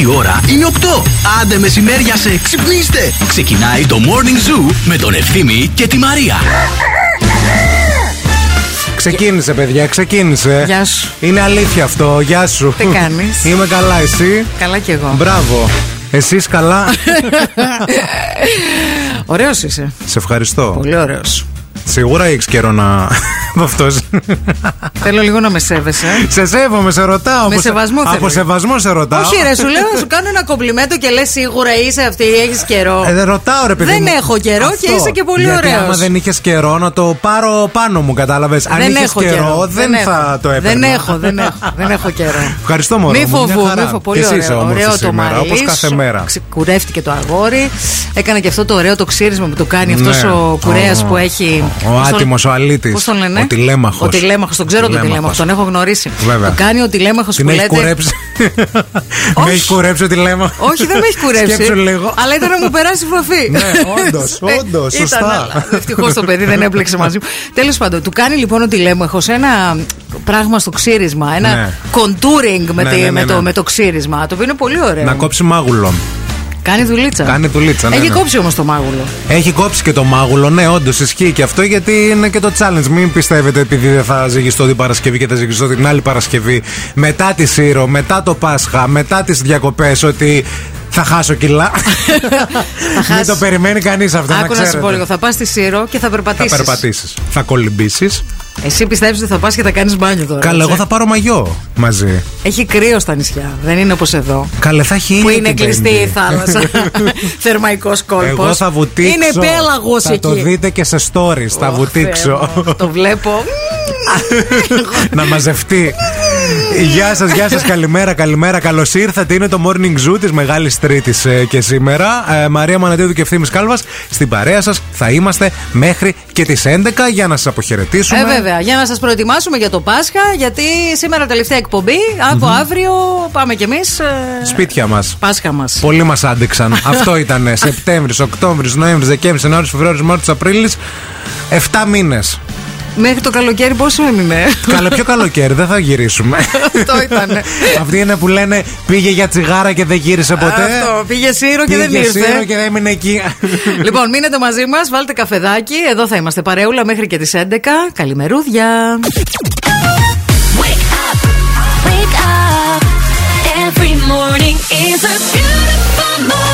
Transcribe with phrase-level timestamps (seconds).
[0.00, 1.02] Η ώρα είναι 8.
[1.40, 3.12] Άντε μεσημέρια σε ξυπνήστε.
[3.28, 6.36] Ξεκινάει το Morning Zoo με τον Ευθύμη και τη Μαρία.
[8.96, 10.62] Ξεκίνησε, παιδιά, ξεκίνησε.
[10.66, 11.08] Γεια σου.
[11.20, 12.20] Είναι αλήθεια αυτό.
[12.20, 12.74] Γεια σου.
[12.78, 15.14] Τι κάνεις; Είμαι καλά, εσύ; Καλά κι εγώ.
[15.16, 15.70] Μπράβο.
[16.14, 16.86] Εσύ καλά;
[19.26, 19.92] Ωραίος είσαι.
[20.06, 20.74] Σε ευχαριστώ.
[20.76, 21.46] Πολύ ωραίος.
[21.84, 23.08] Σίγουρα έχεις καιρό να.
[23.64, 23.86] Αυτό.
[25.00, 26.06] Θέλω λίγο να με σέβεσαι.
[26.28, 27.38] σε σέβομαι, σε ρωτάω.
[27.40, 28.14] Με Από σε- σεβασμό θέλω.
[28.16, 29.20] Από σεβασμό σε ρωτάω.
[29.20, 32.62] Όχι, ρε, σου λέω να σου κάνω ένα κομπλιμέντο και λες σίγουρα είσαι αυτή, έχεις
[32.64, 33.04] καιρό.
[33.08, 33.90] Ε, δεν ρωτάω, ρε παιδί.
[33.90, 34.12] Δεν μου.
[34.18, 34.96] έχω καιρό και Αυτό.
[34.96, 35.80] είσαι και πολύ Γιατί ωραίος.
[35.82, 38.66] Άμα δεν είχες καιρό, να το πάρω πάνω μου, κατάλαβες.
[38.66, 40.10] Αν δεν είχες έχω καιρό, δεν έχω.
[40.10, 40.70] θα το έπαιρνα.
[40.80, 42.38] Δεν έχω, δεν έχω, δεν έχω καιρό.
[42.60, 43.18] Ευχαριστώ, Μωρό.
[43.18, 43.82] Μη μου, μια φοβού, χαρά.
[43.82, 44.00] μη φοβού.
[44.00, 44.60] Πολύ Και εσύ είσαι ωραίο.
[44.60, 45.46] όμορφη Ωραίο το σήμερα, μαλλί.
[45.46, 45.94] όπως κάθε σου.
[45.94, 46.22] μέρα.
[46.26, 47.70] Ξεκουρεύτηκε το αγόρι.
[48.14, 50.00] Έκανε και αυτό το ωραίο το ξύρισμα που το κάνει Ναι.
[50.10, 51.64] αυτός ο κουρέας Ο- που έχει.
[51.86, 52.92] ο πώς τον- άτιμος, ο αλήτης.
[52.92, 53.46] Πώς τον λένε;
[53.98, 54.14] Ο τηλέμαχος.
[54.14, 55.16] Ο τηλέμαχος, τον ξέρω τον Τηλέμαχος.
[55.36, 56.10] τηλέμαχο, τον έχω γνωρίσει.
[56.26, 56.48] Βέβαια.
[56.48, 57.74] Το κάνει ο τηλέμαχος Την που έχει λέτε.
[57.76, 58.08] κουρέψει.
[59.34, 59.44] Όχι.
[59.46, 60.52] Με έχει κουρέψει τη λέμα.
[60.58, 61.52] Όχι, δεν με έχει κουρέψει.
[61.54, 62.14] Σκέψου λίγο.
[62.18, 63.50] Αλλά ήταν να μου περάσει βαφή.
[63.50, 63.60] Ναι,
[64.06, 65.64] όντως, όντως, σωστά.
[65.70, 67.26] Ευτυχώς το παιδί δεν έπλεξε μαζί μου.
[67.54, 69.76] Τέλος πάντων, του κάνει λοιπόν ο τηλέμαχος ένα
[70.24, 71.32] πράγμα στο ξύρισμα.
[71.36, 71.72] Ένα Ναι.
[71.92, 73.40] contouring με, Ναι, τη- ναι, ναι, με το, ναι.
[73.40, 74.26] με το ξύρισμα.
[74.26, 75.04] Το οποίο είναι πολύ ωραίο.
[75.04, 75.92] Να κόψει μάγουλο.
[76.64, 77.24] Κάνει δουλίτσα.
[77.24, 78.14] Κάνει δουλίτσα, ναι, Έχει ναι.
[78.14, 79.04] κόψει όμως το μάγουλο.
[79.28, 82.86] Έχει κόψει και το μάγουλο, ναι, όντως ισχύει και αυτό γιατί είναι και το challenge.
[82.90, 86.62] Μην πιστεύετε επειδή δεν θα ζυγιστώ την Παρασκευή και θα ζυγιστώ την άλλη Παρασκευή
[86.94, 90.44] μετά τη Σύρο, μετά το Πάσχα, μετά τις διακοπές ότι
[90.94, 91.70] θα χάσω κιλά.
[92.94, 93.26] Μην χάσεις.
[93.26, 94.32] το περιμένει κανείς αυτό.
[94.32, 94.78] να Άκου να σου ξέρετε.
[94.86, 95.06] πω λίγο.
[95.06, 96.56] Θα πας στη Σύρο και θα Θα περπατήσεις.
[96.56, 97.06] περπατήσει.
[97.30, 98.24] Θα κολυμπήσεις.
[98.64, 100.40] Εσύ πιστεύεις ότι θα πας και θα κάνεις μπάνιο τώρα.
[100.40, 102.22] Καλά, έτσι; εγώ θα πάρω μαγιό μαζί.
[102.42, 103.58] Έχει κρύο στα νησιά.
[103.64, 104.48] Δεν είναι όπως εδώ.
[104.58, 106.12] Καλέ, θα έχει Που ήλιο είναι την κλειστή η Πέμπτη.
[106.14, 106.60] θάλασσα.
[107.44, 108.28] Θερμαϊκός κόλπος.
[108.28, 109.12] Εγώ θα βουτήξω.
[109.14, 110.20] Είναι πέλαγο Θα εκεί.
[110.20, 111.46] το δείτε και σε stories.
[111.58, 112.50] Θα Ω, βουτήξω.
[112.54, 113.44] Θεέ μου, Το βλέπω.
[115.16, 115.94] να μαζευτεί.
[116.82, 118.60] Γεια σας, γεια σας, καλημέρα, καλημέρα.
[118.60, 119.34] Καλώς ήρθατε.
[119.34, 122.34] Είναι το morning zoo της Μεγάλης Τρίτης και σήμερα.
[122.34, 123.82] Ε, Μαρία Μανατίδου και ευθύνη Κάλβας.
[124.10, 128.20] Στην παρέα σας θα είμαστε μέχρι και τις 11 για να σας αποχαιρετήσουμε.
[128.20, 130.62] Ε, βέβαια, για να σας προετοιμάσουμε για το Πάσχα, γιατί
[130.96, 131.98] σήμερα τελευταία εκπομπή.
[132.32, 132.92] Από αύριο
[133.32, 134.00] πάμε κι εμείς.
[134.42, 135.16] Σπίτια μας.
[135.20, 135.78] Πάσχα μας.
[135.80, 136.74] Πολλοί μας άντεξαν.
[136.92, 140.76] Αυτό ήταν Σεπτέμβρης, Οκτώβρης, Νοέμβρης, Δεκέμβρης, Ιανουάριο, Φεβρουάριος, Μάρτιος, Απρίλης.
[141.50, 142.38] 7 μήνες.
[142.96, 146.36] Μέχρι το καλοκαίρι πόσο έμεινε; Καλά, πιο καλοκαίρι, δεν θα γυρίσουμε.
[146.76, 147.30] Αυτό ήταν.
[147.80, 150.62] Αυτοί είναι που λένε πήγε για τσιγάρα και δεν γύρισε ποτέ.
[150.62, 151.04] Αυτό.
[151.06, 152.10] Πήγε Σύρο και Πήγε δεν ήρθε.
[152.10, 153.20] Σύρο και δεν έμεινε εκεί.
[153.82, 155.74] Λοιπόν, μείνετε μαζί μας, βάλτε καφεδάκι.
[155.90, 157.90] Εδώ θα είμαστε παρεούλα μέχρι και τις 11.
[157.92, 158.98] Καλημερούδια.
[160.60, 161.20] Wake up,
[161.88, 162.82] wake up.
[163.66, 164.56] Every morning
[164.86, 166.53] is a beautiful morning.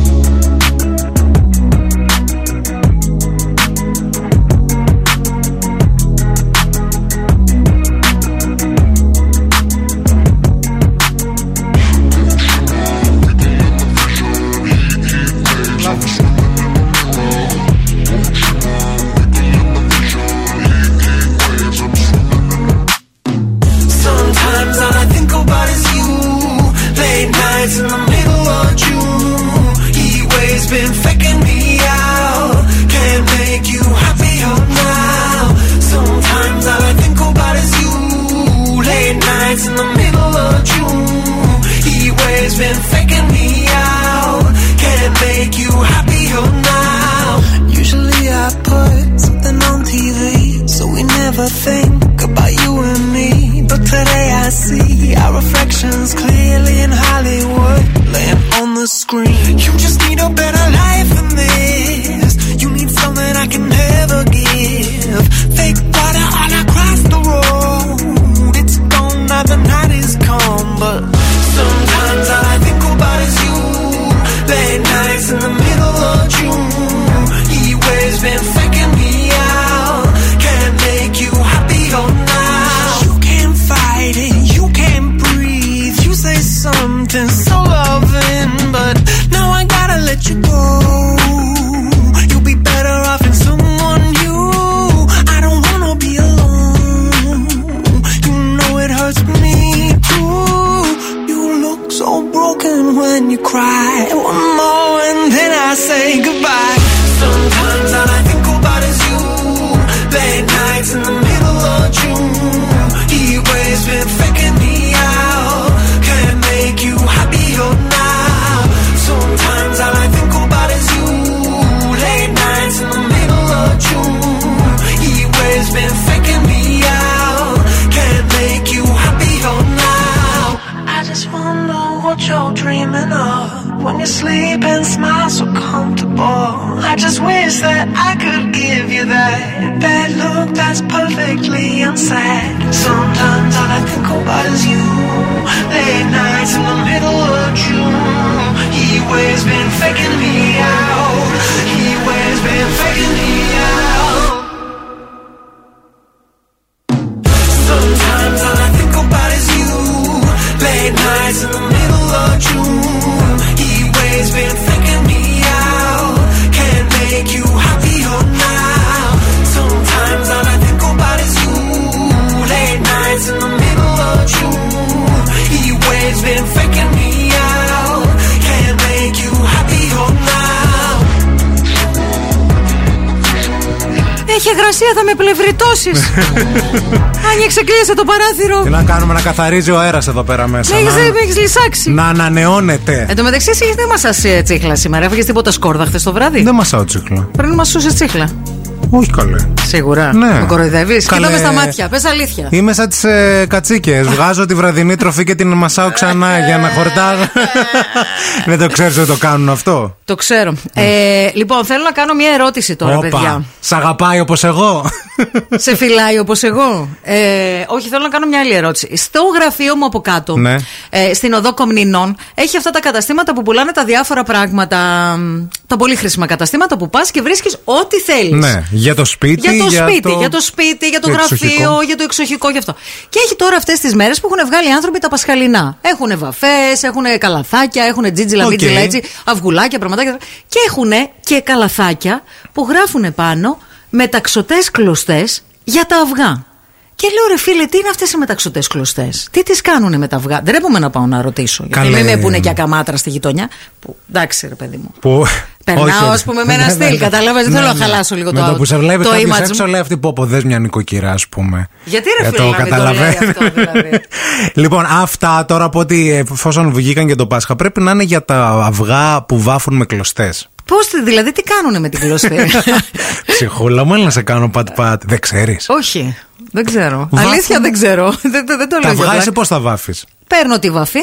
[184.95, 185.99] θα με πλευριτώσεις.
[187.31, 188.63] Άνοιξε, κλείσε το παράθυρο.
[188.63, 190.75] Τι να κάνουμε, να καθαρίζει ο αέρας εδώ πέρα μέσα.
[190.75, 191.19] Ναι, να...
[191.23, 191.91] έχει λυσάξει.
[191.91, 193.05] Να ανανεώνεται.
[193.09, 195.05] Εν τω μεταξύ, εσύ δεν μα ε, τσίχλα σήμερα.
[195.05, 197.29] Έφυγες τίποτα σκόρδα χθες το βράδυ; Δεν μα τσίχλα.
[197.37, 198.29] Πριν μα τσίχλα.
[198.93, 199.35] Όχι καλέ.
[199.65, 200.13] Σίγουρα.
[200.13, 200.39] Ναι.
[200.39, 201.07] Με κοροϊδεύεις.
[201.07, 201.89] Κοιτάμε στα μάτια.
[201.89, 202.47] Πες αλήθεια.
[202.49, 204.07] Είμαι σαν τις ε, κατσίκες.
[204.13, 206.45] Βγάζω τη βραδινή τροφή και την μασάω ξανά ε.
[206.45, 207.23] για να χορτάζω.
[208.45, 210.53] Δεν το ξέρεις ότι το κάνουν αυτό; Το ξέρω.
[210.73, 213.07] Ε, λοιπόν, θέλω να κάνω μια ερώτηση τώρα, Οπα.
[213.07, 213.43] παιδιά.
[213.59, 214.85] Σ' αγαπάει όπως εγώ;
[215.65, 217.15] Σε φυλάει όπως εγώ; Ε,
[217.67, 218.97] όχι, θέλω να κάνω μια άλλη ερώτηση.
[218.97, 220.55] Στο γραφείο μου από κάτω, ναι.
[220.89, 224.77] ε, στην οδό Κομνηνών, έχει αυτά τα καταστήματα που πουλάνε τα διάφορα πράγματα.
[225.67, 228.45] Τα πολύ χρήσιμα καταστήματα που πας και βρίσκεις ό,τι θέλεις.
[228.45, 228.63] Ναι.
[228.81, 230.15] Για το σπίτι, για το, σπίτι.
[230.19, 232.75] Για το σπίτι, για το, γραφείο, για το εξοχικό, για αυτό.
[233.09, 235.77] Και έχει τώρα αυτές τις μέρες που έχουν βγάλει άνθρωποι τα πασχαλινά.
[235.81, 238.63] Έχουν βαφές, έχουν καλαθάκια, έχουν τζίτζιλα, okay.
[238.63, 240.17] Έτσι, αυγουλάκια, πραγματάκια.
[240.47, 240.91] Και έχουν
[241.23, 242.23] και καλαθάκια
[242.53, 243.57] που γράφουν πάνω
[243.89, 246.50] μεταξωτέ κλωστές για τα αυγά.
[247.01, 250.15] Και λέω ρε φίλε, τι είναι αυτές οι μεταξωτές κλωστές; Τι τις κάνουν με τα
[250.15, 250.41] αυγά.
[250.43, 251.63] Δεν έπρεπε να πάω να ρωτήσω.
[251.67, 251.95] Γιατί Καλέ.
[252.01, 253.49] μην με πούνε και ακαμάτρα στη γειτονιά.
[253.79, 254.91] Που, εντάξει, ρε παιδί μου.
[254.99, 255.25] Που...
[255.63, 256.89] Περνάω, Όχι, ας πούμε, με ένα ναι, στυλ.
[256.91, 256.97] ναι.
[256.97, 257.83] Κατάλαβες, δεν Ναι, θέλω να ναι.
[257.85, 259.69] χαλάσω λίγο Με το το που σε βλέπει το κάποιος image έξω, μου.
[259.69, 261.67] λέει αυτή που πω, δες μια νοικοκυρά, ας πούμε.
[261.85, 263.15] Γιατί ρε Ε, φίλε, να μην το λέει καταλαβαίνει.
[263.29, 264.01] αυτό, δηλαδή.
[264.61, 268.47] λοιπόν, αυτά τώρα από ότι εφόσον βγήκαν για το Πάσχα πρέπει να είναι για τα
[268.63, 270.49] αυγά που βάφουν με κλωστές.
[270.71, 272.35] Πώς, δηλαδή, τι κάνουν με την κλωστή;
[273.25, 275.01] Ψυχούλα μου, έλα να σε κάνω πατ-πατ.
[275.05, 275.65] Δεν ξέρεις.
[275.69, 276.17] Όχι,
[276.51, 277.07] δεν ξέρω.
[277.11, 278.11] Βάφουν- Αλήθεια δεν ξέρω.
[278.21, 279.17] δεν, δεν, δεν το Τα λέω για αυγά πλάκα.
[279.17, 280.99] εσύ πώς τα βάφεις; Παίρνω τη βαφή,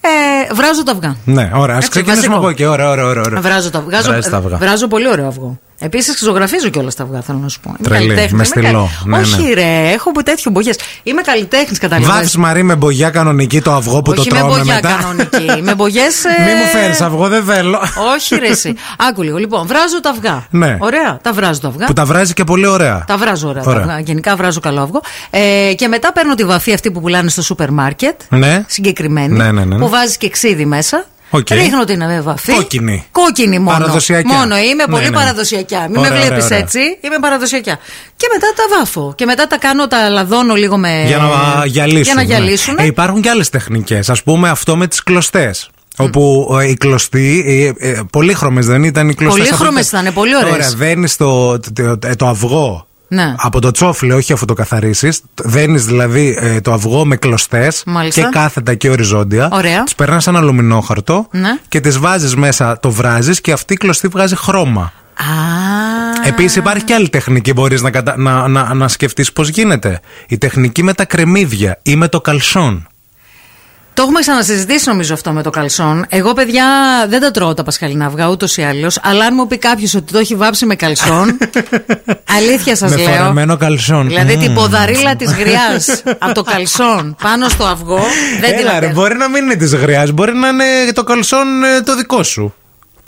[0.00, 1.16] ε, βράζω τα αυγά.
[1.24, 1.74] Ναι, ωραία.
[1.74, 2.38] Α Έτσι, ξεκινήσουμε βασικό.
[2.38, 2.64] από εκεί.
[2.64, 3.22] Ωραία, ωραία, ωραία.
[3.26, 3.40] ωραία.
[3.40, 4.56] Βράζω τα, βγάζω, Βράζεις τα αυγά.
[4.56, 5.58] βράζω πολύ ωραίο αυγό.
[5.80, 7.68] Επίσης, ζωγραφίζω κιόλας τα αυγά, θέλω να σου πω.
[7.78, 8.88] Είμαι Τρελή, καλλιτέχνης, με είμαι στυλό.
[9.02, 9.54] καλ- Ναι, Όχι, ναι.
[9.54, 10.76] ρε, έχω από τέτοιο μπογιές.
[11.02, 12.12] Είμαι καλλιτέχνης, κατάλαβα.
[12.12, 14.98] Βάφεις Μαρή με μπογιά κανονική το αυγό που Όχι το με τρώμε μπογιά μετά.
[15.00, 15.60] κανονική.
[15.66, 16.14] με μπογιές.
[16.46, 17.78] Μη μου φέρεις αυγό, δεν θέλω.
[18.14, 18.74] Όχι, ρε, εσύ.
[19.08, 19.36] Άκου λίγο.
[19.38, 20.46] Λοιπόν, βράζω τα αυγά.
[20.50, 20.76] Ναι.
[20.80, 21.86] Ωραία, τα βράζω τα αυγά.
[21.86, 23.04] Που τα βράζει και πολύ ωραία.
[23.06, 23.62] Τα βράζω ωραία.
[23.66, 23.80] Ωραία.
[23.86, 24.00] Τα αυγά.
[24.00, 25.00] Γενικά βράζω καλό αυγό.
[25.30, 28.20] Ε, και μετά παίρνω τη βαφή αυτή που πουλάνε στο σούπερ μάρκετ.
[28.28, 28.64] Ναι.
[28.66, 29.36] Συγκεκριμένη.
[29.36, 29.78] Ναι, ναι, ναι, ναι.
[29.78, 31.04] Που βάζει και ξύδι μέσα.
[31.30, 31.50] Οκ.
[31.50, 32.52] Ρίχνω την ε, βαφή.
[32.52, 33.06] Κόκκινη.
[33.12, 33.78] Κόκκινη μόνο.
[33.78, 34.36] Παραδοσιακιά.
[34.36, 35.10] Μόνο είμαι Ναι, πολύ ναι.
[35.10, 35.86] παραδοσιακιά.
[35.88, 36.58] Μην Ωραία, με ωραία, βλέπεις ωραία.
[36.58, 36.78] έτσι.
[37.00, 37.78] Είμαι παραδοσιακιά.
[38.16, 39.12] Και μετά τα βάφω.
[39.16, 41.04] Και μετά τα κάνω, τα λαδώνω λίγο με.
[41.06, 42.02] Για να γυαλίσουν.
[42.02, 42.76] Για να γυαλίσουν.
[42.78, 44.10] Ε, υπάρχουν και άλλες τεχνικές.
[44.10, 45.70] Α πούμε αυτό με τις κλωστές.
[45.96, 47.44] Όπου ε, οι κλωστοί,
[47.80, 50.00] ε, ε, πολύχρωμες δεν ήταν οι κλωστές Πολύχρωμες αυτές.
[50.00, 50.52] ήταν, πολύ ωραίες.
[50.54, 53.34] Ωραία, δένεις το, το, το, το αυγό Ναι.
[53.38, 58.20] από το τσόφλι, όχι αφού το καθαρίσεις Δένεις δηλαδή ε, το αυγό με κλωστές Μάλιστα.
[58.20, 59.48] και κάθετα και οριζόντια.
[59.52, 59.82] Ωραία.
[59.84, 61.58] Τις περνάς ένα αλουμινόχαρτο Ναι.
[61.68, 64.82] και τις βάζεις μέσα, το βράζεις και αυτή η κλωστή βγάζει χρώμα.
[64.82, 65.24] Α.
[66.28, 68.14] Επίσης υπάρχει και άλλη τεχνική μπορείς να, κατα...
[68.18, 70.00] να, να, να σκεφτείς πώς γίνεται.
[70.28, 72.86] Η τεχνική με τα κρεμμύδια ή με το καλσόν.
[73.98, 76.04] Το έχουμε ξανασυζητήσει νομίζω αυτό με το καλσόν.
[76.08, 76.64] Εγώ, παιδιά,
[77.08, 78.98] δεν τα τρώω τα πασχαλινά αυγά ούτως ή άλλως.
[79.02, 81.38] Αλλά αν μου πει κάποιος ότι το έχει βάψει με καλσόν.
[82.38, 83.16] αλήθεια σας με λέω.
[83.16, 84.06] φορεμένο καλσόν.
[84.06, 84.40] Δηλαδή Μμμ.
[84.40, 88.00] την ποδαρίλα της γριάς από το καλσόν πάνω στο αυγό.
[88.40, 88.92] Δεν την Έλα, ρε, αντέχω.
[88.92, 92.54] μπορεί να μην είναι της γριάς, μπορεί να είναι το καλσόν ε, το δικό σου.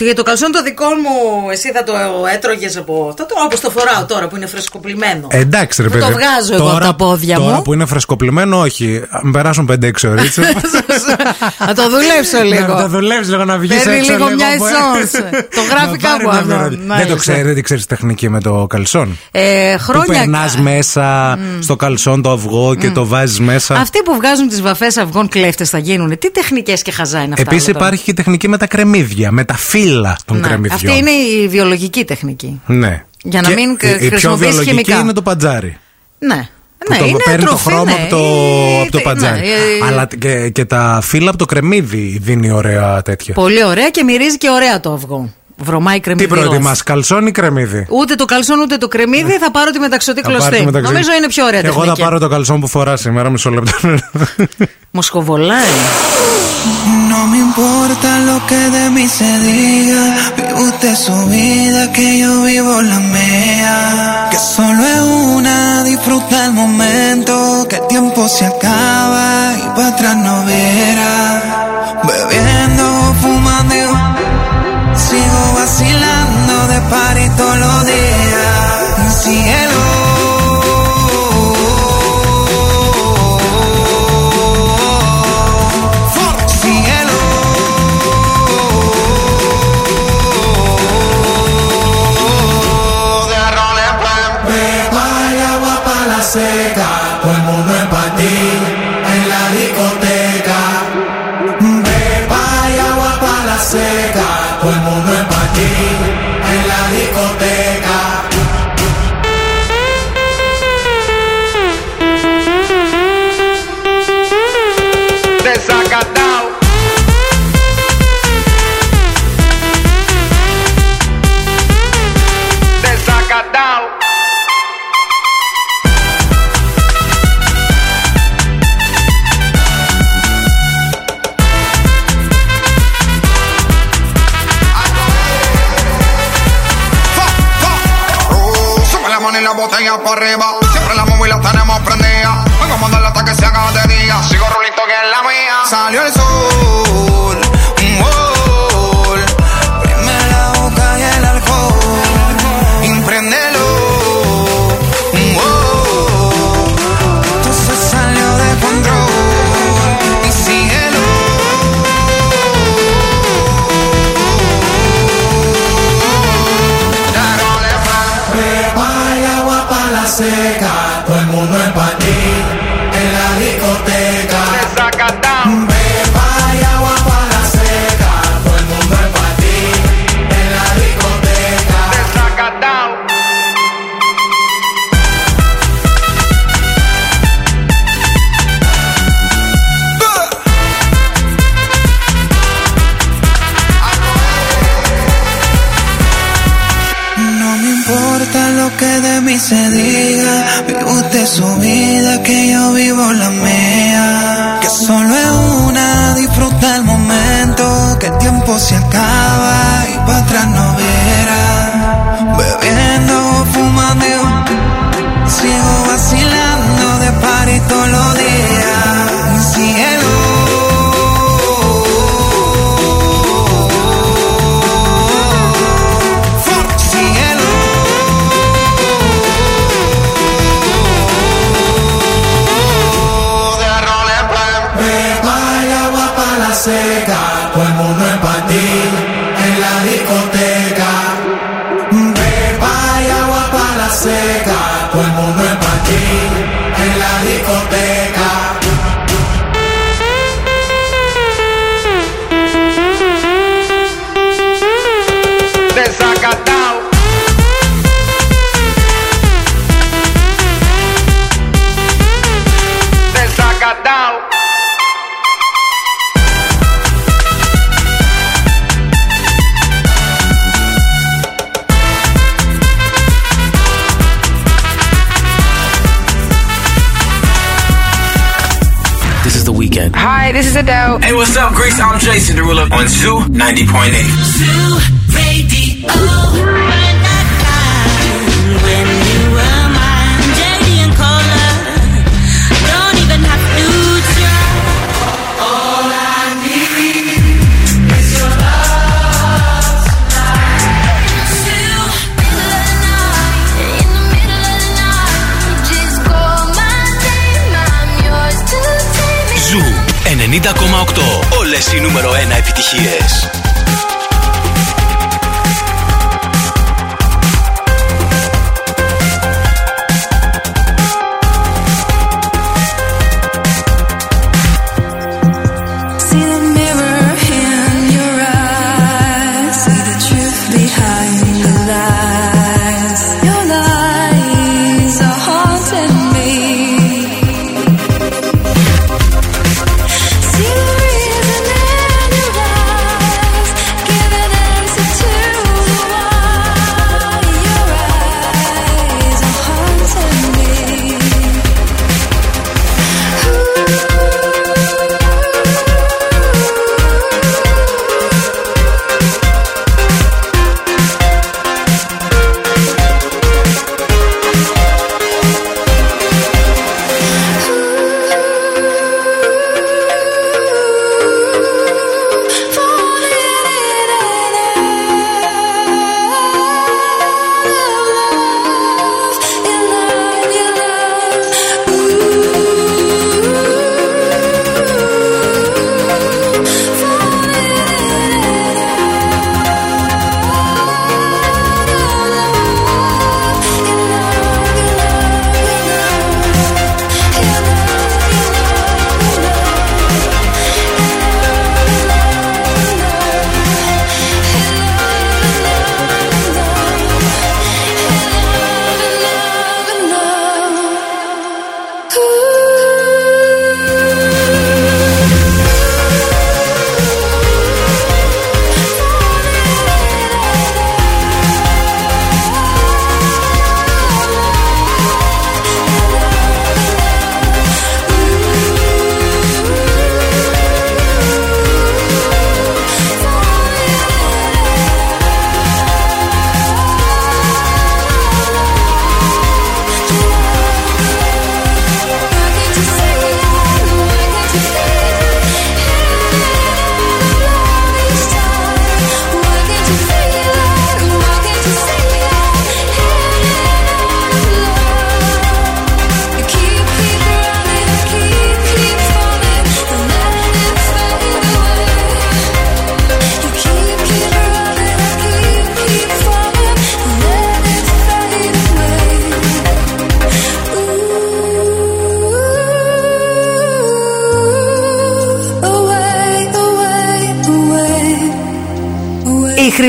[0.05, 1.93] Τι, το καλσόν το δικό μου, εσύ θα το
[2.35, 5.27] έτρωγες από αυτό, το, όπως το φοράω τώρα που είναι φρεσκοπλημένο.
[5.31, 6.05] Ε, εντάξει, ρε Που παιδί.
[6.07, 7.63] το βγάζω εγώ από τα πόδια τώρα μου.
[7.63, 9.03] που είναι φρεσκοπλημένο, όχι.
[9.11, 10.39] Αν περάσουν 5-6 ώρες.
[11.59, 12.75] Θα το δουλέψω λίγο.
[12.75, 13.89] Να το δουλεύει λίγο, να βγεις έξω.
[13.91, 15.11] Παίρνει λίγο μια από- εσόνς.
[15.57, 16.47] Το γράφει Να πάρει κάπου μια αυτό.
[16.47, 16.69] μυρωδιά.
[16.79, 17.11] Δεν Μάλιστα.
[17.13, 19.19] το ξέρει, δεν ξέρεις τεχνική με το καλσόν.
[19.31, 20.19] Ε, Που χρόνια.
[20.19, 23.75] περνάς μέσα στο καλσόν το αυγό και το βάζεις μέσα.
[23.75, 26.19] Αυτοί που βγάζουν τις βαφές αυγών κλέφτες θα γίνουν.
[26.19, 27.45] Τι τεχνικές και χαζά είναι αυτά.
[27.51, 27.87] Επίσης όλα τώρα.
[27.87, 29.55] υπάρχει και η τεχνική με τα κρεμμύδια, με τα
[29.91, 30.47] φύλλα των Ναι.
[30.47, 30.93] κρεμμυδιών.
[30.93, 32.61] Αυτή είναι η βιολογική τεχνική.
[32.67, 33.05] Ναι.
[33.23, 34.99] Για να Και μην η- η πιο χρησιμοποιείς βιολογική χημικά.
[34.99, 35.79] είναι το παντζάρι.
[36.19, 36.49] Ναι.
[36.79, 37.93] Που ναι, το είναι παίρνει τροφή, το χρώμα ναι.
[37.93, 39.41] από το, Ε, από το τε- παντζάρι.
[39.41, 43.35] ναι, ε, Αλλά και, και τα φύλλα από το κρεμμύδι δίνει ωραία τέτοια.
[43.35, 45.33] Πολύ ωραία και μυρίζει και ωραία το αυγό.
[45.65, 46.29] Βρωμάει Τι κρεμμύδι.
[46.35, 50.27] προτιμά, καλσόν ή κρεμμύδι; Ούτε το καλσόν ούτε το κρεμμύδι θα πάρω τη μεταξωτή Θα
[50.29, 50.59] πάρει κλωστή.
[50.59, 52.01] το μεταξύ- Νομίζω είναι πιο ωραία Εγώ θα τεχνική.
[52.03, 53.73] πάρω το καλσόν που φορά σήμερα, μισό λεπτό.
[54.91, 55.73] Μου σκοβολάει.
[57.13, 60.05] No me importa lo que de mí se diga.
[60.37, 63.77] Vive usted su vida, que yo vivo la mía.
[64.33, 65.03] Que solo es
[65.37, 65.57] una,
[65.91, 67.35] disfruta el momento.
[67.69, 69.27] Que el tiempo se acaba
[69.65, 71.15] y para atrás no verá.
[72.09, 72.87] Bebiendo,
[73.21, 73.40] fumando.
[76.91, 78.20] pare todo lo de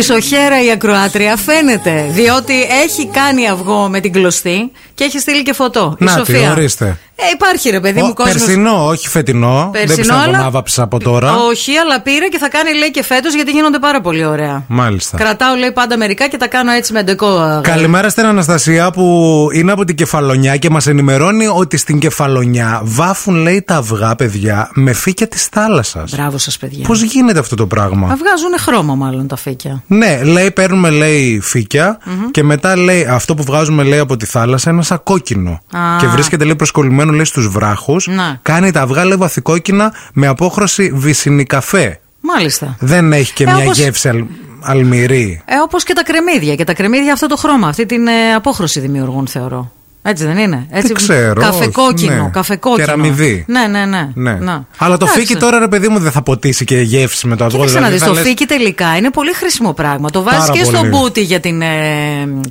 [0.01, 2.07] Πισωχέρα η ακροάτρια φαίνεται.
[2.09, 5.95] Διότι έχει κάνει αυγό με την κλωστή και έχει στείλει και φωτό.
[5.99, 6.97] Να, η Ορίστε.
[7.23, 8.34] Ε, υπάρχει ρε παιδί Ω, μου κόσμος.
[8.34, 9.69] Περσινό, όχι φετινό.
[9.71, 11.36] Δεν Περσινό, πιστεύω αλλά- να άβαψε από τώρα.
[11.36, 14.63] Όχι, αλλά πήρε και θα κάνει λέει και φέτος γιατί γίνονται πάρα πολύ ωραία.
[14.67, 15.17] Μάλιστα.
[15.17, 17.27] Κρατάω λέει πάντα μερικά και τα κάνω έτσι με ντεκό.
[17.27, 17.69] αγάπη.
[17.69, 23.36] Καλημέρα στην Αναστασία που είναι από την Κεφαλονιά και μας ενημερώνει ότι στην Κεφαλονιά βάφουν,
[23.36, 26.12] λέει, τα αυγά, παιδιά, με φύκια της θάλασσας.
[26.15, 26.86] Μπράβο σας, παιδιά.
[26.88, 29.84] Πώς γίνεται αυτό το πράγμα; Μα βγάζουν χρώμα, μάλλον τα φύκια.
[29.88, 31.97] Ναι, λέει, παίρνουμε, λέει, φύκια
[32.31, 35.49] και μετά λέει αυτό που βγάζουμε, λέει, από τη θάλασσα είναι σαν κόκκινο.
[35.71, 35.79] Α.
[35.99, 38.08] Και βρίσκεται, λέει, προσκολλημένο, λέει, στου βράχους.
[38.08, 38.39] Να.
[38.41, 42.00] Κάνει τα αυγά, λέει, βαθικόκκινα με απόχρωση βυσινή καφέ.
[42.21, 42.76] Μάλιστα.
[42.80, 44.24] Δεν έχει και Ε, μια όπως- γεύση αλ,
[44.62, 45.41] αλμυρή.
[45.45, 46.56] Ε, Όπως και τα κρεμμύδια.
[46.56, 49.71] Και τα κρεμμύδια αυτό το χρώμα, αυτή την ε, απόχρωση δημιουργούν, θεωρώ.
[50.03, 50.65] Έτσι δεν είναι.
[50.71, 52.11] Έτσι, Δεν ξέρω, Καφεκόκκινο.
[52.13, 52.29] όχι, ναι.
[52.33, 52.85] καφεκόκκινο.
[52.85, 53.45] Κεραμιδί.
[53.47, 54.09] Ναι, ναι, ναι.
[54.13, 54.31] Ναι.
[54.41, 54.65] Να.
[54.77, 55.19] Αλλά το Εντάξει.
[55.27, 57.57] φύκι τώρα, ρε παιδί μου, δεν θα ποτίσει και γεύση με το αυγό.
[57.57, 58.03] Κοίταξε να δηλαδή δεις.
[58.03, 60.09] θα Το λες- φύκι τελικά είναι πολύ χρήσιμο πράγμα.
[60.09, 60.89] Το βάζεις Πάρα και στο πολύ.
[60.89, 61.67] μπούτι για την ε,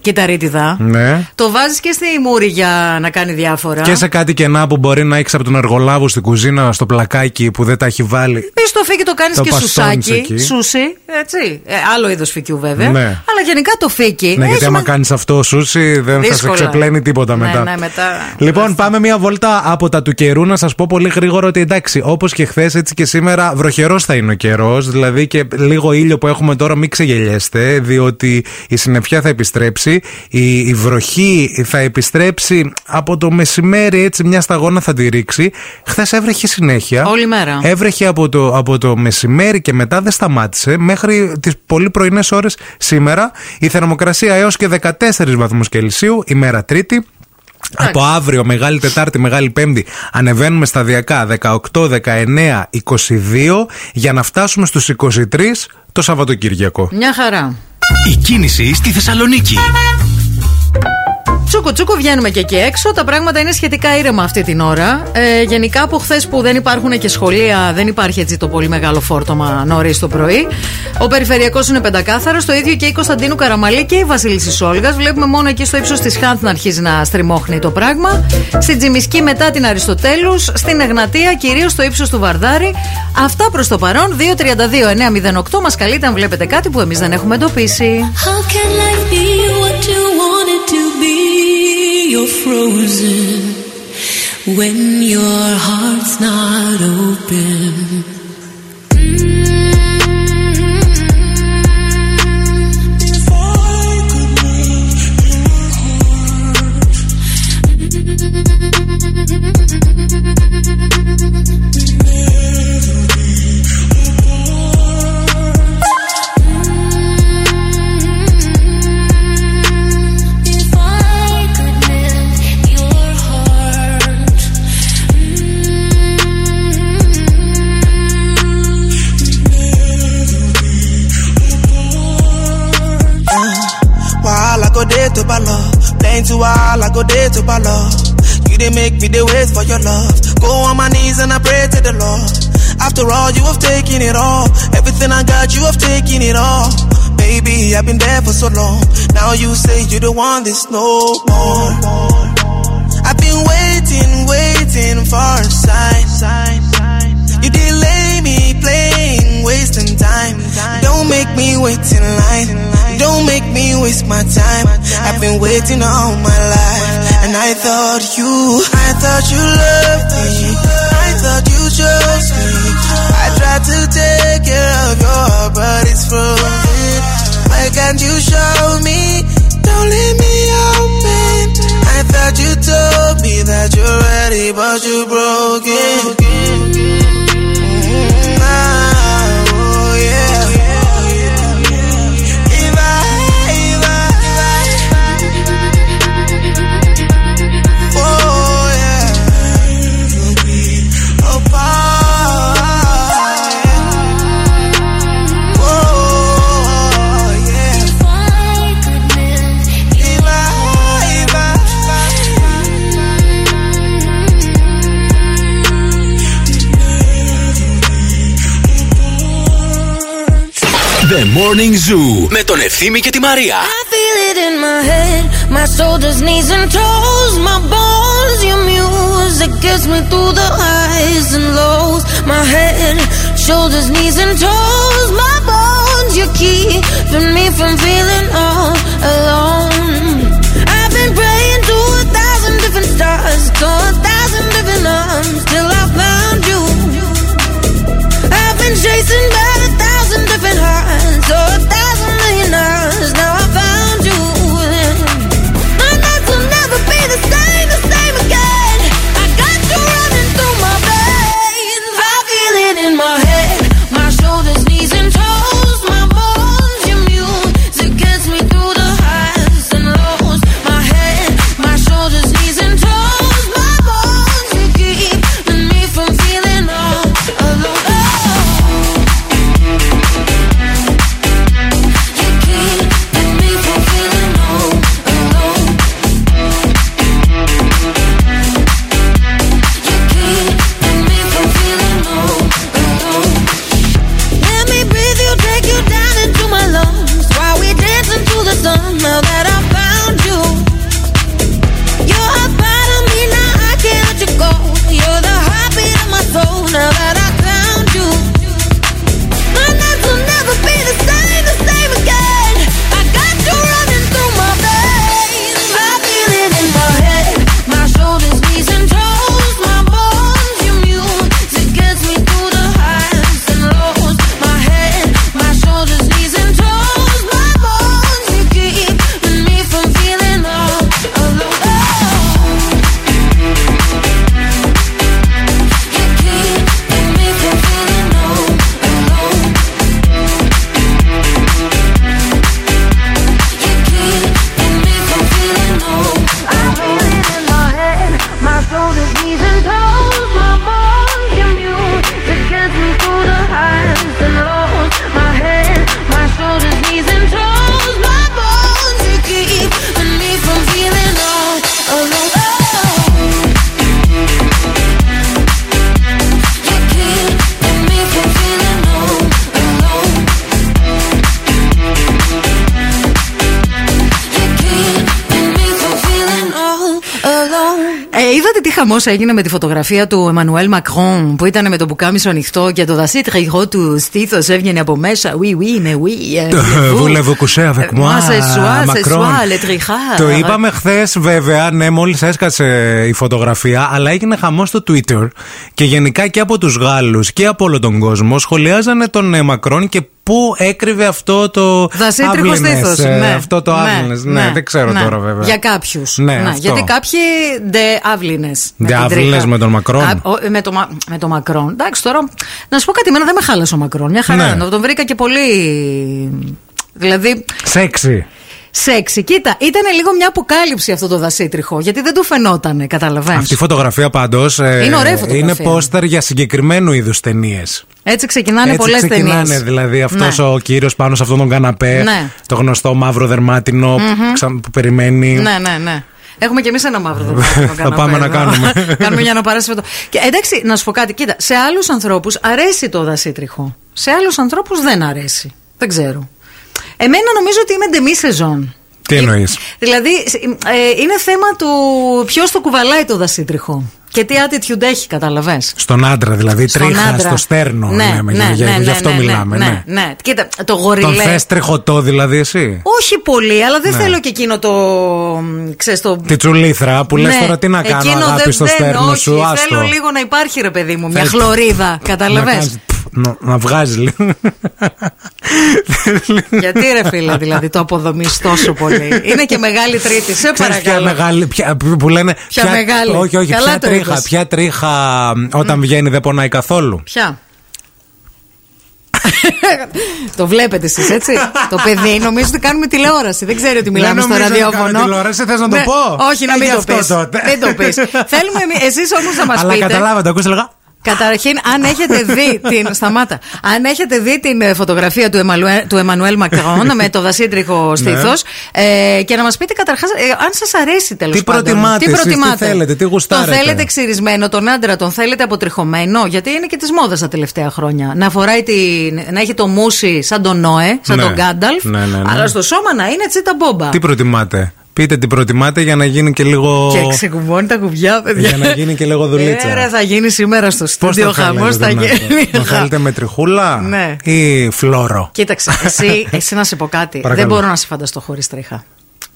[0.00, 0.76] κυταρίτιδα.
[0.80, 1.28] Ναι.
[1.34, 3.80] Το βάζεις και στη μούρη για να κάνει διάφορα.
[3.82, 7.50] Και σε κάτι κενά που μπορεί να έχεις από τον εργολάβο στην κουζίνα στο πλακάκι
[7.50, 8.40] που δεν τα έχει βάλει.
[8.40, 10.12] Πει το φύκι το κάνεις Το και παστώνεις σουσάκι.
[10.12, 10.38] εκεί.
[10.38, 10.78] Σούσι,
[11.20, 11.60] έτσι.
[11.64, 12.88] Ε, άλλο είδος φυκιού βέβαια.
[12.90, 13.00] Ναι.
[13.00, 14.26] Αλλά γενικά το φύκι.
[14.26, 16.54] Ναι, γιατί έχει άμα με- κάνεις αυτό σούσι, δεν θα σε Δύσκολα.
[16.54, 17.62] ξεπλένει τίποτα Ναι, μετά.
[17.62, 18.34] ναι, μετά.
[18.38, 22.02] Λοιπόν, πάμε μια βόλτα από τα του καιρού να σας πω πολύ γρήγορα ότι εντάξει,
[22.04, 24.90] όπως και χθες, έτσι και σήμερα, βροχερός θα είναι ο καιρός.
[24.90, 30.00] Δηλαδή και λίγο ήλιο που έχουμε τώρα, μην ξεγελιέστε, διότι η συννεφιά θα επιστρέψει.
[30.30, 35.50] Η, η βροχή θα επιστρέψει από το μεσημέρι, έτσι μια σταγόνα θα τη ρίξει.
[35.86, 37.06] Χθες έβρεχε συνέχεια.
[37.06, 37.60] Όλη μέρα.
[37.62, 42.56] Έβρεχε από το, από το μεσημέρι και μετά δεν σταμάτησε μέχρι τις πολύ πρωινές ώρες
[42.78, 43.30] σήμερα.
[43.58, 47.04] Η θερμοκρασία έως και 14 βαθμούς Κελσίου, ημέρα Τρίτη.
[47.76, 54.90] Από αύριο, Μεγάλη Τετάρτη, Μεγάλη Πέμπτη, ανεβαίνουμε σταδιακά 18, 19, 22 για να φτάσουμε στους
[54.96, 55.24] 23
[55.92, 56.88] το Σαββατοκύριακο.
[56.92, 57.54] Μια χαρά.
[58.10, 59.56] Η κίνηση στη Θεσσαλονίκη.
[61.50, 62.92] Τσούκου τσούκου βγαίνουμε και εκεί έξω.
[62.92, 65.02] Τα πράγματα είναι σχετικά ήρεμα αυτή την ώρα.
[65.12, 69.00] Ε, γενικά από χθες που δεν υπάρχουν και σχολεία, δεν υπάρχει έτσι το πολύ μεγάλο
[69.00, 70.46] φόρτωμα νωρίς το πρωί.
[70.98, 72.44] Ο περιφερειακός είναι πεντακάθαρος.
[72.44, 74.92] Το ίδιο και η Κωνσταντίνου Καραμαλή και η Βασίλισσα Όλγα.
[74.92, 78.26] Βλέπουμε μόνο εκεί στο ύψος της Χάνθ να αρχίζει να στριμώχνει το πράγμα.
[78.58, 80.50] Στην Τζιμισκή μετά την Αριστοτέλους.
[80.54, 82.74] Στην Εγνατία κυρίως στο ύψος του Βαρδάρη.
[83.24, 84.16] Αυτά προς το παρόν.
[84.18, 88.12] 232-908 μας καλείτε αν βλέπετε κάτι που εμείς δεν έχουμε εντοπίσει.
[88.24, 89.26] How can life be
[89.60, 91.39] what you want it to be?
[91.40, 93.54] You're frozen
[94.56, 98.04] when your heart's not open.
[98.92, 99.39] If
[135.10, 137.76] While I go there to balo, plenty while I go there to balo.
[138.50, 140.14] You didn't make me they wait for your love.
[140.40, 142.30] Go on my knees and I pray to the Lord.
[142.78, 144.46] After all, you have taken it all.
[144.70, 146.70] Everything I got, you have taken it all.
[147.18, 148.86] Baby, I've been there for so long.
[149.12, 150.78] Now you say you don't want this no
[151.26, 151.70] more.
[153.02, 156.62] I've been waiting, waiting for a sign.
[157.42, 160.38] You delay me playing, wasting time.
[160.86, 162.89] Don't make me wait in line.
[163.00, 164.66] Don't make me waste my time.
[165.08, 166.84] I've been waiting all my life.
[167.24, 170.52] And I thought you, I thought you loved me.
[171.08, 172.48] I thought you chose me.
[173.24, 177.00] I tried to take care of your heart, but it's frozen.
[177.48, 179.24] Why can't you show me?
[179.64, 180.34] Don't leave me
[180.76, 181.44] open.
[181.96, 186.20] I thought you told me that you're ready, but you broke it.
[186.20, 186.70] Mm,
[221.39, 223.55] Morning Zoo με τον Ευθύμη και τη Μαρία.
[223.55, 225.23] I feel it in my head,
[225.57, 228.39] my shoulders, knees and toes, my bones.
[228.49, 232.03] Your music gets me through the highs and lows.
[232.33, 232.95] My head,
[233.45, 236.11] shoulders, knees and toes, my bones.
[236.17, 238.73] You're keeping me from feeling all
[239.13, 240.15] alone.
[240.77, 244.45] I've been praying to a thousand different stars, to a thousand
[244.85, 246.61] arms till I found you.
[248.41, 249.88] I've been chasing by a thousand different
[250.60, 253.12] hearts, so a thousand million hours.
[253.14, 253.39] Now
[378.90, 382.84] χαμό έγινε με τη φωτογραφία του Εμμανουέλ Μακρόν που ήταν με το μπουκάμισο ανοιχτό και
[382.84, 385.34] το δασί τριγό του στήθος έβγαινε από μέσα.
[385.36, 386.16] Oui, oui, mais oui.
[386.38, 387.02] euh, voulez-vous.
[387.02, 389.22] Voulez-vous coucher avec moi, Moi, c'est soi, c'est Macron?
[389.22, 389.94] soi, le tριχά.
[390.16, 392.64] Το είπαμε χθες, βέβαια, ναι, μόλις έσκασε
[393.08, 395.28] η φωτογραφία, αλλά έγινε χαμός στο Twitter
[395.74, 399.88] και γενικά και από τους Γάλλους και από όλο τον κόσμο σχολιάζανε τον ε, Μακρόν
[399.88, 401.86] και πού έκρυβε αυτό το.
[401.92, 402.98] Δασίτρικο άβλινες, στήθος.
[402.98, 403.32] ε, Ναι.
[403.36, 404.24] Αυτό το Ναι, άβλινες.
[404.24, 405.00] Ναι, δεν ξέρω ναι.
[405.02, 405.44] τώρα βέβαια.
[405.44, 406.18] Για κάποιους.
[406.18, 406.58] Ναι, αυτό.
[406.60, 407.18] γιατί κάποιοι
[407.70, 408.50] ντε άβλινε.
[408.84, 410.22] Ντε άβλινες με τον Μακρόν.
[410.50, 411.68] με, το, Μα- με τον Μακρόν.
[411.70, 412.28] Εντάξει, τώρα
[412.68, 414.10] να σου πω κάτι, εμένα δεν με χάλασε ο Μακρόν.
[414.10, 414.46] Μια χαρά.
[414.46, 414.52] Ναι.
[414.54, 414.64] είναι.
[414.70, 415.40] Τον βρήκα και πολύ.
[416.92, 418.26] Δηλαδή, Σεξι.
[418.70, 419.22] σεξι.
[419.22, 421.80] Κοίτα, ήταν λίγο μια αποκάλυψη αυτό το δασίτριχο.
[421.80, 424.58] Γιατί δεν του φαινότανε, καταλαβαίνεις Αυτή η φωτογραφία πάντως.
[424.58, 425.36] Είναι ωραία φωτογραφία.
[425.36, 427.84] Είναι πόστερ για συγκεκριμένου είδους ταινίες.
[428.02, 429.18] Έτσι ξεκινάνε Έτσι πολλές ταινίες.
[429.42, 430.44] ξεκινάνε δηλαδή αυτός Ναι.
[430.44, 432.02] ο κύριος πάνω σε αυτόν τον καναπέ.
[432.04, 432.30] Ναι.
[432.46, 434.32] Το γνωστό μαύρο δερμάτινο που Μμμ.
[434.32, 435.32] ξα- που περιμένει.
[435.34, 436.04] Ναι, ναι, ναι.
[436.38, 437.62] Έχουμε κι εμείς ένα μαύρο δωμάτιο.
[437.62, 438.34] στον Θα πάμε καναπέ, να εδώ.
[438.50, 438.96] κάνουμε.
[439.04, 439.82] κάνουμε για να παράσει αυτό.
[440.08, 441.12] Και εντάξει, να σου πω κάτι.
[441.14, 443.76] Κοίτα, σε άλλους ανθρώπους αρέσει το δασίτριχο.
[443.92, 445.52] Σε άλλους ανθρώπους δεν αρέσει.
[445.78, 446.28] Δεν ξέρω.
[446.96, 448.74] Εμένα νομίζω ότι είμαι ντεμή σεζόν.
[449.08, 450.10] Τι εννοείς; Δηλαδή,
[450.66, 451.66] ε, είναι θέμα του
[452.26, 453.84] ποιος το κουβαλάει το δασίτριχο.
[454.12, 457.28] Και τι attitude έχει, καταλαβες; Στον άντρα, δηλαδή Στον τρίχα άντρα.
[457.28, 457.88] στο στέρνο.
[457.88, 459.56] Ναι, λέμε, ναι, για, ναι, γι' ναι, αυτό ναι, μιλάμε.
[459.56, 460.00] ναι, ναι.
[460.00, 460.14] ναι.
[460.22, 461.22] Κοίτα, το Τον γοριλέ.
[461.22, 463.98] θες τριχωτό, δηλαδή εσύ; Όχι πολύ, αλλά δεν Ναι.
[464.02, 464.70] θέλω και εκείνο το.
[465.76, 466.16] Ξέρεις, το...
[466.16, 469.06] Τη τσουλήθρα που λες Ναι, τώρα τι να κάνω, εκείνο αγάπη δεν- στο δεν, στέρνο
[469.10, 469.42] όχι, σου.
[469.44, 469.68] Άστο.
[469.68, 471.88] Θέλω λίγο να υπάρχει, ρε παιδί μου, μια Θέλεις- χλωρίδα.
[471.90, 472.78] Να, Καταλαβες; κάνεις-
[473.10, 474.34] να, να βγάζει λίγο.
[476.50, 480.66] Γιατί ρε φίλε, δηλαδή το αποδομείς τόσο πολύ; Είναι και μεγάλη τρίτη, σε Ξέρεις ποια
[480.68, 481.04] παρακαλώ.
[481.04, 482.36] μεγάλη, ποια, που λένε.
[482.48, 483.16] Ποια μεγάλη.
[483.16, 484.22] Όχι, όχι, Καλά ποια το τρίχα, είπες.
[484.22, 487.38] ποια τρίχα όταν βγαίνει δεν πονάει καθόλου; Ποια;
[490.36, 491.32] το βλέπετε εσείς, έτσι;
[491.70, 493.44] το παιδί νομίζω ότι κάνουμε τηλεόραση.
[493.44, 494.84] Δεν ξέρει ότι μιλάμε Δεν στο νομίζω ότι ραδιόφωνο.
[494.92, 497.06] κάνουμε τηλεόραση, θες να το Ναι, πω; Όχι, να Ε, μην γι' το αυτό πεις.
[497.06, 497.42] τότε.
[497.44, 497.94] Δεν το πεις.
[498.34, 499.86] Θέλουμε εσείς όμως να μας Αλλά πείτε.
[499.86, 500.70] καταλάβατε, ακούς λέγα.
[501.02, 502.94] Καταρχήν, αν έχετε δει την.
[503.00, 503.38] Σταμάτα.
[503.62, 508.42] Αν έχετε δει την ε, φωτογραφία του, Εμαλουέ, του Εμμανουέλ Μακρόν με το δασίτριχο στήθος.
[508.72, 510.10] ε, και να μας πείτε καταρχάς,
[510.44, 511.62] αν σας αρέσει τέλος Τι πάντων.
[511.62, 516.50] προτιμάτε εσείς, τι θέλετε, τι γουστάρετε; Τον θέλετε ξυρισμένο, τον άντρα, τον θέλετε αποτριχωμένο; Γιατί
[516.50, 518.12] είναι και της μόδας τα τελευταία χρόνια.
[518.16, 521.22] Να φοράει την, να έχει το μουσι σαν τον Νόε, σαν Ναι.
[521.22, 521.84] τον Γκάνταλφ.
[521.84, 522.22] Ναι, ναι, ναι.
[522.26, 523.88] Αλλά στο σώμα να είναι τσίτα μπόμπα.
[523.88, 526.90] Τι προτιμάτε; Πείτε τι προτιμάτε για να γίνει και λίγο.
[526.92, 528.48] Και ξεκουμπώνει τα κουμπιά, παιδιά.
[528.48, 529.68] Για να γίνει και λίγο δουλίτσα.
[529.70, 531.76] Ε, ρε, θα γίνει σήμερα στο Πώς στούντιο το χαμός.
[531.76, 532.40] θέλετε, Θα τον γίνει.
[532.40, 534.16] άντρα; Τον θέλετε με τριχούλα Ναι.
[534.24, 537.18] ή φλόρο; Κοίταξε, εσύ, εσύ να σε πω κάτι.
[537.20, 537.48] Παρακαλώ.
[537.48, 538.84] Δεν μπορώ να σε φανταστώ χωρίς τρίχα.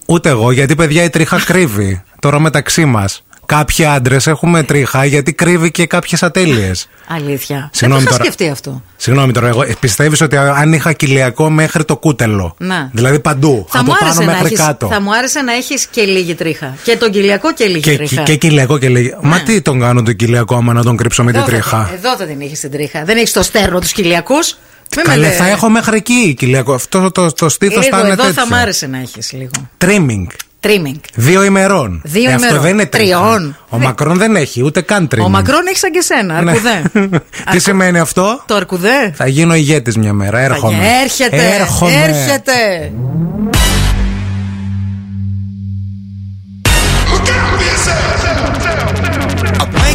[0.07, 2.03] Ούτε εγώ, γιατί παιδιά η τρίχα κρύβει.
[2.21, 3.25] Τώρα μεταξύ μας.
[3.46, 6.88] Κάποιοι άντρες έχουμε τρίχα γιατί κρύβει και κάποιες ατέλειες.
[7.09, 7.70] Αλήθεια.
[7.72, 8.33] Συγγνώμη Δεν το είχα τώρα.
[8.33, 8.83] σκεφτεί αυτό.
[8.96, 12.54] Συγγνώμη τώρα, εγώ πιστεύεις ότι αν είχα κοιλιακό μέχρι το κούτελο.
[12.59, 12.90] Να.
[12.92, 13.66] Δηλαδή παντού.
[13.68, 14.87] Θα από μου, πάνω άρεσε να μέχρι έχεις, κάτω.
[14.87, 16.74] θα μου άρεσε να έχεις και λίγη τρίχα.
[16.83, 18.14] Και τον κοιλιακό και λίγη Και, τρίχα.
[18.14, 19.14] και, και κοιλιακό και λέγει.
[19.22, 21.90] Μα τι τον κάνω τον κοιλιακό άμα να τον κρύψω με την Εδώ θα- τρίχα;
[21.94, 23.04] Εδώ θα την έχεις την τρίχα.
[23.04, 24.57] Δεν έχεις το στέρνο τους κοιλιακούς;
[25.02, 26.74] Καλέ, θα έχω μέχρι εκεί κοιλιακό.
[26.74, 28.42] Αυτό το, το, το στήθος θα Λίγο είναι εδώ τέτοιο.
[28.42, 29.50] θα μ' άρεσε να έχεις λίγο.
[29.85, 30.26] Trimming.
[30.64, 31.00] Trimming.
[31.14, 32.00] Δύο ημερών.
[32.05, 32.62] Δύο Ε, Αυτό ημερών.
[32.64, 33.18] δεν είναι τρίχα.
[33.18, 33.57] Τριών.
[33.68, 35.24] Ο Δε- Μακρόν δεν έχει ούτε καν trimming.
[35.24, 36.50] Ο Μακρόν έχει σαν και σένα, Ναι.
[36.50, 36.83] αρκουδέ.
[37.50, 39.12] Τι σημαίνει αυτό; Το αρκουδέ.
[39.14, 40.38] Θα γίνω ηγέτης μια μέρα.
[40.38, 40.77] Έρχομαι.
[41.03, 41.55] Έρχεται.
[41.61, 41.92] Έρχομαι.
[41.92, 42.92] Έρχεται.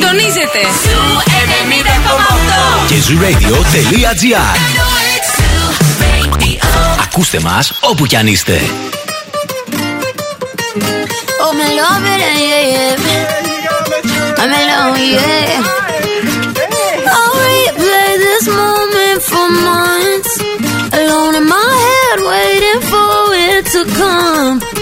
[0.00, 0.60] πόλη συντονίζεται.
[0.84, 1.18] Zoo
[2.84, 2.88] 90,8.
[2.88, 4.56] Και zooradio.gr
[7.02, 8.60] Ακούστε μας όπου κι αν είστε.
[11.44, 14.40] Oh, me love it, yeah, yeah.
[14.42, 15.62] I'm alone, yeah.
[17.14, 20.32] I'll replay this moment for months.
[21.00, 23.14] Alone in my head, waiting for
[23.48, 24.81] it to come.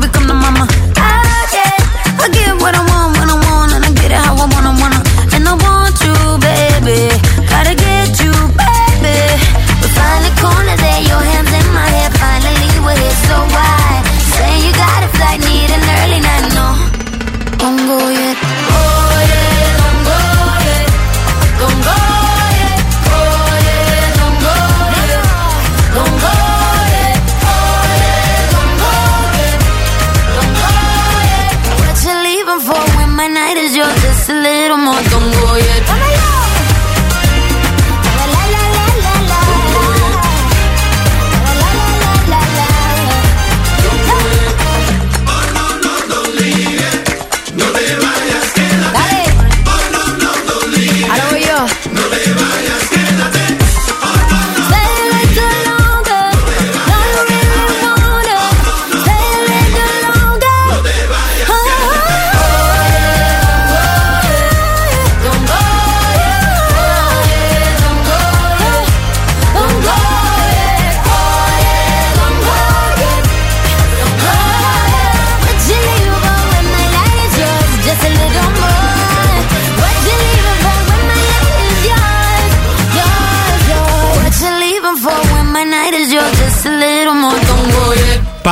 [0.00, 0.87] Baby, come to mama.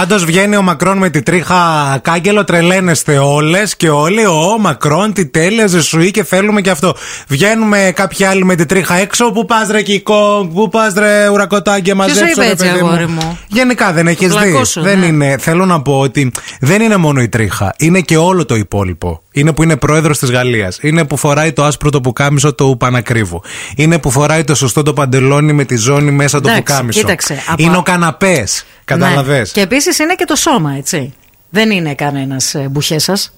[0.08, 1.54] Πάντως βγαίνει ο Μακρόν με τη τρίχα
[2.02, 4.26] κάγκελο, τρελαίνεστε όλες και όλοι.
[4.26, 6.94] Ο Μακρόν, τι τέλεια ζεσουή και θέλουμε και αυτό.
[7.28, 9.32] Βγαίνουμε κάποιοι άλλοι με τη τρίχα έξω.
[9.32, 12.30] Πού πας ρε Κικό, πού πας ρε ουρακοτάγκια μαζέψω.
[12.30, 14.50] είπε ρε, έτσι, παιδί αγόρι μου; Γενικά δεν έχεις δει.
[14.50, 15.06] Πλακώσου, Δεν ναι.
[15.06, 15.36] είναι.
[15.38, 17.74] Θέλω να πω ότι δεν είναι μόνο η τρίχα.
[17.78, 19.22] Είναι και όλο το υπόλοιπο.
[19.36, 20.78] Είναι που είναι πρόεδρος της Γαλλίας.
[20.82, 23.42] Είναι που φοράει το άσπρο το πουκάμισο το πανακρίβου.
[23.76, 27.00] Είναι που φοράει το σωστό το παντελόνι με τη ζώνη μέσα το Εντάξει, πουκάμισο.
[27.00, 28.64] κοίταξε, από- Είναι ο καναπές.
[28.84, 29.52] Κατάλαβες; Ναι.
[29.52, 31.14] Και επίσης είναι και το σώμα, έτσι.
[31.50, 33.32] Δεν είναι κανένας μπουχές σας.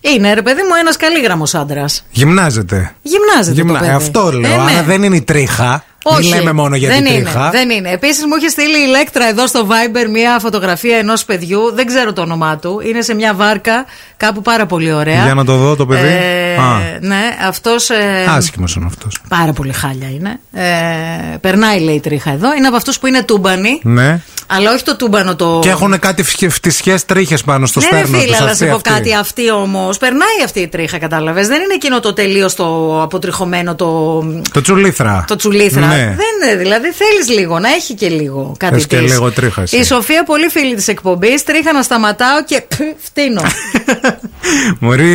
[0.00, 2.04] Είναι, ρε παιδί μου, ένας καλήγραμμο άντρας.
[2.10, 2.94] Γυμνάζεται.
[3.02, 3.54] Γυμνάζεται.
[3.54, 3.94] Γυμνα- το παιδί.
[3.96, 4.52] Αυτό λέω.
[4.52, 4.62] Ε, ναι.
[4.72, 5.84] Άρα δεν είναι η τρίχα.
[6.02, 7.50] Όχι, Δεν λέμε μόνο για δεν την είναι, τρίχα.
[7.50, 7.90] Δεν είναι.
[7.90, 11.72] Επίσης μου είχε στείλει η Ηλέκτρα εδώ στο Viber μια φωτογραφία ενός παιδιού.
[11.74, 12.80] Δεν ξέρω το όνομά του.
[12.86, 13.84] Είναι σε μια βάρκα
[14.16, 15.24] κάπου πάρα πολύ ωραία.
[15.24, 16.08] Για να το δω το παιδί.
[16.08, 16.98] Ε, Α.
[17.00, 17.90] ναι, αυτός.
[17.90, 19.18] Ε, Άσχημος είναι αυτός.
[19.28, 20.40] Πάρα πολύ χάλια είναι.
[20.52, 22.54] Ε, περνάει, λέει η τρίχα εδώ.
[22.54, 23.80] Είναι από αυτούς που είναι τούμπανοι.
[23.82, 24.20] Ναι.
[24.46, 25.58] Αλλά όχι το τούμπανο το.
[25.62, 28.70] Και έχουν κάτι φτισιέ τρίχες πάνω στο ναι, στέρνο ρε φίλε, τους, αλλά αυτοί, σε
[28.70, 28.90] πω αυτοί.
[28.90, 29.14] κάτι.
[29.14, 31.46] Αυτή όμως περνάει αυτή η τρίχα, κατάλαβες.
[31.46, 34.18] Δεν είναι εκείνο το τελείως το αποτριχωμένο το.
[34.52, 35.24] Το τσουλήθρα.
[35.26, 35.91] Το τσουλήθρα.
[35.96, 36.04] Ναι.
[36.16, 39.12] Δεν είναι, δηλαδή θέλεις λίγο, να έχει και λίγο κάτι Θες και της.
[39.12, 39.76] λίγο τρίχα εσύ.
[39.76, 42.72] Η Σοφία, πολύ φίλη της εκπομπής, τρίχα να σταματάω και π,
[43.02, 43.42] φτύνω.
[44.80, 45.10] Μωρή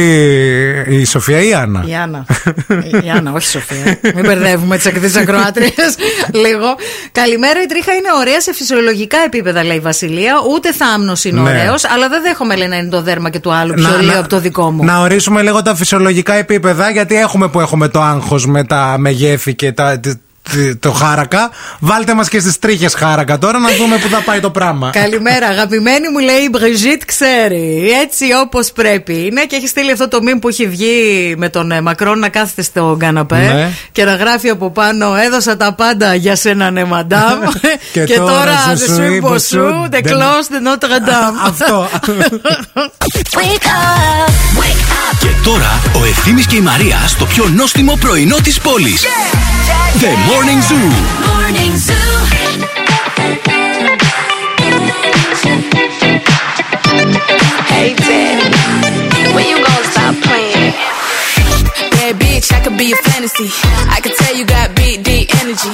[0.88, 2.26] η Σοφία ή η Άννα; η Άννα.
[3.06, 4.00] η Άννα, όχι η Σοφία.
[4.16, 5.70] Μην μπερδεύουμε τις ακριτέ ακροάτριε
[6.46, 6.76] λίγο.
[7.12, 10.34] Καλημέρα, η τρίχα είναι ωραία σε φυσιολογικά επίπεδα, λέει η Βασιλεία.
[10.54, 11.50] Ούτε θάμνος είναι Ναι.
[11.50, 14.12] ωραίος, αλλά δεν δέχομαι, λέει, να είναι το δέρμα και του άλλου πιο Να- λίγο
[14.14, 14.84] να- από το δικό μου.
[14.84, 19.56] Να ορίσουμε λίγο τα φυσιολογικά επίπεδα, γιατί έχουμε που έχουμε το άγχος με τα μεγέθη
[19.56, 20.18] και τα, τ- τ-
[20.80, 21.50] το χάρακα.
[21.80, 24.90] Βάλτε μας και στις τρίχες χάρακα τώρα να δούμε που θα πάει το πράγμα.
[24.90, 27.90] Καλημέρα, αγαπημένη μου λέει η Μπριζίτ ξέρει.
[28.04, 31.72] Έτσι όπως πρέπει είναι και έχει στείλει αυτό το μήνυμα που έχει βγει με τον
[31.72, 33.70] ε, Μακρόν να κάθεται στο καναπέ Ναι.
[33.92, 37.40] και να γράφει από πάνω Έδωσα τα πάντα για σένα, ναι, μαντάμ.
[37.94, 40.48] Και και τώρα τώρα σε δεν σου σου είπω είπω σου, σου, the δεν- close
[40.54, 41.46] the Notre Dame.
[41.46, 41.88] Αυτό.
[43.38, 44.60] Wake up.
[44.60, 44.87] Wake up.
[45.20, 49.04] Και τώρα ο Ευθύμης και η Μαρία στο πιο νόστιμο πρωινό της πόλης.
[50.00, 50.92] The Morning Zoo.
[51.28, 52.28] Morning Zoo.
[57.74, 58.48] Hey, Daddy,
[59.36, 60.74] when you gonna stop playing?
[61.96, 63.50] Bad bitch, I could be a fantasy.
[63.96, 65.74] I could tell you got big, deep energy.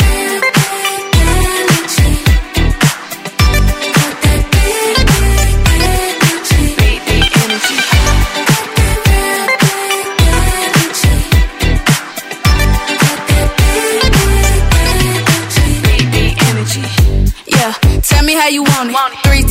[18.31, 18.95] Me how you want it.
[19.25, 19.30] Three,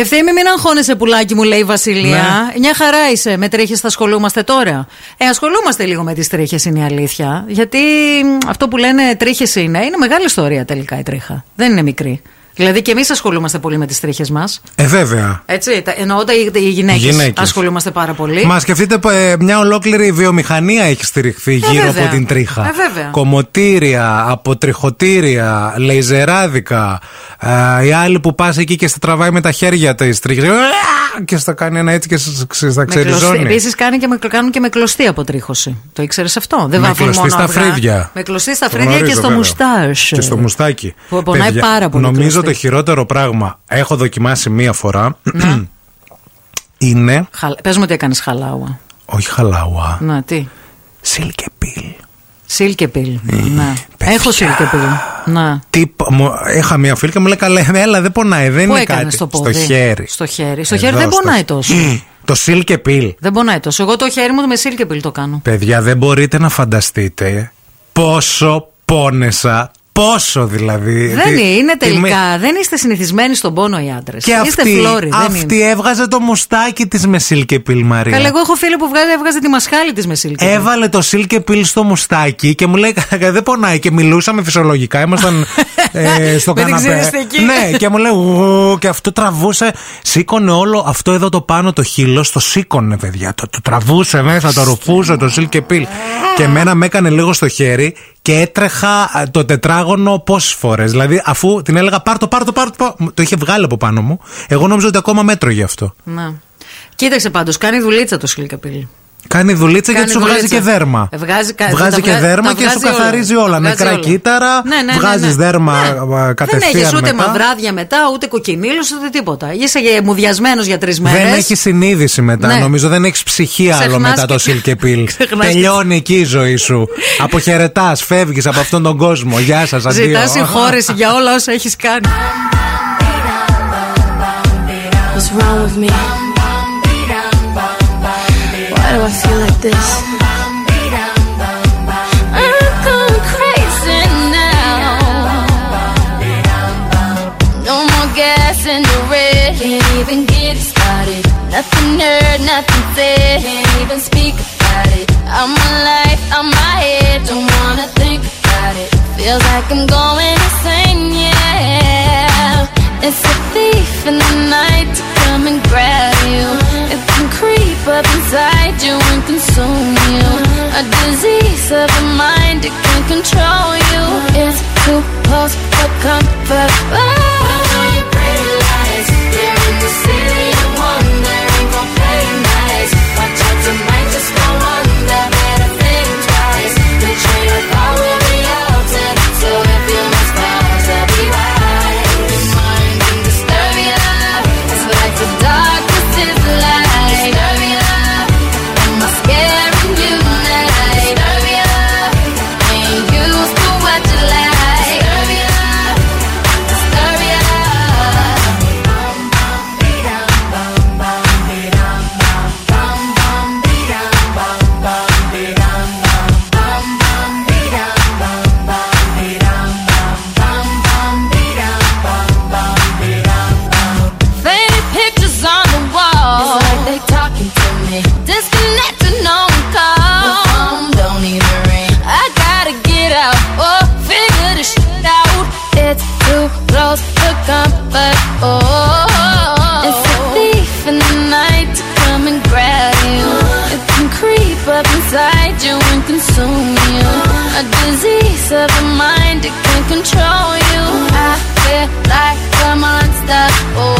[0.00, 2.50] Ευθύμη, μην αγχώνεσαι, πουλάκι μου, λέει η Βασιλεία.
[2.52, 2.58] Ναι.
[2.58, 3.36] Μια χαρά είσαι.
[3.36, 4.86] Με τρίχε θα ασχολούμαστε τώρα;
[5.16, 7.44] Ε, ασχολούμαστε λίγο με τις τρίχε, είναι η αλήθεια.
[7.48, 7.78] Γιατί
[8.24, 11.44] μ, αυτό που λένε τρίχε είναι, είναι μεγάλη ιστορία τελικά η τρίχα.
[11.54, 12.22] Δεν είναι μικρή.
[12.58, 14.60] Δηλαδή και εμείς ασχολούμαστε πολύ με τις τρίχες μας.
[14.74, 15.42] Ε, βέβαια.
[15.46, 17.02] Έτσι, τα- εννοώ τα- οι, οι γυναίκες.
[17.02, 17.32] Γυναίκες.
[17.42, 18.46] Ασχολούμαστε πάρα πολύ.
[18.46, 22.04] Μα σκεφτείτε ε, μια ολόκληρη βιομηχανία έχει στηριχθεί γύρω βέβαια.
[22.04, 22.62] από την τρίχα.
[22.66, 23.08] Ε, βέβαια.
[23.10, 27.00] Κομμωτήρια, αποτριχωτήρια, λέιζεράδικα.
[27.80, 30.42] Ε, οι άλλοι που πας εκεί και στα τραβάει με τα χέρια της τρίχε.
[31.24, 33.38] Και στα κάνει ένα έτσι και στα- στα ξεριζώνει.
[33.42, 35.76] Επίσης κάνουν και με, κάνουν και με κλωστή αποτρίχωση.
[35.92, 37.60] Το ήξερες αυτό; Δεν Με βάφουν κλωστή μόνο στα αυγά.
[37.72, 38.10] φρύδια.
[38.14, 39.36] Με κλωστή στα Το φρύδια και γνωρίζω, στο βέβαια.
[39.36, 40.08] μουστάζ.
[40.08, 40.94] Και στο μουστάκι.
[41.08, 42.47] Που πονάει Παιδιά, πάρα πολύ Νομίζω κλωστή.
[42.48, 45.16] Το χειρότερο πράγμα έχω δοκιμάσει μία φορά.
[46.78, 47.26] είναι.
[47.62, 48.78] Πες μου ότι έκανες χαλάουα.
[49.06, 49.98] Όχι χαλάουα.
[50.00, 50.46] Να, τι;
[51.00, 51.82] Σίλκεπιλ.
[52.46, 53.18] Σίλκεπιλ.
[53.54, 53.74] Να.
[53.98, 54.78] Έχω σίλκεπιλ.
[55.24, 55.60] Να.
[55.70, 58.72] Τι, π- μου- είχα μία φίλη και μου λέει καλά, έλα δεν πονάει, δεν Πού
[58.72, 59.14] είναι έκανες κάτι.
[59.14, 60.06] στο πόδι; χέρι.
[60.08, 60.64] Στο χέρι.
[60.64, 61.74] Στο Εδώ, χέρι δεν στο- πονάει τόσο.
[62.24, 63.14] Το σίλκεπιλ.
[63.18, 63.82] δεν πονάει τόσο.
[63.82, 65.40] Εγώ το χέρι μου με σίλκεπιλ το κάνω.
[65.44, 67.52] Παιδιά, δεν μπορείτε να φανταστείτε
[67.92, 69.70] πόσο πόνεσα.
[70.02, 71.06] Πόσο δηλαδή.
[71.06, 72.38] Δεν Τι- είναι, είναι τι με- τελικά.
[72.38, 74.24] Δεν είστε συνηθισμένοι στον πόνο οι άντρες.
[74.24, 75.08] Και Είστε αυτή, φλόροι.
[75.08, 75.38] δεν είναι.
[75.38, 78.12] αυτή έβγαζε το μουστάκι της με σίλκεπιλ, Μαρία.
[78.16, 80.54] Καλά, εγώ έχω φίλη που βγάζει, έβγαζε τη μασχάλη της με σίλκεπιλ.
[80.54, 85.00] Έβαλε το σίλκε πιλ στο μουστάκι και μου λέει «Κα- δεν πονάει και μιλούσαμε φυσιολογικά.
[85.00, 85.46] Ήμασταν
[85.92, 86.88] ε, στο Με την καναπέ.
[87.00, 87.44] ξυριστική.
[87.44, 89.72] Ναι, και μου λέει «Ου», και αυτό τραβούσε.
[90.02, 93.32] Σήκωνε όλο αυτό εδώ το πάνω το χείλο, το σήκωνε, παιδιά.
[93.34, 95.86] Το, το τραβούσε μέσα, το ρουφούσε το σίλκε πιλ.
[96.36, 97.94] Και εμένα με έκανε λίγο στο χέρι
[98.28, 100.90] και έτρεχα α, το τετράγωνο πόσες φορές.
[100.90, 103.10] Δηλαδή, αφού την έλεγα πάρ το, πάρ το, πάρ το, πάρ το.
[103.14, 104.20] Το είχε βγάλει από πάνω μου.
[104.48, 105.94] Εγώ νόμιζα ότι ακόμα μέτρο γι' αυτό.
[106.04, 106.34] Να.
[106.94, 108.86] Κοίταξε πάντως, κάνει δουλίτσα το σίλκεπιλ.
[109.28, 110.56] Κάνει δουλίτσα Κάνει γιατί σου βγάζει δουλίτσα.
[110.56, 111.08] και δέρμα.
[111.12, 113.42] Ε, Βγάζει, κα- Βγάζει τα και βγα- δέρμα τα και σου βγάζει καθαρίζει όλα.
[113.44, 113.54] όλα.
[113.54, 114.02] Τα βγάζει Νεκρά όλα.
[114.04, 115.44] κύτταρα, Ναι, ναι, ναι, βγάζεις ναι.
[115.44, 115.88] δέρμα Ναι.
[115.88, 117.26] α, Δεν κατευθείαν έχεις ούτε μετά.
[117.28, 119.52] μαυράδια μετά, ούτε κοκκινίλους, ούτε τίποτα.
[119.54, 121.22] Είσαι μουδιασμένος για τρεις μέρες.
[121.22, 122.46] Δεν έχει συνείδηση μετά.
[122.46, 122.54] Ναι.
[122.58, 125.06] Νομίζω δεν έχεις ψυχή άλλο Ξεχνάς μετά το και- σιλ και πιλ.
[125.06, 126.88] Ξεχνάς και- Τελειώνει εκεί η ζωή σου.
[127.18, 129.38] Αποχαιρετάς, φεύγεις από αυτόν τον κόσμο.
[129.38, 130.04] Γεια σας, αντίο.
[130.04, 132.08] Ζητά συγχώρεση για όλα όσα έχεις κάνει.
[135.14, 136.27] What's wrong with me?
[139.60, 140.08] This?
[148.68, 149.56] In the red.
[149.56, 151.24] Can't even get it started.
[151.50, 153.40] Nothing heard, nothing said.
[153.40, 155.08] Can't even speak about it.
[155.24, 157.24] I'm my life, I'm my head.
[157.26, 158.90] Don't wanna think about it.
[159.16, 162.66] Feels like I'm going insane, yeah.
[163.00, 166.46] It's a thief in the night come and grab you.
[166.94, 170.28] It can creep up inside you and consume you.
[170.80, 174.02] A disease of the mind, it can control you.
[174.42, 176.72] It's too close for comfort.
[176.96, 177.38] Oh.
[178.68, 179.08] lies.
[179.34, 181.40] They're in the city of wonder.
[181.56, 182.22] Ain't play
[182.56, 182.92] nice.
[183.18, 183.97] Watch out, you
[248.52, 250.84] of your mind, it can control you.
[251.12, 253.78] I feel like a monster.
[253.78, 253.97] on.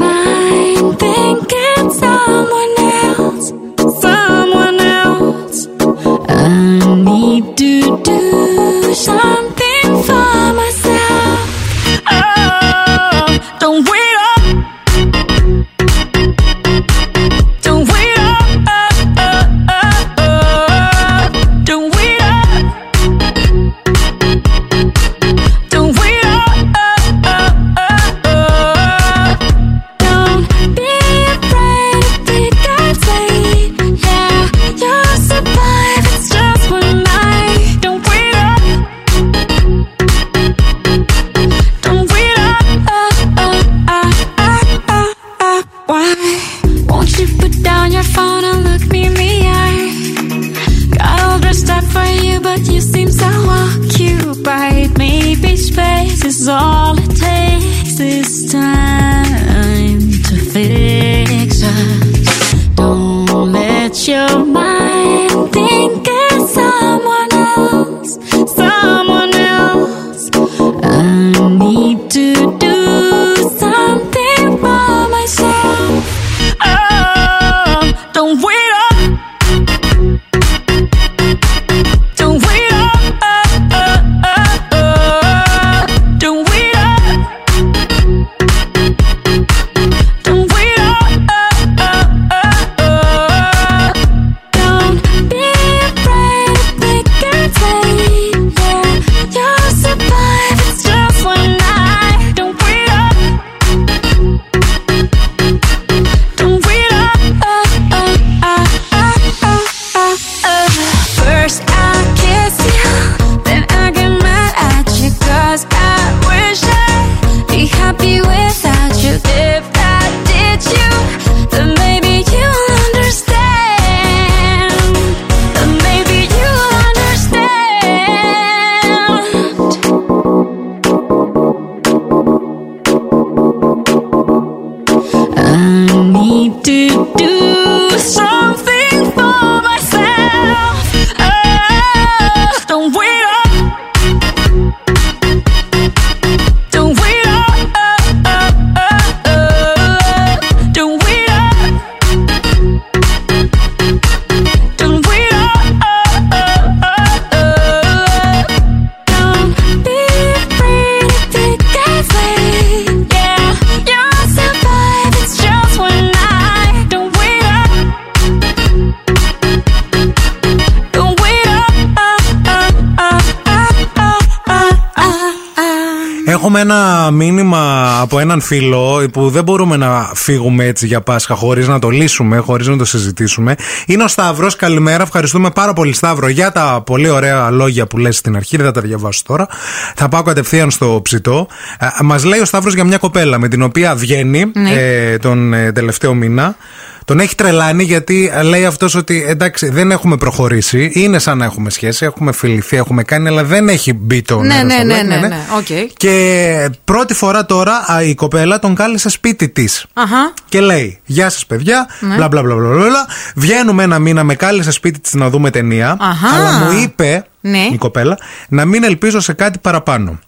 [178.45, 182.77] φίλο που δεν μπορούμε να φύγουμε έτσι για Πάσχα χωρίς να το λύσουμε, χωρίς να
[182.77, 183.55] το συζητήσουμε.
[183.87, 184.57] Είναι ο Σταύρος.
[184.57, 185.03] Καλημέρα.
[185.03, 188.57] Ευχαριστούμε πάρα πολύ, Σταύρο, για τα πολύ ωραία λόγια που λες στην αρχή.
[188.57, 189.49] Δεν θα τα διαβάσω τώρα.
[189.95, 191.47] Θα πάω κατευθείαν στο ψητό.
[191.79, 194.71] Ε, μας λέει ο Σταύρος για μια κοπέλα με την οποία βγαίνει ναι.
[194.71, 196.57] ε, τον ε, τελευταίο μήνα.
[197.05, 200.91] Τον έχει τρελάνει γιατί ε, λέει αυτός ότι εντάξει δεν έχουμε προχωρήσει.
[200.95, 204.55] Είναι σαν να έχουμε σχέση, έχουμε φιληθεί, έχουμε κάνει, αλλά δεν έχει μπει το Ναι,
[204.55, 205.37] νερό ναι, στο ναι, λάδι, ναι, ναι.
[205.57, 205.91] Οκ.
[205.97, 209.87] Και πρώτη φορά τώρα α, η κοπέλα τον κάλεσε σπίτι της.
[209.93, 210.33] Αχα.
[210.49, 211.87] Και λέει: Γεια σας, παιδιά.
[212.01, 212.15] Ναι.
[212.15, 213.07] Μπλα, μπλα, μπλα, μπλα, μπλα, μπλα.
[213.35, 215.97] Βγαίνουμε ένα μήνα, με κάλεσε σπίτι της να δούμε ταινία.
[216.01, 216.37] Αχα.
[216.37, 217.69] Αλλά μου είπε Ναι.
[217.73, 220.19] η κοπέλα να μην ελπίζω σε κάτι παραπάνω.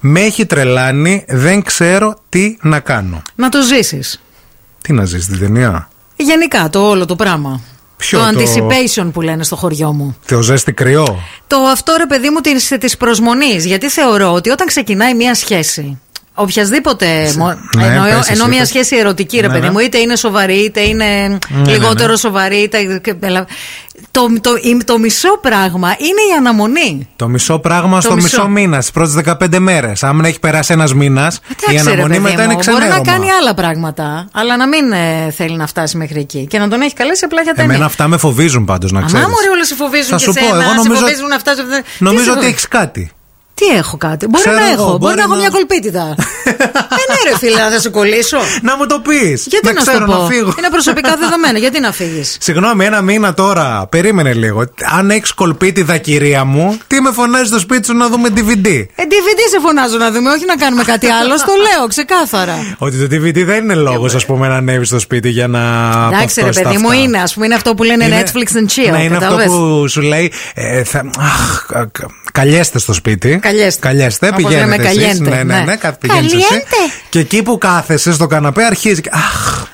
[0.00, 3.22] Με έχει τρελάνει, δεν ξέρω τι να κάνω.
[3.34, 4.22] Να το ζήσεις.
[4.82, 5.88] Τι να ζήσει την ταινία;
[6.20, 7.60] Γενικά το όλο το πράγμα.
[7.96, 10.16] Ποιο το το- anticipation που λένε στο χωριό μου.
[10.22, 15.14] Θεοζέστη κρυό; Το αυτό ρε παιδί μου της, της προσμονής Γιατί θεωρώ ότι όταν ξεκινάει
[15.14, 16.00] μια σχέση
[16.38, 17.34] Οποιασδήποτε.
[17.38, 18.68] μο- ναι, εννοώ, πες εσύ, ενώ μια πες.
[18.68, 19.72] σχέση ερωτική, ρε Ναι, παιδί ναι.
[19.72, 22.16] μου, είτε είναι σοβαρή, είτε είναι ναι, λιγότερο ναι.
[22.16, 22.56] σοβαρή.
[22.56, 23.00] Είτε...
[24.10, 27.08] Το, το, η- το μισό πράγμα είναι η αναμονή.
[27.16, 28.24] Το μισό πράγμα στο μισό.
[28.26, 29.14] μισό, μήνας, στι πρώτες
[29.52, 30.02] 15 μέρες.
[30.02, 32.96] Αν έχει περάσει ένας μήνας, η Εντάξει, ρε αναμονή παιδί μετά μου, είναι Μπορεί ξενέρωμα.
[32.96, 36.46] να κάνει άλλα πράγματα, αλλά να μην ε, θέλει να φτάσει μέχρι εκεί.
[36.50, 37.70] Και να τον έχει καλέσει απλά για ταινία.
[37.70, 39.24] Εμένα αυτά με φοβίζουν πάντως, να ξέρεις.
[39.24, 41.54] Αμά μωρέ, όλα σε φοβίζουν Θα και σου πω, σένα, εγώ σε νομίζω- φοβίζουν αυτά.
[41.54, 43.10] σε- Τι Νομίζω σε ότι φοβίζουν; έχεις κάτι.
[43.58, 44.84] Τι έχω κάτι; Μπορεί Ξέρω να εγώ, έχω.
[44.90, 46.06] Μπορεί, μπορεί να έχω να- μια κολπίτιδα.
[47.00, 48.38] ε, ναι, ρε φίλε, να θα σε κολλήσω.
[48.62, 49.46] Να μου το πεις.
[49.46, 50.54] Γιατί να να, ξέρω σου το να πω; φύγω.
[50.58, 51.58] Είναι προσωπικά δεδομένα.
[51.58, 53.86] Γιατί να φύγεις; Συγγνώμη, ένα μήνα τώρα.
[53.90, 54.64] Περίμενε λίγο.
[54.98, 58.66] Αν έχεις κολπίτιδα, κυρία μου, τι με φωνάζει στο σπίτι σου να δούμε DVD.
[58.94, 61.36] Ε, DVD σε φωνάζω να δούμε, όχι να κάνουμε κάτι άλλο.
[61.38, 62.54] Στο λέω ξεκάθαρα.
[62.78, 65.58] Ότι το DVD δεν είναι λόγος, ας πούμε, να ανέβεις στο σπίτι για να.
[65.60, 67.00] Εντάξει, ρε παυτώσεις τα παιδί μου, αυτά.
[67.02, 67.18] είναι.
[67.18, 68.90] Α πούμε, είναι αυτό που λένε Είναι- Netflix and chill.
[68.90, 70.32] Ναι, είναι αυτό κατάλαβες; που σου λέει.
[70.54, 73.40] Ε, θα, αχ, κα- κα- καλιέστε στο σπίτι.
[73.50, 73.86] Καλιέστε.
[73.88, 74.70] Καλιέστε, Όπως πηγαίνετε.
[74.70, 74.98] λέμε, εσείς.
[74.98, 75.64] καλιέντε, Ναι, ναι, ναι.
[75.64, 76.42] ναι, κα- πηγαίνεις εσύ.
[76.42, 76.66] Καλιέντε.
[77.08, 79.00] Και εκεί που κάθεσαι στο καναπέ αρχίζει.
[79.00, 79.64] και, Αχ.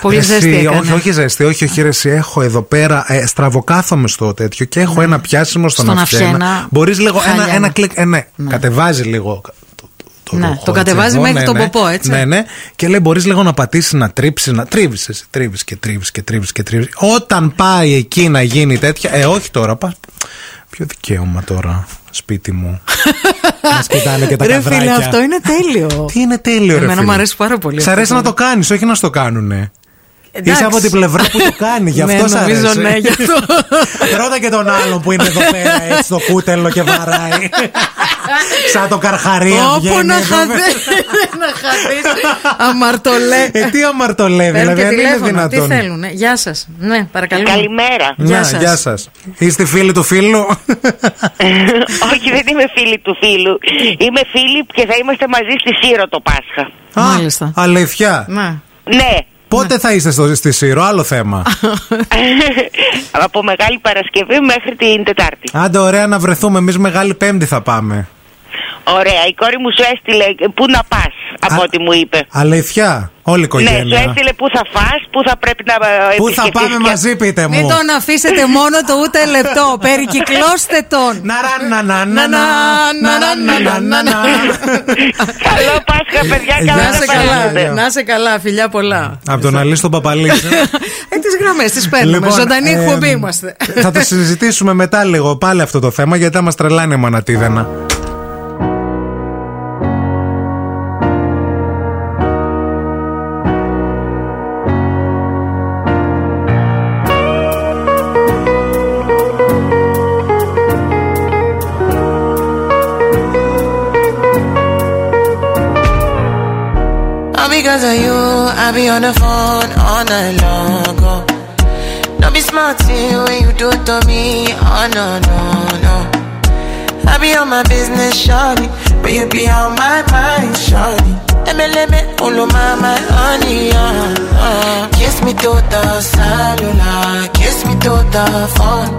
[0.00, 0.78] Πολύ Εσύ, ζέστη έκανε.
[0.78, 3.04] όχι, όχι ζέστη, όχι, όχι, ρε, εσύ, έχω εδώ πέρα.
[3.08, 6.24] Ε, στραβοκάθομαι στο τέτοιο και έχω ένα πιάσιμο στον, Στον αυχένα.
[6.26, 6.66] αυχένα.
[6.70, 7.68] Μπορείς λίγο ένα, Χάλια ένα είναι.
[7.68, 7.90] κλικ.
[7.94, 9.40] Ε, ναι, κατεβάζει λίγο.
[10.24, 11.68] Το, Ναι, ρούχο, το έτσι, κατεβάζει εδώ, μέχρι ναι, τον ναι.
[11.68, 12.10] ποπό, έτσι.
[12.10, 12.44] Ναι, ναι.
[12.76, 15.24] Και λέει: Μπορείς λίγο να πατήσεις, να τρίψεις, να τρίβεις.
[15.30, 16.88] Τρίβεις και τρίβεις και τρίβεις και τρίβεις.
[16.94, 19.10] Όταν πάει εκεί να γίνει τέτοια.
[19.14, 19.76] Ε, όχι τώρα.
[19.76, 19.94] Πα...
[20.78, 22.80] Ποιο δικαίωμα τώρα, σπίτι μου.
[23.62, 24.80] Μα κοιτάνε και τα Ρε καδράκια.
[24.80, 26.04] φίλε, αυτό είναι τέλειο.
[26.12, 27.04] Τι είναι τέλειο, ρε Εμένα φίλε.
[27.04, 27.76] μου αρέσει πάρα πολύ.
[27.76, 29.70] Σ' αυτό αρέσει το- να το κάνεις, όχι να στο κάνουνε.
[30.38, 30.52] Εντάξει.
[30.52, 32.78] Είσαι από την πλευρά που το κάνει, γι' αυτό Ναι, σ' νομίζω αρέσει.
[32.80, 33.34] ναι, γι' αυτό.
[34.22, 37.48] Ρώτα και τον άλλον που είναι εδώ πέρα έτσι στο κούτελο και βαράει.
[38.72, 40.46] Σαν το καρχαρία Όπου βγαίνει να εδώ χαθεί.
[40.46, 40.58] πέρα.
[41.38, 41.96] Να χαθεί.
[42.70, 43.48] Αμαρτωλέ.
[43.52, 45.48] Ε, τι αμαρτωλεύει, Παίρνουν δηλαδή και αν είναι τηλέφωνο.
[45.48, 45.76] Τι δυνατόν.
[45.76, 46.04] θέλουν.
[46.12, 46.68] Γεια σας.
[46.78, 47.42] Ναι, παρακαλώ.
[47.42, 48.14] Καλημέρα.
[48.16, 48.60] Γεια Να, σας.
[48.60, 49.10] γεια σας.
[49.38, 50.46] Είστε φίλοι του φίλου;
[52.12, 53.58] Όχι, δεν είμαι φίλη του φίλου.
[53.98, 56.70] Είμαι φίλη και θα είμαστε μαζί στη Σύρο το Πάσχα.
[56.94, 57.52] Μάλιστα.
[57.56, 58.24] Αλήθεια.
[58.28, 58.54] Ναι.
[59.50, 59.58] Ναι.
[59.60, 61.42] Πότε θα είστε στο, στη Σύρο, άλλο θέμα.
[63.24, 65.50] Από Μεγάλη Παρασκευή μέχρι την Τετάρτη.
[65.52, 66.58] Άντε, ωραία να βρεθούμε.
[66.58, 68.08] Εμείς Μεγάλη Πέμπτη θα πάμε.
[68.98, 69.22] Ωραία.
[69.30, 70.24] Η κόρη μου σου έστειλε
[70.56, 71.14] πού να πας,
[71.46, 72.18] από Α, ό,τι μου είπε.
[72.42, 73.10] Αλήθεια.
[73.34, 73.98] Όλη η Ναι, σου οικογένεια.
[74.06, 77.16] έστειλε πού θα φας, πού θα πρέπει να ε, Πού θα επισκεφτείς πάμε και- μαζί,
[77.16, 77.54] πείτε μου.
[77.56, 79.64] Μην τον αφήσετε μόνο το ούτε λεπτό.
[79.86, 81.12] Περικυκλώστε τον.
[81.30, 82.44] Να ρα, να, να, Να, να,
[83.04, 84.16] να, να, να, να, να, να.
[85.48, 87.60] Καλό Πάσχα, παιδιά, Γεια καλά Να να σε περάσετε.
[87.62, 87.82] καλά.
[87.82, 89.18] Να σε καλά, φιλιά πολλά.
[89.28, 90.28] Από τον Αλή στον Παπαλή.
[91.08, 92.16] Ε, τις γραμμές τις παίρνουμε.
[92.16, 93.56] Λοιπόν, Ζωντανή ε, εκπομπή είμαστε.
[93.82, 96.98] θα το συζητήσουμε μετά λίγο πάλι αυτό το θέμα γιατί θα μας τρελάνε η
[118.78, 121.26] be on the phone all night long.
[122.20, 124.46] Don't be smart when you do to me.
[124.70, 125.40] Oh no, no,
[125.84, 125.96] no.
[127.10, 128.68] I be on my business, shawty.
[129.02, 131.14] But you be on my mind, shawty.
[131.46, 134.14] Let me, let me, all of honey, uh,
[134.46, 134.88] uh.
[134.98, 138.26] Kiss me to the cellular, kiss me to the
[138.56, 138.90] phone.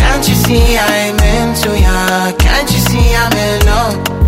[0.00, 2.32] Can't you see I'm into ya?
[2.44, 4.27] Can't you see I'm in love?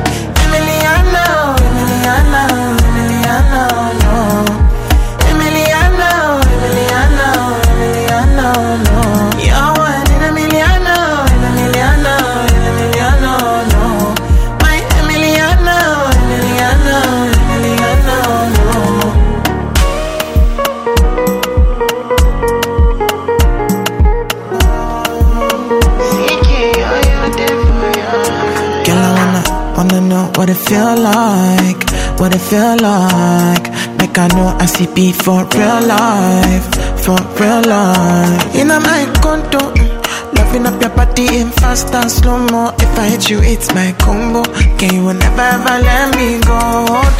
[30.41, 31.81] What it feel like,
[32.19, 33.65] what it feel like.
[33.99, 36.65] Make I know I see be for real life,
[37.05, 38.55] for real life.
[38.55, 42.73] In a my condo, mm, Loving up your body in fast and slow mo.
[42.79, 44.41] If I hit you, it's my combo.
[44.79, 46.57] Can you will never ever let me go?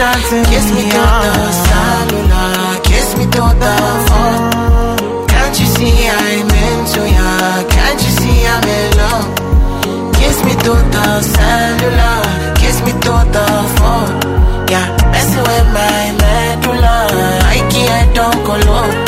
[0.02, 3.76] Dancing kiss me to the cellular, kiss me to the
[4.10, 5.28] phone.
[5.30, 7.70] Can't you see I'm into ya?
[7.70, 9.30] Can't you see I'm in love?
[10.18, 12.18] Kiss me to the cellular,
[12.86, 13.46] me to oh, the
[13.78, 14.12] phone.
[14.72, 16.96] Yeah, messing with my medulla.
[17.56, 19.01] I can't don't go low.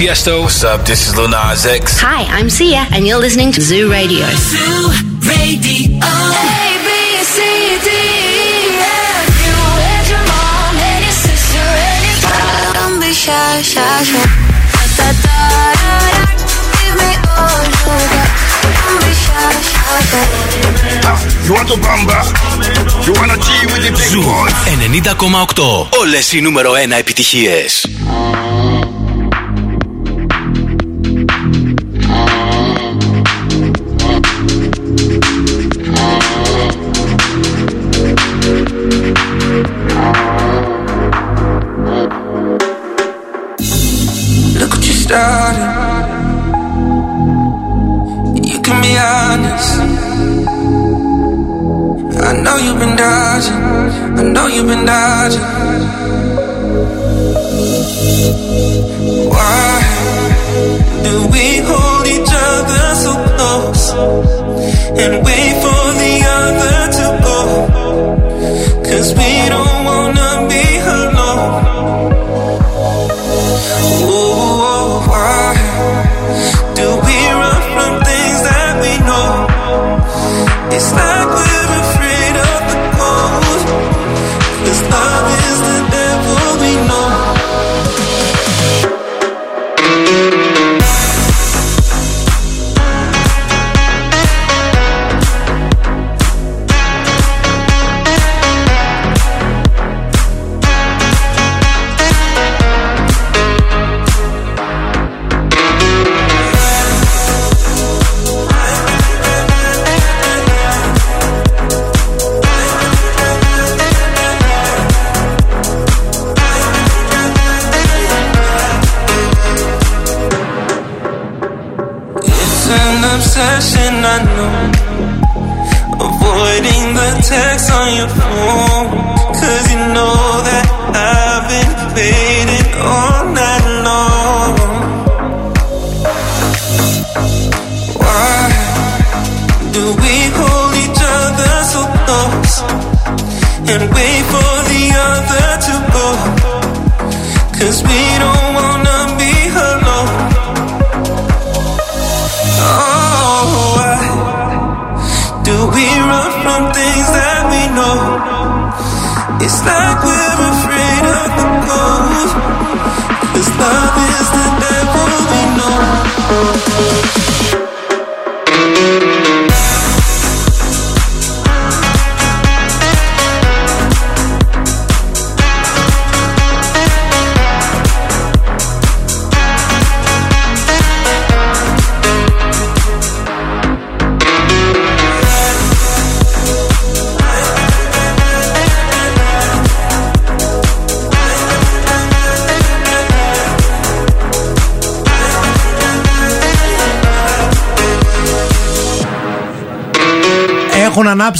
[0.00, 0.42] Tiesto.
[0.42, 0.84] What's up?
[0.84, 1.98] This is Lil Nas X.
[2.00, 4.26] Hi, I'm Sia, and you're listening to Zoo Radio.
[4.36, 4.92] Zoo
[5.24, 5.96] Radio.
[6.00, 6.16] A,
[6.84, 6.88] B,
[7.24, 7.36] C,
[7.80, 9.24] D, E, F.
[9.40, 12.76] You and your mom and your sister and your brother.
[12.76, 14.20] Don't be shy, shy, shy.
[14.76, 15.40] Da, da, da,
[15.80, 16.28] da, da.
[16.76, 18.28] Give me all you got.
[18.76, 20.28] Don't be shy, shy, shy.
[21.46, 22.20] You want to bamba?
[23.06, 24.56] You wanna G with the big boys?
[24.66, 25.88] 90,8.
[26.00, 27.86] Όλες οι νούμερο 1 επιτυχίες.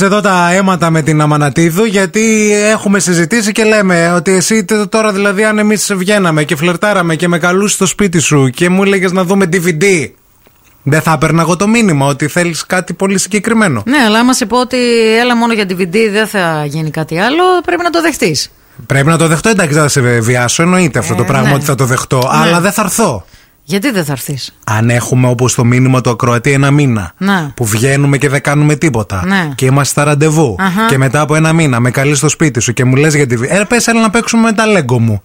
[0.02, 4.66] Έχουν ανάψει εδώ τα αίματα με την Αμανατίδου γιατί έχουμε συζητήσει και λέμε ότι εσύ
[4.66, 8.70] τε- τώρα δηλαδή αν εμείς βγαίναμε και φλερτάραμε και με καλούσε στο σπίτι σου και
[8.70, 10.10] μου έλεγες να δούμε DVD.
[10.84, 13.84] Δεν θα έπαιρνα εγώ το μήνυμα ότι θέλεις κάτι πολύ συγκεκριμένο.
[13.86, 14.78] Ναι, αλλά άμα σε πω ότι
[15.20, 18.52] έλα μόνο για DVD δεν θα γίνει κάτι άλλο, πρέπει να το δεχτείς.
[18.86, 20.64] Πρέπει να το δεχτώ, εντάξει, δεν θα σε βιάσω.
[20.64, 21.54] Εννοείται αυτό το πράγμα ναι.
[21.54, 22.18] ότι θα το δεχτώ.
[22.18, 22.24] Ναι.
[22.32, 23.26] Αλλά δεν θα έρθω.
[23.72, 27.14] Γιατί δεν θα έρθεις; Αν έχουμε όπως το μήνυμα του ακροατή ένα μήνα.
[27.18, 27.52] Να.
[27.56, 29.24] Που βγαίνουμε και δεν κάνουμε τίποτα.
[29.26, 29.50] Ναι.
[29.56, 30.56] Και είμαστε στα ραντεβού.
[30.60, 30.86] Αχα.
[30.88, 33.36] Και μετά από ένα μήνα με καλείς στο σπίτι σου και μου λες για τη.
[33.48, 35.22] Ε, πες, έλα να παίξουμε με τα λέγκο μου.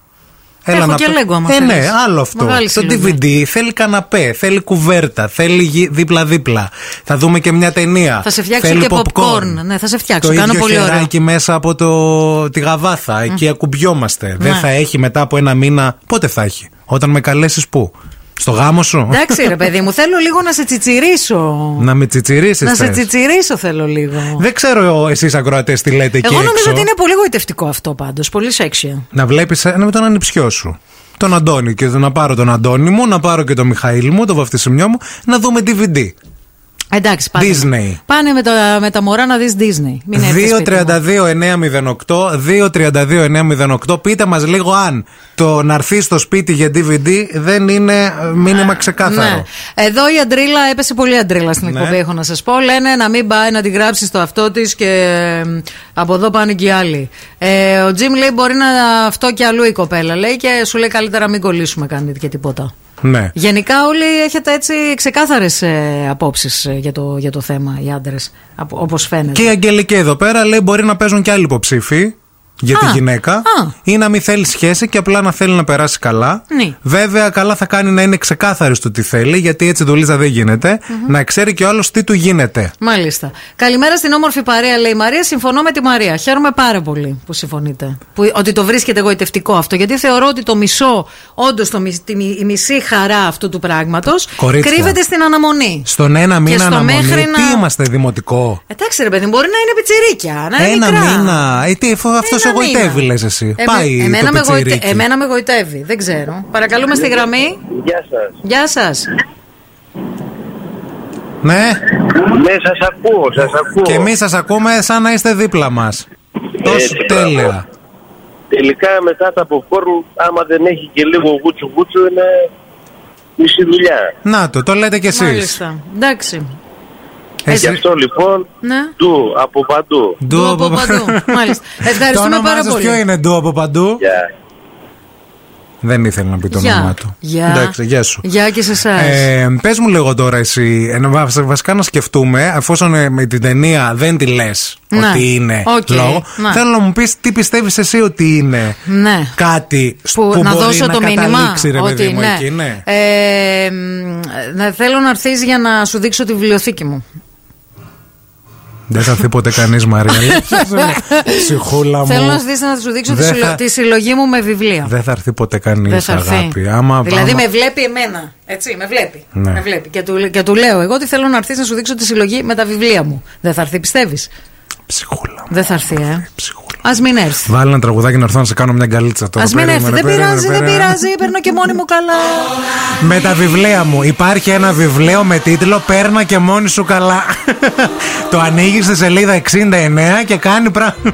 [0.68, 1.88] Έχω να και πα- Lego, άμα Ε, ναι, θέλεις.
[2.06, 2.44] άλλο αυτό.
[2.44, 3.14] Μεγάλη το συλλογή.
[3.20, 6.70] DVD θέλει καναπέ, θέλει κουβέρτα, θέλει γη- δίπλα-δίπλα.
[7.04, 8.20] Θα δούμε και μια ταινία.
[8.24, 9.64] Θα σε φτιάξω θέλει και popcorn.
[9.64, 10.28] Ναι, θα σε φτιάξω.
[10.30, 10.92] Το Κάνω ίδιο πολύ ωραίο.
[10.92, 13.20] χεράκι μέσα από το, τη γαβάθα.
[13.22, 14.36] Εκεί ακουμπιόμαστε.
[14.40, 14.58] Δεν Ναι.
[14.58, 15.98] θα έχει μετά από ένα μήνα.
[16.06, 17.92] Πότε θα έχει; Όταν με καλέσεις πού;
[18.40, 21.76] Στο γάμο σου; Εντάξει, ρε παιδί μου, θέλω λίγο να σε τσιτσιρίσω.
[21.80, 22.68] να με τσιτσιρίσεις.
[22.68, 24.20] Να σε τσιτσιρίσω θέλω λίγο.
[24.38, 26.70] Δεν ξέρω εσείς ακροατές τι λέτε εκεί Εγώ νομίζω έξω.
[26.70, 28.28] ότι είναι πολύ γοητευτικό αυτό πάντως.
[28.28, 29.06] Πολύ σεξι.
[29.10, 30.78] Να βλέπεις ένα με τον ανιψιό σου.
[31.16, 31.74] Τον Αντώνη.
[31.74, 34.96] Και να πάρω τον Αντώνη μου, να πάρω και τον Μιχαήλ μου, τον βαφτισιμιό μου,
[35.24, 36.08] να δούμε DVD.
[36.90, 37.46] Εντάξει, πάνε.
[37.48, 37.98] Disney.
[38.06, 39.96] Πάνε με, τα- με τα μωρά να δεις Disney.
[40.04, 40.76] Μην έρθεις σπίτι μου.
[42.06, 42.30] 2-32-908
[43.90, 45.04] 2-32-908 Πείτε μας λίγο αν
[45.34, 49.36] το να έρθεις στο σπίτι για DVD δεν είναι ε, μήνυμα ξεκάθαρο.
[49.36, 49.42] Ναι.
[49.84, 51.78] Εδώ η Αντρίλα έπεσε πολύ Αντρίλα στην Ναι.
[51.80, 52.60] εκπομπή, έχω να σας πω.
[52.60, 54.86] Λένε να μην πάει να την γράψει στο αυτό της και
[55.44, 55.62] ε,
[55.94, 57.10] από εδώ πάνε και οι άλλοι.
[57.38, 58.66] Ε, ο Τζιμ λέει μπορεί να
[59.06, 62.74] αυτό και αλλού η κοπέλα λέει και σου λέει καλύτερα μην κολλήσουμε κάνει και τίποτα.
[63.10, 63.30] Ναι.
[63.34, 68.32] Γενικά όλοι έχετε έτσι ξεκάθαρες ε, απόψεις για, το, για το θέμα, οι άντρες,
[68.70, 69.32] όπως φαίνεται.
[69.32, 72.14] Και η Αγγελική εδώ πέρα λέει μπορεί να παίζουν και άλλοι υποψήφοι
[72.60, 73.42] για τη Α, γυναίκα α.
[73.82, 76.42] ή να μην θέλει σχέση και απλά να θέλει να περάσει καλά.
[76.48, 76.76] Ναι.
[76.82, 80.78] Βέβαια, καλά θα κάνει να είναι ξεκάθαρης στο τι θέλει, γιατί έτσι δουλίζα δεν γινεται
[81.08, 82.70] Να ξέρει και ο άλλος τι του γίνεται.
[82.80, 83.30] Μάλιστα.
[83.56, 85.22] Καλημέρα στην όμορφη παρέα, λέει η Μαρία.
[85.22, 86.16] Συμφωνώ με τη Μαρία.
[86.16, 87.98] Χαίρομαι πάρα πολύ που συμφωνείτε.
[88.14, 89.76] Που, ότι το βρίσκεται εγωιτευτικό αυτό.
[89.76, 91.70] Γιατί θεωρώ ότι το μισό, όντως
[92.38, 94.72] η μισή χαρά αυτού του πράγματος, Κορίτσια.
[94.72, 95.82] κρύβεται στην αναμονή.
[95.86, 99.58] Στον ένα μήνα στο αναμονή, μέχρι τι να- είμαστε δημοτικό; Εντάξει, ρε παιδί, μπορεί να
[99.58, 100.48] είναι πιτσιρίκια.
[100.50, 101.18] Να είναι Ένα μικρά.
[101.18, 101.64] μήνα.
[101.66, 103.12] Ε, τι, αυτός σε Ένα εγωιτεύει, μήνα.
[103.12, 103.44] λες εσύ.
[103.58, 104.88] Εμέ- Πάει εμένα, το με γοητε- πιτσιρίκι.
[104.88, 105.82] εμένα με γοητεύει.
[105.86, 106.44] Δεν ξέρω.
[106.50, 107.58] Παρακαλούμε στη γραμμή.
[107.84, 108.30] Γεια σας.
[108.42, 109.04] Γεια σας.
[111.42, 111.70] Ναι.
[112.42, 113.82] Ναι, σας ακούω, σας ακούω.
[113.82, 116.08] Και εμείς σας ακούμε σαν να είστε δίπλα μας.
[116.62, 117.42] Τόσο Έτσι, τέλεια.
[117.42, 117.64] μπράβο.
[118.48, 122.22] Τελικά μετά τα popcorn, άμα δεν έχει και λίγο γούτσου γούτσου, είναι
[123.36, 124.14] μισή δουλειά.
[124.22, 125.20] Να το, το λέτε κι εσείς.
[125.20, 125.78] Μάλιστα.
[125.94, 126.46] Εντάξει.
[127.54, 128.76] Γι' αυτό λοιπόν, Ναι.
[128.96, 130.16] του από παντού.
[130.26, 131.04] Ντου από παντού.
[131.34, 131.64] Μάλιστα.
[131.78, 132.84] Ευχαριστούμε το όνομά πάρα σας πολύ.
[132.84, 134.34] ποιο είναι ντου από παντού; Γεια.
[135.80, 136.74] Δεν ήθελε να πει το Γεια.
[136.74, 137.16] όνομά του.
[137.20, 137.46] Γεια.
[137.46, 138.20] Εντάξει, γεια σου.
[138.24, 139.00] Γεια και σε εσάς.
[139.02, 143.26] Ε, Πες μου λίγο τώρα εσύ, ε, να βα- βασικά να σκεφτούμε, εφόσον ε, με
[143.26, 144.98] την ταινία δεν τη λες Ναι.
[145.08, 146.52] ότι είναι Οκ, λόγο, ναι.
[146.52, 149.30] θέλω να μου πεις τι πιστεύεις εσύ ότι είναι ναι.
[149.34, 152.20] κάτι σ- Που, που, να μπορεί δώσω να το μήνυμα καταλήξει, ρε ότι παιδί μου,
[152.20, 152.36] ναι.
[152.40, 152.82] εκεί, ναι.
[152.84, 154.20] Ε, μ,
[154.54, 157.04] να θέλω να έρθεις για να σου δείξω τη βιβλιοθήκη μου.
[158.88, 160.12] Δεν θα έρθει ποτέ κανείς, Μαρία.
[161.38, 162.06] Ψυχούλα μου.
[162.06, 164.40] Θέλω να σου δεις να σου δείξω τη, Δεν συλλο- θα- τη συλλογή μου με
[164.40, 164.86] βιβλία.
[164.88, 166.34] Δεν θα έρθει ποτέ κανείς, Δεν θα έρθει.
[166.34, 166.68] αγάπη.
[166.68, 168.32] Άμα, δηλαδή άμα- με βλέπει εμένα.
[168.46, 169.24] Έτσι, με βλέπει.
[169.32, 169.50] Ναι.
[169.52, 169.88] Με βλέπει.
[169.88, 172.42] Και, του, και του λέω εγώ ότι θέλω να έρθεις να σου δείξω τη συλλογή
[172.42, 173.22] με τα βιβλία μου.
[173.40, 174.28] Δεν θα έρθει, πιστεύεις;
[174.86, 175.44] Ψυχούλα.
[175.48, 176.28] Δεν θα έρθει, ε.
[176.82, 177.50] Α μην έρθει.
[177.52, 179.46] Βάλε ένα τραγουδάκι να έρθω να σε κάνω μια γκαλίτσα τώρα.
[179.46, 179.90] Α μην έρθει.
[179.90, 180.84] Περίμενε, Δεν περίμενε, πειράζει, δεν περίμενε.
[180.84, 181.14] πειράζει.
[181.18, 182.12] Παίρνω και μόνη μου καλά.
[183.00, 184.02] Με τα βιβλία μου.
[184.02, 187.22] Υπάρχει ένα βιβλίο με τίτλο Παίρνα και μόνη σου καλά.
[188.30, 189.44] Το ανοίγεις στη σελίδα 69
[190.26, 191.12] και κάνει πράγμα.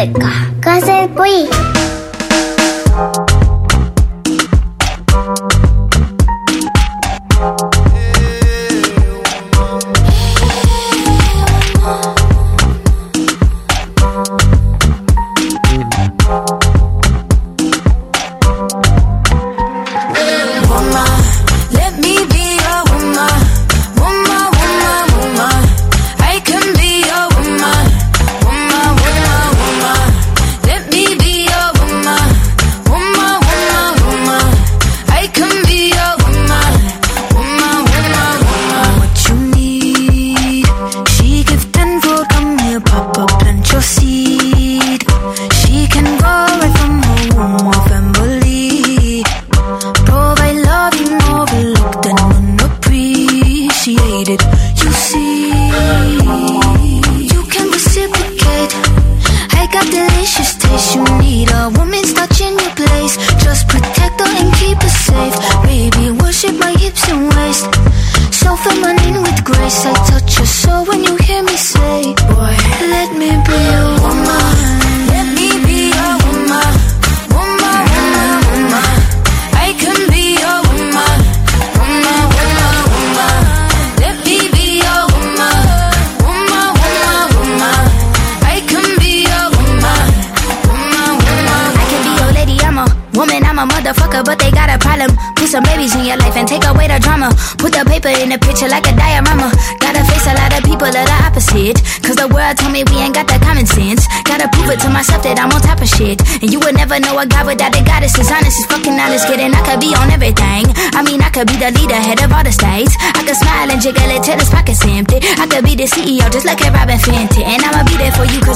[0.00, 0.18] Με 10
[0.60, 1.30] κάθε πρωί.
[1.30, 1.59] Woman,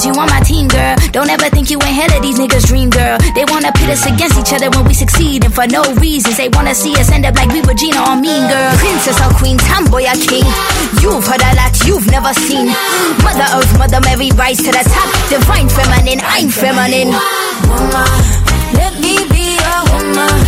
[0.04, 0.96] you, on my team, girl.
[1.12, 3.18] Don't ever think you ain't hell of these niggas' dream, girl.
[3.34, 6.36] They wanna pit us against each other when we succeed, and for no reasons.
[6.36, 8.72] They wanna see us end up like we were Gina or Mean Girl.
[8.78, 10.44] Princess or Queen, Tomboy or King.
[11.00, 12.68] You've heard a lot you've never seen.
[13.24, 15.08] Mother Earth, Mother Mary, rise to the top.
[15.30, 17.10] Divine feminine, I'm feminine.
[17.68, 18.12] woman.
[18.76, 19.56] Let me be
[19.88, 20.04] woman.
[20.14, 20.43] Woman,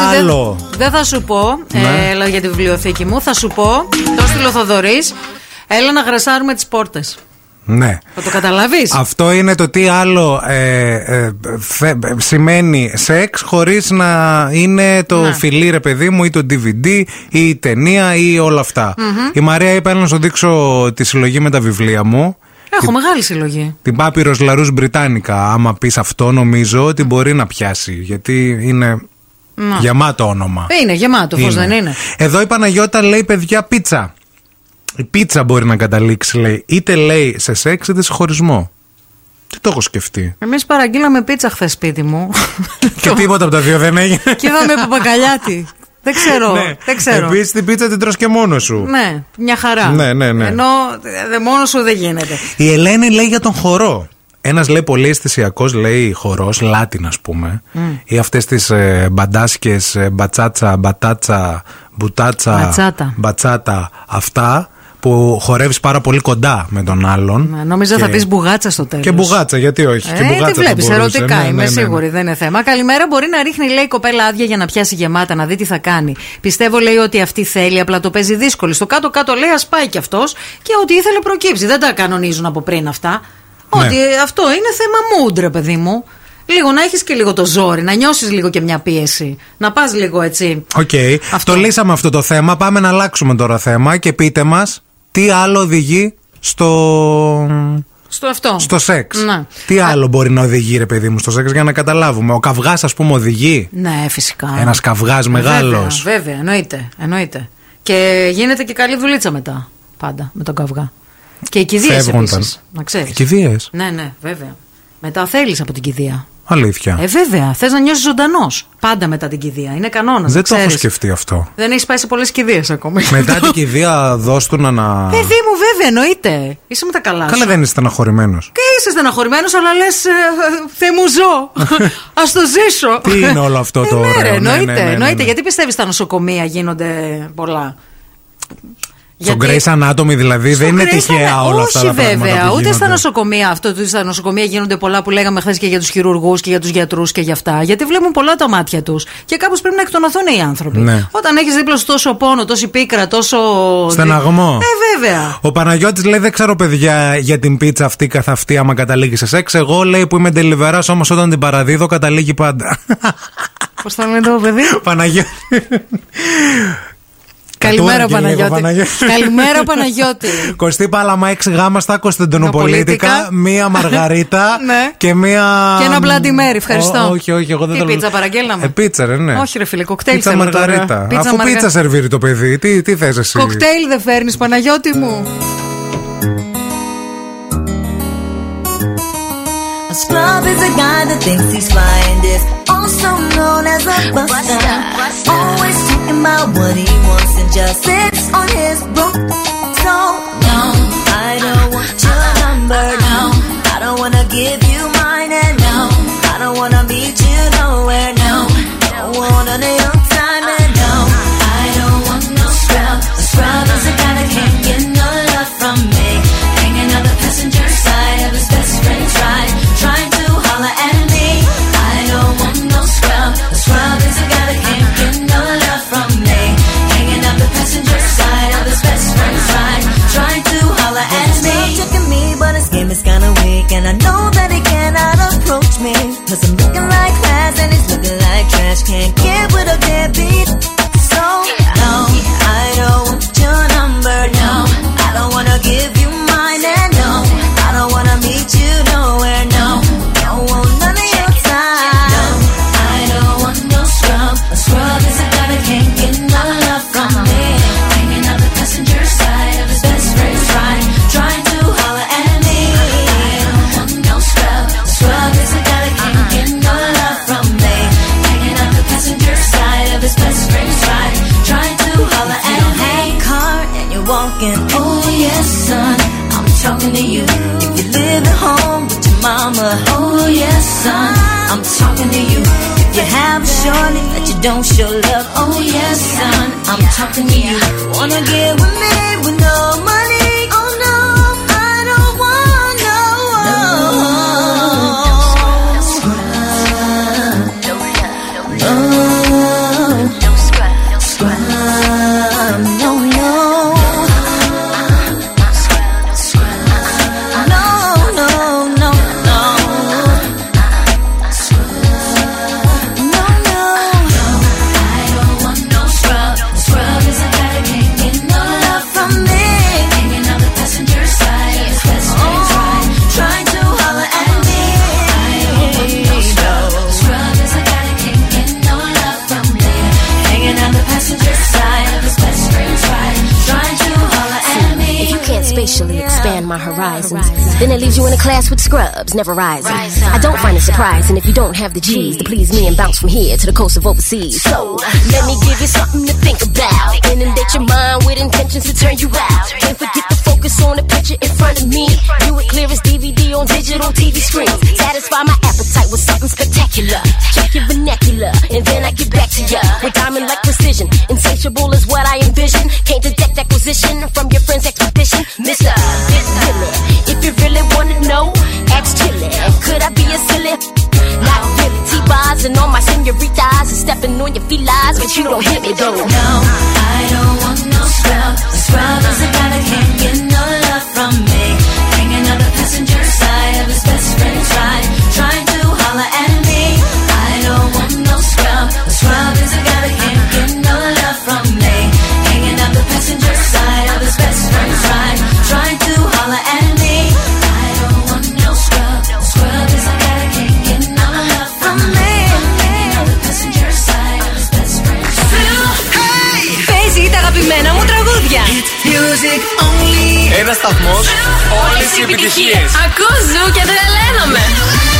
[0.00, 0.56] Τι Εντάξει, δεν- άλλο.
[0.76, 1.80] Δεν θα σου πω, Ναι.
[1.80, 5.14] ε, έλα για τη βιβλιοθήκη μου, θα σου πω, το στείλω ο Θοδωρής,
[5.66, 7.18] έλα να γρασάρουμε τις πόρτες.
[7.64, 7.98] Ναι.
[8.14, 8.94] Θα το καταλαβείς.
[8.94, 15.32] Αυτό είναι το τι άλλο ε, ε, θε- σημαίνει σεξ χωρίς να είναι το Ναι.
[15.32, 16.86] φιλί ρε παιδί μου ή το DVD
[17.28, 18.94] ή η ταινία ή όλα αυτά.
[18.98, 19.30] Μμμ.
[19.32, 22.36] Η Μαρία είπε να σου δείξω τη συλλογή με τα βιβλία μου.
[22.82, 23.74] Έχω μεγάλη συλλογή.
[23.82, 25.52] Την Πάπυρος Λαρούς Μπριτάνικα.
[25.52, 28.98] Άμα πεις αυτό νομίζω ότι μπορεί να πιάσει γιατί είναι
[29.62, 29.76] Να.
[29.80, 30.66] γεμάτο όνομα.
[30.82, 31.66] Είναι γεμάτο, φως Είναι.
[31.66, 34.14] δεν είναι; Εδώ η Παναγιώτα λέει παιδιά πίτσα.
[34.96, 38.70] Η πίτσα μπορεί να καταλήξει λέει είτε λέει σε σεξ είτε σε χωρισμό.
[39.48, 40.34] Τι το έχω σκεφτεί.
[40.38, 42.30] Εμείς παραγγείλαμε πίτσα χθες σπίτι μου
[43.00, 44.20] Και τίποτα από τα δύο δεν έγινε.
[44.36, 45.66] και είδαμε παπακαλιάτη.
[46.02, 46.76] δεν ξέρω, Ναι.
[46.84, 47.26] δεν ξέρω.
[47.26, 48.84] Επίσης την πίτσα την τρως και μόνος σου.
[48.88, 49.88] Ναι, μια χαρά.
[49.90, 50.46] Ναι, ναι, ναι.
[50.46, 50.64] Ενώ
[51.02, 52.38] ε, δε μόνος σου δεν γίνεται.
[52.56, 54.08] Η Ελένη λέει για τον χορό.
[54.40, 57.62] Ένας λέει πολύ αισθησιακός, λέει χορός, Λάτιν ας πούμε.
[57.72, 57.80] Μμ.
[58.04, 61.62] Ή αυτές τις ε, μπαντάσκες, μπατσάτσα, μπατάτσα,
[61.94, 63.14] μπουτάτσα, Μπατσάτα.
[63.16, 64.68] μπατσάτα, αυτά
[65.00, 67.48] που χορεύεις πάρα πολύ κοντά με τον άλλον.
[67.56, 69.04] Ναι, Νόμιζα Και- θα πεις μπουγάτσα στο τέλος.
[69.04, 70.12] Και μπουγάτσα, γιατί όχι.
[70.12, 71.00] και Ε, μπουγάτσα τι θα βλέπεις, μπορούσε.
[71.18, 71.80] ερωτικά Ναι, ναι, είμαι ναι, ναι.
[71.80, 72.62] σίγουρη, δεν είναι θέμα.
[72.62, 75.64] Καλημέρα, μπορεί να ρίχνει, λέει η κοπέλα άδεια για να πιάσει γεμάτα, να δει τι
[75.64, 76.14] θα κάνει.
[76.40, 78.74] Πιστεύω, λέει, ότι αυτή θέλει, απλά το παίζει δύσκολη.
[78.74, 81.66] Στο κάτω-κάτω, λέει, ας πάει κι αυτός και ό,τι ήθελε προκύψει.
[81.66, 83.20] Δεν τα κανονίζουν από πριν αυτά.
[83.76, 83.84] Ναι.
[83.84, 84.98] Ότι αυτό είναι θέμα
[85.28, 86.04] mood, ρε παιδί μου.
[86.46, 89.36] Λίγο να έχεις και λίγο το ζόρι, να νιώσεις λίγο και μια πίεση.
[89.56, 90.64] Να πας λίγο έτσι.
[90.76, 90.90] Οκ.
[91.44, 92.56] Το λύσαμε αυτό το θέμα.
[92.56, 96.66] Πάμε να αλλάξουμε τώρα θέμα και πείτε μας τι άλλο οδηγεί στο.
[98.08, 98.56] Στο αυτό.
[98.58, 99.22] Στο σεξ.
[99.24, 99.46] Να.
[99.66, 102.32] Τι άλλο μπορεί να οδηγεί, ρε παιδί μου, στο σεξ για να καταλάβουμε.
[102.32, 104.56] Ο καυγάς, ας πούμε, οδηγεί; Ναι, φυσικά.
[104.60, 106.02] Ένας καυγάς μεγάλος.
[106.02, 107.48] Βέβαια, βέβαια, εννοείται, εννοείται.
[107.82, 109.68] Και γίνεται και καλή δουλίτσα μετά.
[109.98, 110.92] Πάντα με τον καυγά.
[111.48, 112.54] Και οι κηδείες Φεύγουν επίσης.
[112.54, 113.08] τα- Να ξέρεις.
[113.10, 114.56] Οι κηδείες; Ναι, ναι, βέβαια.
[115.00, 116.26] Μετά θέλεις από την κηδεία.
[116.52, 116.98] Αλήθεια.
[117.00, 117.52] Ε, βέβαια.
[117.52, 118.68] Θες να νιώσεις ζωντανός.
[118.80, 119.72] Πάντα μετά την κηδεία.
[119.76, 120.28] Είναι κανόνα.
[120.28, 121.48] Δεν το έχω σκεφτεί αυτό.
[121.56, 123.02] Δεν έχεις πάει σε πολλές κηδείες ακόμη.
[123.10, 124.70] Μετά την κηδεία δώσ' του να.
[124.70, 125.08] να...
[125.10, 126.58] Παιδί μου, βέβαια, εννοείται.
[126.66, 127.30] Είσαι με τα καλά σου.
[127.30, 128.50] Καλά δεν είσαι στεναχωρημένος.
[128.54, 130.00] Και είσαι στεναχωρημένος, αλλά λες.
[130.76, 131.52] Θε μου ζω.
[132.20, 133.00] Α το ζήσω.
[133.02, 134.22] Τι είναι όλο αυτό το Ναι, ωραίο.
[134.22, 134.72] ρε, ναι, ναι, εννοείται.
[134.72, 135.14] ναι, ναι, εννοείται.
[135.14, 135.22] ναι.
[135.22, 136.90] Γιατί πιστεύεις στα νοσοκομεία γίνονται
[137.34, 137.76] πολλά;
[139.22, 141.52] Στον Grace Anatomy δηλαδή δεν είναι Grace τυχαία Anatomy.
[141.52, 142.24] όλα αυτά Όχι τα πράγματα.
[142.24, 142.90] βέβαια, που ούτε στα γίνονται.
[142.90, 143.48] νοσοκομεία.
[143.48, 146.60] Αυτό ότι στα νοσοκομεία γίνονται πολλά που λέγαμε χθες και για τους χειρουργούς και για
[146.60, 147.62] τους γιατρούς και για αυτά.
[147.62, 149.06] Γιατί βλέπουν πολλά τα μάτια τους.
[149.24, 150.78] Και κάπως πρέπει να εκτονωθούν οι άνθρωποι.
[150.78, 151.06] Ναι.
[151.10, 153.36] Όταν έχεις δίπλα σου τόσο πόνο, τόση πίκρα, τόσο.
[153.90, 154.58] Στεναγμό.
[154.62, 155.38] Ε, βέβαια.
[155.40, 159.26] Ο Παναγιώτης λέει: Δεν ξέρω, παιδιά, για την πίτσα αυτή καθ' αυτή, άμα καταλήγει σε
[159.26, 159.54] σεξ.
[159.54, 162.78] Εγώ λέει που είμαι τελειβερά, όμως όταν την παραδίδω, καταλήγει πάντα.
[163.82, 165.28] Πώς θα λένε το παιδί; Παναγιώτη.
[167.64, 168.50] Καλημέρα, Κατούρα και λίγο, Παναγιώτη.
[168.60, 168.88] Παναγιώτη.
[169.12, 170.28] Καλημέρα, Παναγιώτη.
[170.56, 173.28] Κωστή Πάλαμα 6 γάμα στα Κωνσταντινοπολίτικα, Νοπολίτικα.
[173.32, 174.92] μία μαργαρίτα Ναι.
[174.96, 175.76] και μία.
[175.78, 176.98] Και ένα Bloody Mary, ευχαριστώ.
[176.98, 179.34] Ω, όχι, όχι, εγώ δεν Τι το πίτσα παραγγέλναμε; Ε, πίτσα, ρε, ναι.
[179.34, 180.66] Όχι, ρε φίλε, κοκτέιλ Πίτσα θέλω τώρα.
[180.66, 181.06] μαργαρίτα.
[181.08, 184.96] Πίτσα Αφού μαργα- πίτσα σερβίρει το παιδί, τι, τι θες εσύ; Κοκτέιλ δεν φέρνεις, Παναγιώτη
[184.98, 185.24] μου.
[189.92, 192.44] A scrub is a guy that thinks he's fly and is
[192.76, 194.74] also known as a buster.
[195.34, 195.78] Always
[196.10, 199.14] talking about what he wants and just sits on his broke.
[199.84, 199.94] So
[200.46, 200.60] no,
[201.06, 202.84] I don't want your number.
[203.06, 203.18] No,
[203.74, 205.88] I don't wanna give you mine and no,
[206.32, 207.19] I don't wanna meet
[233.00, 235.94] is kinda weak, and I know that he cannot approach me.
[236.28, 238.82] Cause I'm looking like class and he's looking like trash.
[238.82, 239.19] Can't
[283.62, 285.26] shorty that you don't show love.
[285.36, 287.58] Oh yes, son, I'm talking to you.
[287.96, 290.19] Wanna get with me with no money?
[336.50, 339.70] My horizons, then it leaves you in a class with scrubs, never rising.
[339.72, 342.76] I don't find it surprising if you don't have the G's to please me and
[342.76, 344.42] bounce from here to the coast of overseas.
[344.42, 344.74] So,
[345.14, 347.06] let me give you something to think about.
[347.06, 349.54] Inundate your mind with intentions to turn you out.
[349.60, 351.84] Don't forget to focus on the picture in front of me.
[352.24, 354.48] Do it clear as DVD on digital TV screen.
[354.80, 357.00] Satisfy my appetite with something spectacular.
[357.36, 360.88] Check your vernacular, and then I get back to ya with diamond like precision.
[361.10, 362.68] Insatiable is what I envision.
[362.88, 365.20] Can't detect acquisition from your friend's expedition.
[365.44, 365.72] Mister,
[366.08, 366.72] Billy,
[367.12, 368.32] if you really wanna know,
[368.72, 369.28] ask Chili.
[369.60, 370.79] Could I be a silly?
[372.42, 375.92] And all my senoritas and stepping on your felines, but you don't hit me though.
[375.92, 376.30] No,
[376.88, 378.34] I don't want no scrub.
[378.34, 381.39] A scrub is a guy that can't get no love from me.
[410.50, 410.94] Ένα σταθμό,
[411.68, 412.72] όλες οι επιτυχίες.
[412.84, 414.99] Ακούς ζου και τρελαίνομαι.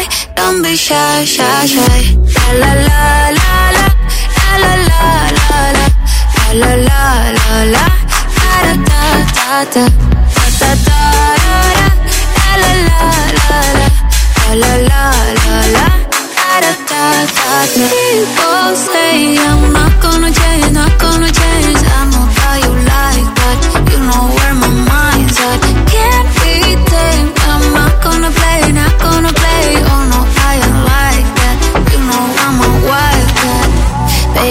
[0.41, 2.17] Don't be shy, shy, shy.
[2.61, 3.01] La la
[3.37, 3.93] la la la
[4.61, 5.03] la la
[5.37, 5.61] la
[6.59, 7.05] la la la
[7.39, 7.85] la la
[8.37, 9.03] da da
[9.37, 9.89] da da da
[10.59, 11.01] da da
[11.41, 13.89] la la la la la
[14.61, 15.03] la la
[15.41, 15.87] la la
[16.41, 17.85] da da da da.
[17.93, 21.81] People say I'm not gonna change, not gonna change.
[21.95, 23.59] I know how you like that.
[23.91, 25.59] You know where my mind's at.
[25.93, 26.53] Can't be
[26.91, 27.31] tamed.
[27.51, 30.00] I'm not gonna play, not gonna play.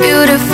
[0.00, 0.53] Beautiful.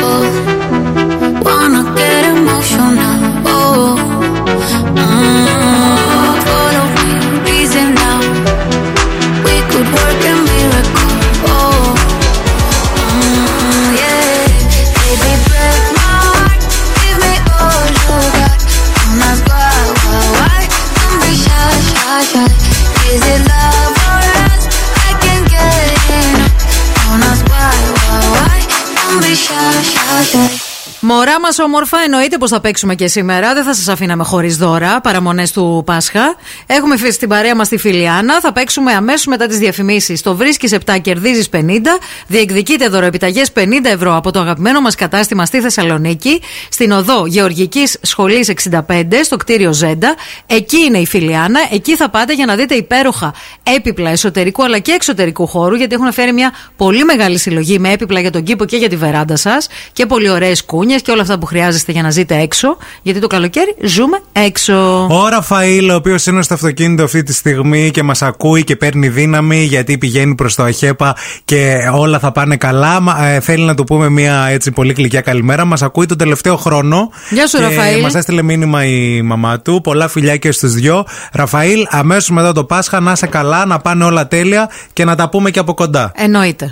[31.20, 33.54] Μωρά μας όμορφα, εννοείται πως θα παίξουμε και σήμερα.
[33.54, 36.34] Δεν θα σας αφήναμε χωρίς δώρα, παραμονές του Πάσχα.
[36.66, 38.40] Έχουμε φύσει στην παρέα μας τη Φιλιάνα.
[38.40, 40.22] Θα παίξουμε αμέσως μετά τις διαφημίσεις.
[40.22, 41.98] Το βρίσκει 7, κερδίζεις 50.
[42.26, 46.42] Διεκδικείτε δωροεπιταγές 50 ευρώ από το αγαπημένο μας κατάστημα στη Θεσσαλονίκη.
[46.70, 50.14] Στην οδό Γεωργικής Σχολής 65, στο κτίριο Ζέντα.
[50.46, 51.60] Εκεί είναι η Φιλιάνα.
[51.72, 55.74] Εκεί θα πάτε για να δείτε υπέροχα έπιπλα εσωτερικού αλλά και εξωτερικού χώρου.
[55.74, 58.96] Γιατί έχουν φέρει μια πολύ μεγάλη συλλογή με έπιπλα για τον κήπο και για τη
[58.96, 59.68] βεράντα σας.
[59.92, 62.76] Και πολύ ωραίες κούνιες και όλα αυτά που χρειάζεστε για να ζείτε έξω.
[63.02, 65.06] Γιατί το καλοκαίρι ζούμε έξω.
[65.10, 69.08] Ο Ραφαήλ, ο οποίος είναι στο αυτοκίνητο αυτή τη στιγμή και μας ακούει και παίρνει
[69.08, 73.00] δύναμη γιατί πηγαίνει προς το Αχέπα και όλα θα πάνε καλά.
[73.00, 75.64] Μα, ε, θέλει να του πούμε μια έτσι πολύ γλυκιά καλημέρα.
[75.64, 77.10] Μας ακούει τον τελευταίο χρόνο.
[77.30, 78.00] Γεια σου, και Ραφαήλ.
[78.00, 79.80] Μας έστειλε μήνυμα η μαμά του.
[79.80, 81.06] Πολλά φιλιά και στους δυο.
[81.32, 85.28] Ραφαήλ, αμέσως μετά το Πάσχα να είσαι καλά, να πάνε όλα τέλεια και να τα
[85.28, 86.12] πούμε και από κοντά.
[86.14, 86.70] Εννοείται.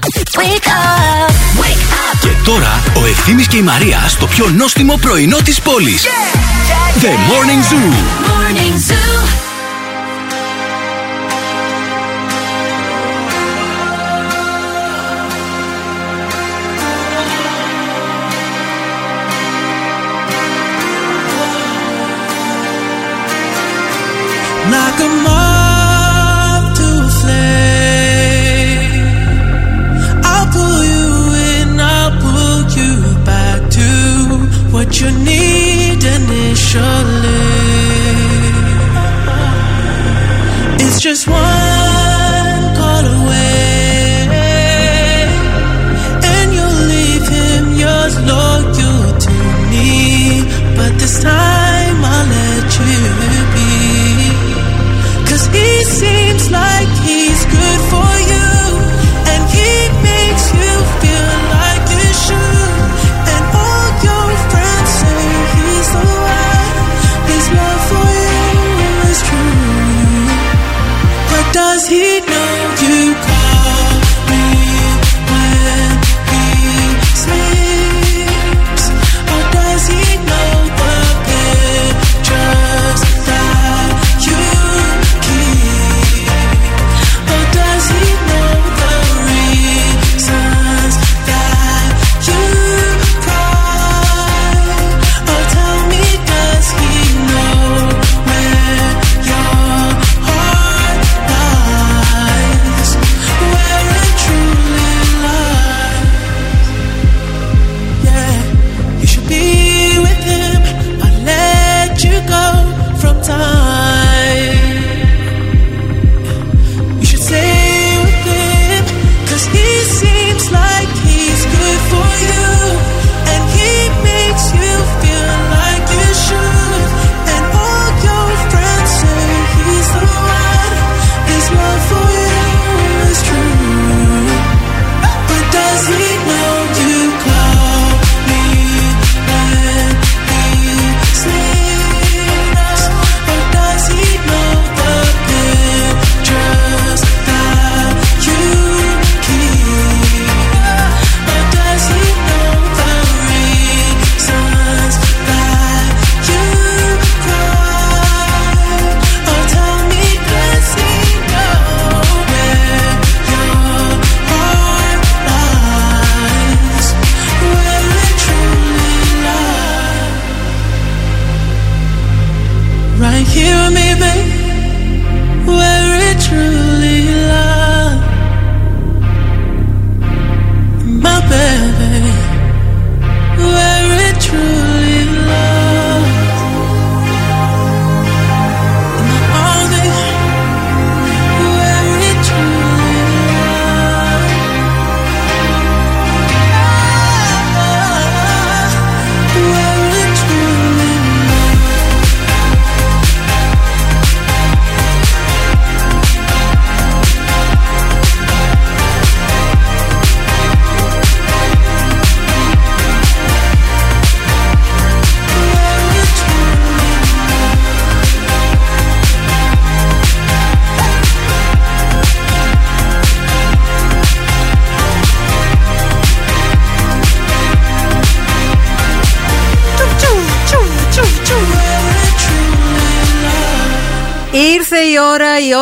[2.21, 6.07] Και τώρα ο Ευθύμης και η Μαρία στο πιο νόστιμο πρωινό της πόλης.
[7.01, 7.93] The Morning Zoo.
[8.27, 9.48] Morning Zoo.
[41.09, 41.68] Just one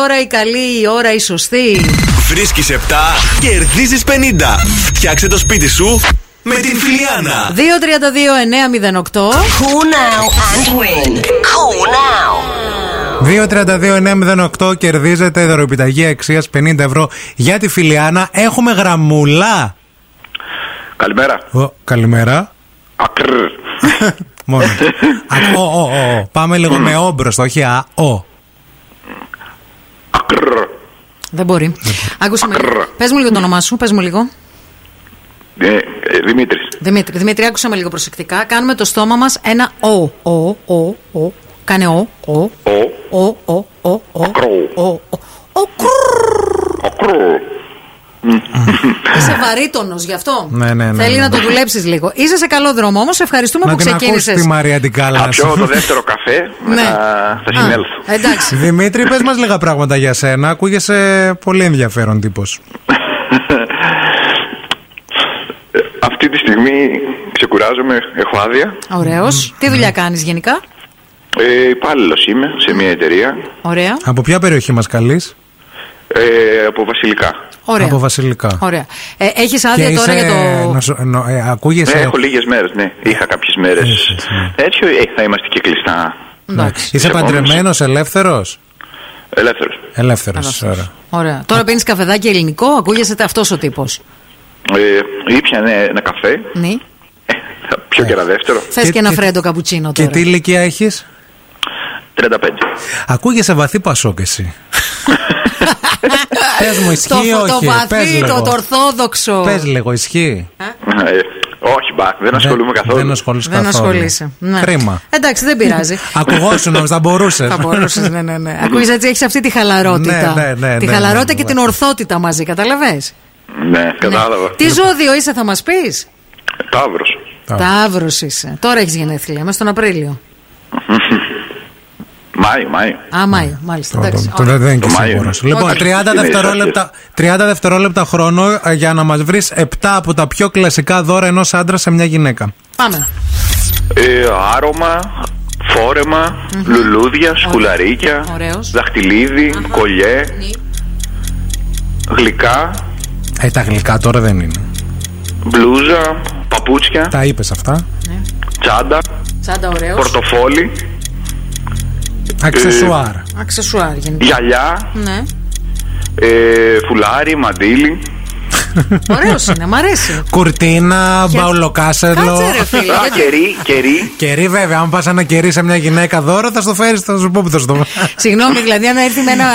[0.07, 1.81] ώρα, η ώρα η καλή, η ώρα η σωστή.
[2.29, 2.75] Βρίσκεις 7,
[3.39, 4.11] κερδίζεις 50.
[4.93, 6.01] Φτιάξε το σπίτι σου
[6.43, 7.51] με την Φιλιάνα.
[7.55, 9.21] 232-908.
[9.59, 11.21] Cool now and win.
[11.51, 12.33] Cool now.
[14.69, 18.29] 232-908 κερδίζετε δωροπιταγή αξίας 50 ευρώ για τη Φιλιάνα.
[18.31, 19.75] Έχουμε γραμμούλα.
[20.95, 21.39] Καλημέρα.
[21.51, 22.51] Ω, καλημέρα.
[22.95, 23.29] Ακρ.
[24.45, 24.63] Μόνο.
[25.33, 26.27] Α, ο, ο, ο, ο.
[26.31, 28.25] Πάμε λίγο με ο μπροστά, όχι α, ο.
[31.31, 31.75] Δεν μπορεί.
[32.17, 32.55] Άκουσε με.
[32.97, 34.29] Πες μου λίγο το όνομά σου, πες μου λίγο.
[35.59, 35.79] Ε, ε,
[36.25, 36.67] Δημήτρης.
[36.79, 38.43] Δημήτρη, Δημήτρη, άκουσα με λίγο προσεκτικά.
[38.43, 40.11] Κάνουμε το στόμα μας ένα ο.
[40.31, 41.33] Ο, ο, ο.
[41.63, 42.33] Κάνε ο, ο.
[42.33, 42.49] Ο,
[43.09, 44.01] ο, ο, ο.
[44.11, 44.21] Ο,
[44.75, 45.01] ο,
[45.53, 45.67] ο.
[49.17, 50.47] Είσαι βαρύτονος γι' αυτό.
[50.51, 51.21] Ναι, ναι, ναι, Θέλει ναι.
[51.21, 52.11] να το δουλέψεις λίγο.
[52.15, 53.19] Είσαι σε καλό δρόμο όμως.
[53.19, 54.41] Ευχαριστούμε Να που την ακούσεις ξεκίνησες.
[54.41, 55.19] τη Μαρία την κάλα.
[55.19, 57.95] Θα πιω το δεύτερο καφέ, μετά θα συνέλθω.
[58.05, 58.55] Εντάξει.
[58.55, 60.49] Δημήτρη, πες μας λίγα πράγματα για σένα.
[60.49, 62.59] Ακούγεσαι πολύ ενδιαφέρον τύπος.
[66.01, 66.89] Αυτή τη στιγμή
[67.31, 68.75] ξεκουράζομαι, έχω άδεια.
[68.91, 69.53] Ωραίος.
[69.59, 70.59] Τι δουλειά κάνεις γενικά;
[71.39, 73.97] Ε, Υπάλληλος είμαι σε μια εταιρεία Ωραία.
[74.03, 75.35] Από ποια περιοχή μας καλείς;
[76.07, 77.31] Ε, από Βασιλικά.
[77.65, 77.85] Ωραία.
[77.85, 78.57] Από Βασιλικά.
[78.61, 78.85] Ωραία.
[79.17, 80.71] Ε, Έχεις άδεια Και τώρα είσαι- για το.
[80.73, 81.95] νοσο- νο- ε, ακούγεσαι...
[81.97, 82.91] Ναι, έχω λίγες μέρες, ναι.
[83.03, 84.15] Είχα κάποιες μέρες.
[84.55, 86.15] Έτσι, ε, θα είμαστε και κλειστά.
[86.49, 86.89] Εντάξει.
[86.95, 88.59] Είσαι παντρεμένος, ελεύθερος;
[89.29, 89.79] Ελεύθερος.
[89.93, 90.91] Ελεύθερος, ωραία.
[91.09, 91.43] Ωραία.
[91.45, 93.99] Τώρα πίνεις καφεδάκι ελληνικό, ακούγεσαι αυτός ο τύπος.
[94.73, 96.67] Ε, ήπια ναι, ένα καφέ, Ναι.
[97.69, 98.59] θα πιω και ένα δεύτερο.
[98.69, 100.13] Θες και, ένα φρέντο καπουτσίνο Και τώρα.
[100.13, 101.05] τι ηλικία έχεις;
[102.15, 102.27] 35.
[103.07, 104.53] Ακούγεσαι βαθύ πασόκ εσύ.
[106.59, 108.41] Πες μου, ισχύει το, ή το όχι; βαθύ, Πες το, λίγο.
[108.41, 109.41] το ορθόδοξο.
[109.45, 110.47] Πες λίγο, ισχύει.
[110.57, 110.63] Ε,
[111.59, 112.97] όχι, μπα, δεν ασχολούμαι καθόλου.
[112.97, 113.87] Δεν ασχολείσαι Δεν καθόλου.
[113.87, 114.31] ασχολείσαι.
[114.39, 114.59] Ναι.
[114.59, 115.01] Κρίμα.
[115.09, 115.97] Εντάξει, δεν πειράζει.
[116.21, 117.49] Ακουγόσουν όμως, θα μπορούσες.
[117.49, 118.59] Θα μπορούσες, ναι, ναι, ναι.
[118.63, 120.33] Ακούει έτσι, έχεις αυτή τη χαλαρότητα.
[120.35, 123.01] Ναι, ναι, ναι, τη ναι, χαλαρότητα ναι, και την ορθότητα μαζί, καταλαβέ.
[123.69, 124.49] Ναι, κατάλαβα.
[124.55, 126.07] Τι ζώδιο είσαι, θα μας πεις;
[126.69, 127.17] Ταύρος.
[127.45, 128.57] Ταύρος είσαι.
[128.59, 130.19] Τώρα έχεις γενέθλια, μέσα στον Απρίλιο.
[132.39, 132.95] Μάιο, Μάιο.
[133.21, 133.97] Α, Μάιο, μάλιστα.
[133.97, 134.31] Εντάξει.
[134.35, 135.11] Το δεν είναι και Το Μάιο.
[135.11, 135.43] σίγουρος.
[135.43, 135.77] Λοιπόν, Όχι.
[135.79, 140.49] 30 Είναι δευτερόλεπτα, 30 δευτερόλεπτα χρόνο ε, για να μας βρεις 7 από τα πιο
[140.49, 142.53] κλασικά δώρα ενός άντρα σε μια γυναίκα.
[142.75, 143.07] Πάμε.
[143.93, 144.99] Ε, άρωμα,
[145.67, 146.35] φόρεμα,
[146.65, 148.71] λουλούδια, σκουλαρίκια, Ωραίος.
[148.71, 150.23] δαχτυλίδι, κολλιέ,
[152.09, 152.71] γλυκά,
[153.39, 154.61] Ε, τα γλυκά τώρα δεν είναι.
[155.45, 157.85] μπλούζα, παπούτσια, Τα είπες αυτά.
[158.59, 158.99] τσάντα,
[159.41, 159.95] Τσάντα ωραίος.
[159.95, 160.71] πορτοφόλι,
[162.43, 163.15] Αξεσουάρ.
[163.39, 164.25] Αξεσουάρ γενικά.
[164.25, 165.23] γυαλιά, Ναι.
[166.15, 167.99] ε, φουλάρι, μαντίλι.
[169.09, 170.23] Ωραίος είναι, μ' αρέσει.
[170.29, 172.13] Κουρτίνα, μπαουλοκάσελο.
[172.13, 172.93] Κάτσε, ρε, φίλε.
[172.93, 174.11] Α, κερί, κερί.
[174.17, 174.79] Κερί, βέβαια.
[174.79, 177.49] Αν πας ένα κερί σε μια γυναίκα δώρο, θα στο φέρεις, θα σου πω που
[177.49, 177.85] θα στο
[178.15, 179.45] Συγγνώμη, δηλαδή, αν έρθει με ένα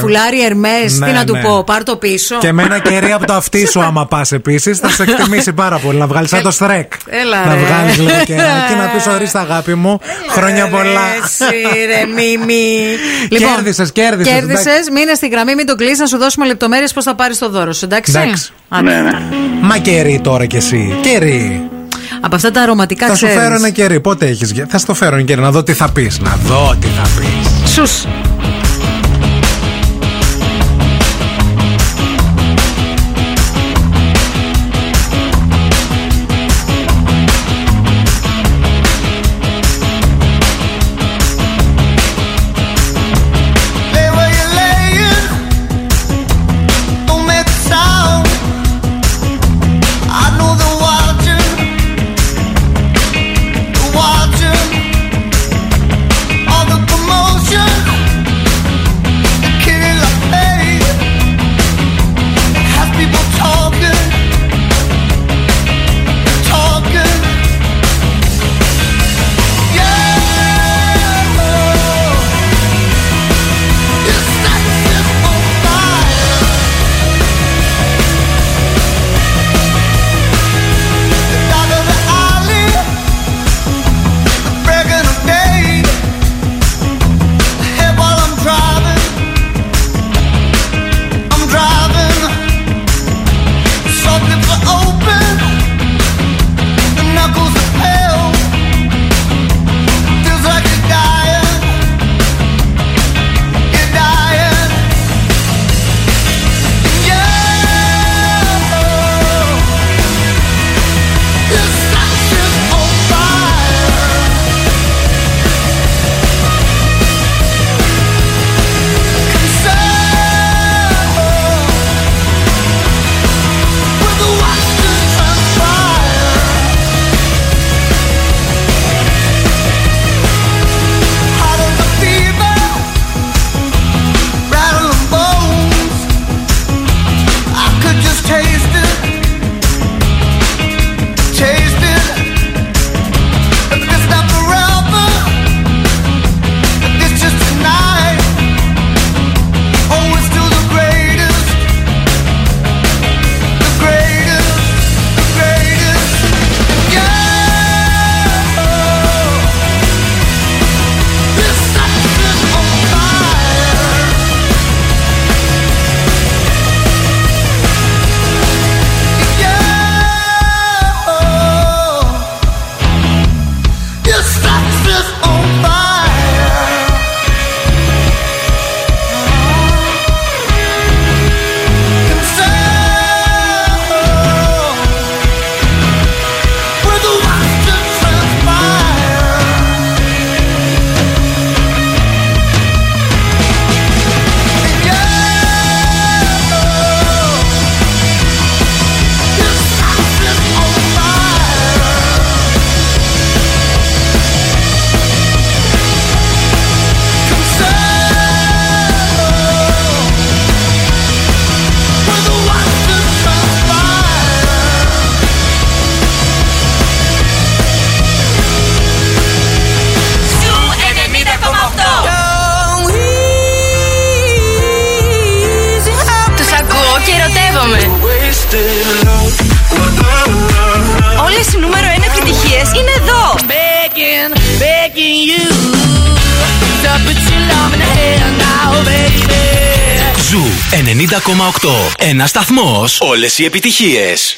[0.00, 0.68] φουλάρι Ερμέ,
[0.98, 1.42] ναι, τι να του ναι.
[1.42, 2.38] πω, πάρ το πίσω.
[2.38, 5.78] Και με ένα κερί από το αυτί σου, άμα πας επίσης, θα σε εκτιμήσει πάρα
[5.78, 5.98] πολύ.
[5.98, 6.92] Να βγάλεις σαν το στρεκ.
[7.06, 7.60] Έλα, Να ρε.
[7.60, 10.00] βγάλεις λίγο κεράκι, να πεις ορίστε αγάπη μου.
[10.28, 11.00] Χρόνια πολλά.
[11.24, 11.44] Εσύ,
[11.86, 12.96] ρε, μίμη.
[13.28, 17.14] Κέρδισες, κέρδισες, Κέρδισες, μείνε στη γραμμή, μην το κλείσεις, να σου δώσουμε λεπτομέρειες πώς θα
[17.14, 18.12] πάρεις το δώρο σου, εντάξει.
[18.78, 18.98] Εντάξει.
[18.98, 19.02] Άντε.
[19.02, 19.18] Ναι, ναι.
[19.62, 20.94] Μα κερί τώρα κι εσύ.
[21.00, 21.68] Κερί.
[22.20, 23.42] Από αυτά τα αρωματικά Θα σου ξέρεις.
[23.42, 24.00] φέρω ένα κερί.
[24.00, 24.52] Πότε έχεις.
[24.68, 26.20] Θα στο φέρω ένα κερί, να δω τι θα πεις.
[26.20, 27.70] Να δω τι θα πεις.
[27.72, 28.04] Σους.
[243.14, 243.22] Σταθμό.
[243.22, 244.36] Όλες οι επιτυχίες.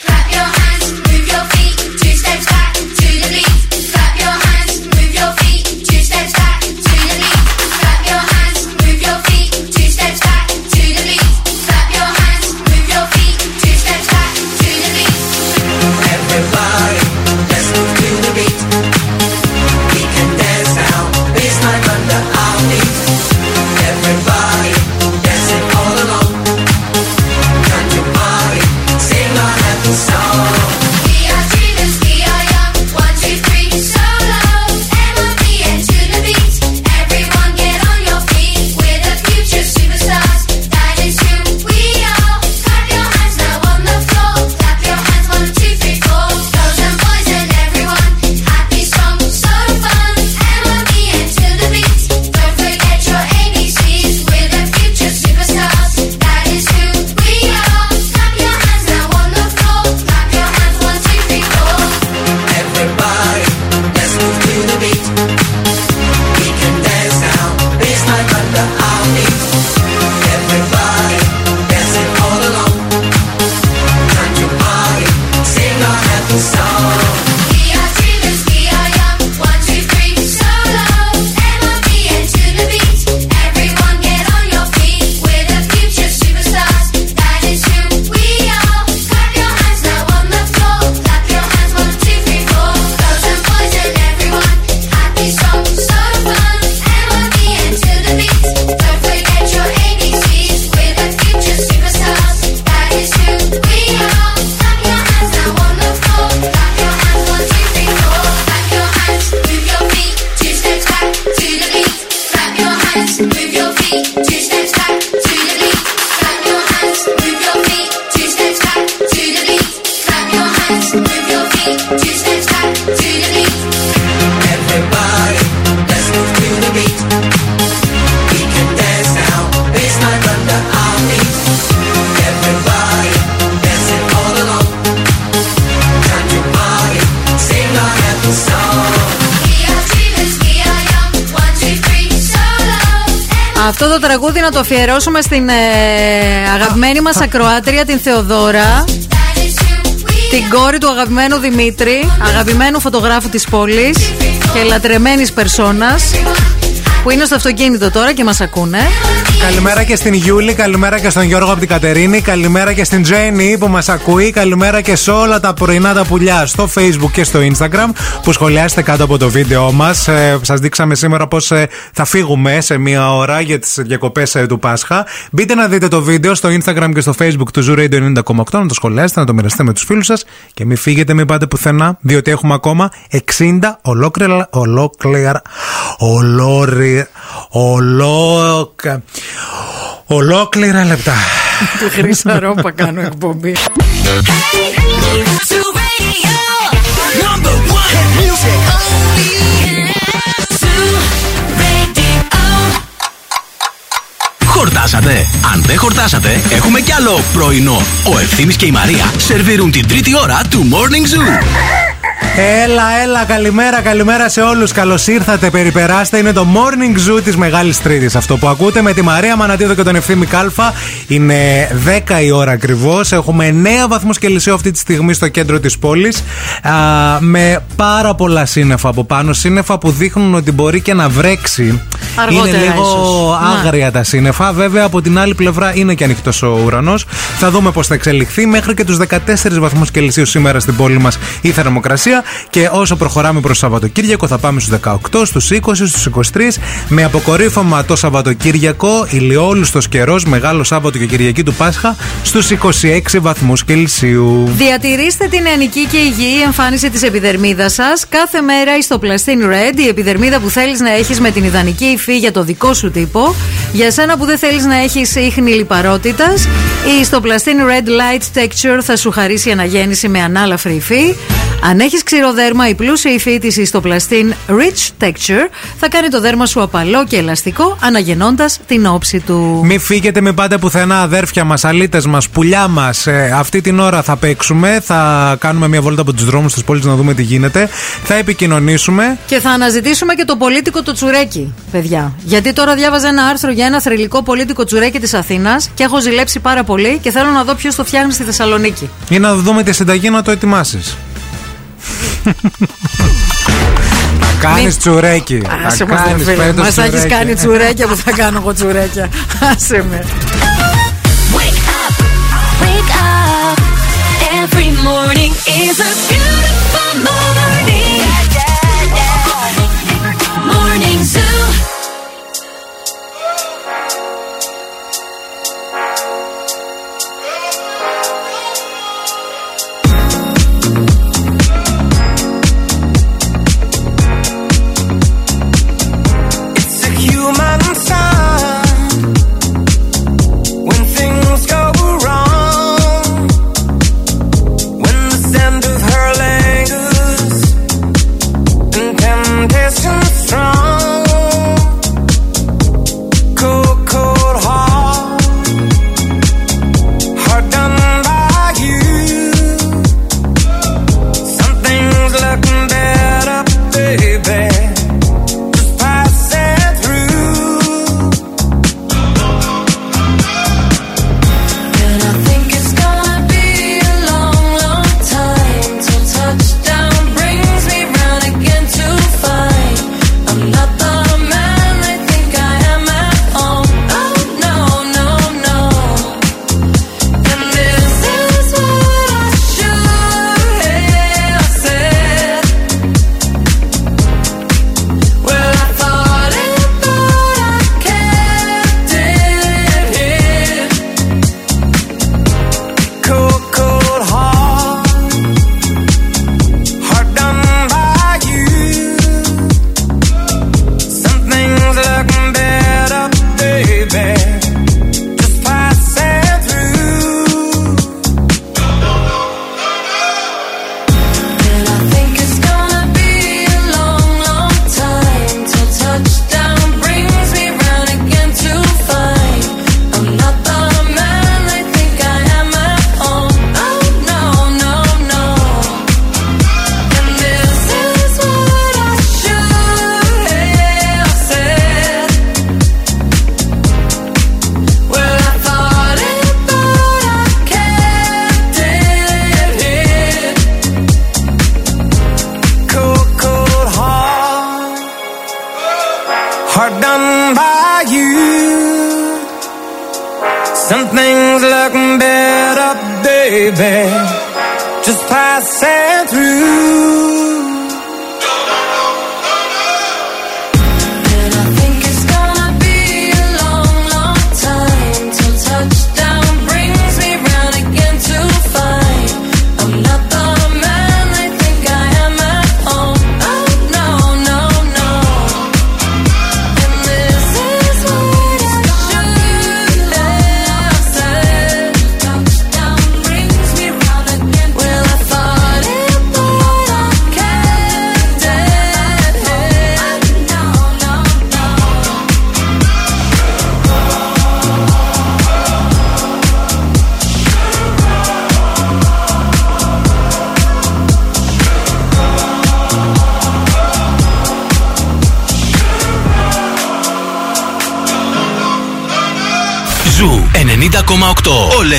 [145.17, 148.85] Αφιερώσουμε στην ε, αγαπημένη μας ακροάτρια την Θεοδώρα
[150.31, 153.99] την κόρη του αγαπημένου Δημήτρη αγαπημένου φωτογράφου της πόλης
[154.55, 156.11] και λατρεμένης περσόνας
[157.07, 158.79] που είναι στο αυτοκίνητο τώρα και μας ακούνε
[159.41, 163.59] Καλημέρα και στην Γιούλη, καλημέρα και στον Γιώργο από την Κατερίνη, καλημέρα και στην Τζέννη
[163.59, 167.39] που μας ακούει, καλημέρα και σε όλα τα πρωινά τα πουλιά στο Facebook και στο
[167.43, 167.89] Instagram
[168.23, 170.09] που σχολιάστε κάτω από το βίντεο μας.
[170.09, 171.53] Ε, Σας δείξαμε σήμερα πώς
[171.93, 175.07] θα φύγουμε σε μία ώρα για τις διακοπές του Πάσχα.
[175.31, 178.67] Μπείτε να δείτε το βίντεο στο Instagram και στο Facebook του Zoo Radio 90,8, να
[178.67, 180.25] το σχολιάσετε, να το μοιραστείτε με τους φίλους σας
[180.55, 182.91] και μην φύγετε, μην πάτε πουθενά, διότι έχουμε ακόμα
[183.39, 184.49] 60 ολόκληρα.
[184.51, 185.43] Ολόκληρα.
[185.97, 187.07] Ολόρι.
[187.49, 189.03] Ολόκα.
[190.07, 191.15] Ολόκληρα λεπτά.
[191.79, 193.57] Τη χρήσα ρόπα κάνω εκπομπή
[197.23, 199.31] Number one hit music only.
[200.61, 200.97] Zoo
[201.61, 202.13] Radio.
[204.47, 205.27] Χορτάσατε.
[205.53, 207.83] Αν δεν χορτάσατε, έχουμε κι άλλο πρωινό.
[208.15, 211.45] Ο Ευθύμης και η Μαρία σερβίρουν την τρίτη ώρα του Morning Zoo.
[212.65, 214.73] Έλα, έλα, καλημέρα, καλημέρα σε όλους.
[214.73, 216.19] Καλώς ήρθατε, περιπεράστε.
[216.19, 218.17] Είναι το morning zoo της Μεγάλης Τρίτη.
[218.17, 220.73] Αυτό που ακούτε με τη Μαρία Μανατίδο και τον Ευθύμη Κάλφα.
[221.07, 221.69] Είναι
[222.09, 223.13] 10 η ώρα ακριβώς.
[223.13, 226.23] Έχουμε 9 βαθμούς Κελσίου αυτή τη στιγμή στο κέντρο της πόλης.
[227.19, 229.33] Με πάρα πολλά σύννεφα από πάνω.
[229.33, 231.81] Σύννεφα που δείχνουν ότι μπορεί και να βρέξει.
[232.17, 233.41] Αργότερα είναι λίγο ίσως.
[233.41, 233.67] Ναι.
[233.67, 234.53] άγρια τα σύννεφα.
[234.53, 237.05] Βέβαια, από την άλλη πλευρά είναι και ανοιχτός ο ουρανός.
[237.39, 238.47] Θα δούμε πώς θα εξελιχθεί.
[238.47, 242.06] Μέχρι και τους 14 βαθμούς Κελσίου σήμερα στην πόλη μας η θερμοκρασία
[242.51, 246.59] και όσο προχωράμε προς Σαββατοκύριακο θα πάμε στους 18, στους 20, στους 23
[246.89, 253.65] με αποκορύφωμα το Σαββατοκύριακο ηλιόλουστος καιρός, μεγάλο Σάββατο και Κυριακή του Πάσχα στους 26 βαθμούς
[253.65, 254.51] Κελσίου.
[254.57, 258.07] Διατηρήστε την ανική και υγιή εμφάνιση της επιδερμίδας σας.
[258.09, 262.19] Κάθε μέρα στο Πλαστίν Red, η επιδερμίδα που θέλεις να έχεις με την ιδανική υφή
[262.19, 263.35] για το δικό σου τύπο.
[263.73, 266.49] Για σένα που δεν θέλεις να έχεις ίχνη λιπαρότητας,
[267.01, 271.15] η στο Πλαστίν Red Light Texture θα σου χαρίσει αναγέννηση με ανάλαφρη υφή.
[271.61, 275.49] Αν έχεις έχεις ξηρό δέρμα, η πλούσια υφήτηση στο πλαστήν Rich Texture
[275.79, 279.61] θα κάνει το δέρμα σου απαλό και ελαστικό, αναγεννώντας την όψη του.
[279.65, 283.07] Μην φύγετε, μην πάτε πουθενά, αδέρφια μας, αλίτε μας, πουλιά μας.
[283.07, 286.85] Ε, αυτή την ώρα θα παίξουμε, θα κάνουμε μια βόλτα από τους δρόμους της πόλης
[286.85, 287.69] να δούμε τι γίνεται.
[288.05, 289.19] Θα επικοινωνήσουμε.
[289.27, 292.13] Και θα αναζητήσουμε και το πολίτικο το τσουρέκι, παιδιά.
[292.25, 296.41] Γιατί τώρα διάβαζα ένα άρθρο για ένα θρελικό πολίτικο τσουρέκι της Αθήνας και έχω ζηλέψει
[296.41, 298.91] πάρα πολύ και θέλω να δω ποιος το φτιάχνει στη Θεσσαλονίκη.
[299.09, 300.97] Ή να δούμε τη συνταγή να το ετοιμάσεις.
[304.21, 305.43] Θα κάνεις τσουρέκι.
[305.67, 306.53] Άσε θα κάνεις, φίλε.
[306.53, 309.09] Μας θα έχει κάνει τσουρέκια που θα κάνω εγώ τσουρέκια.
[309.53, 310.05] Άσε με.
[311.37, 311.95] Wake up,
[312.63, 313.59] wake up.
[314.43, 315.33] Every morning
[315.65, 316.66] is a beautiful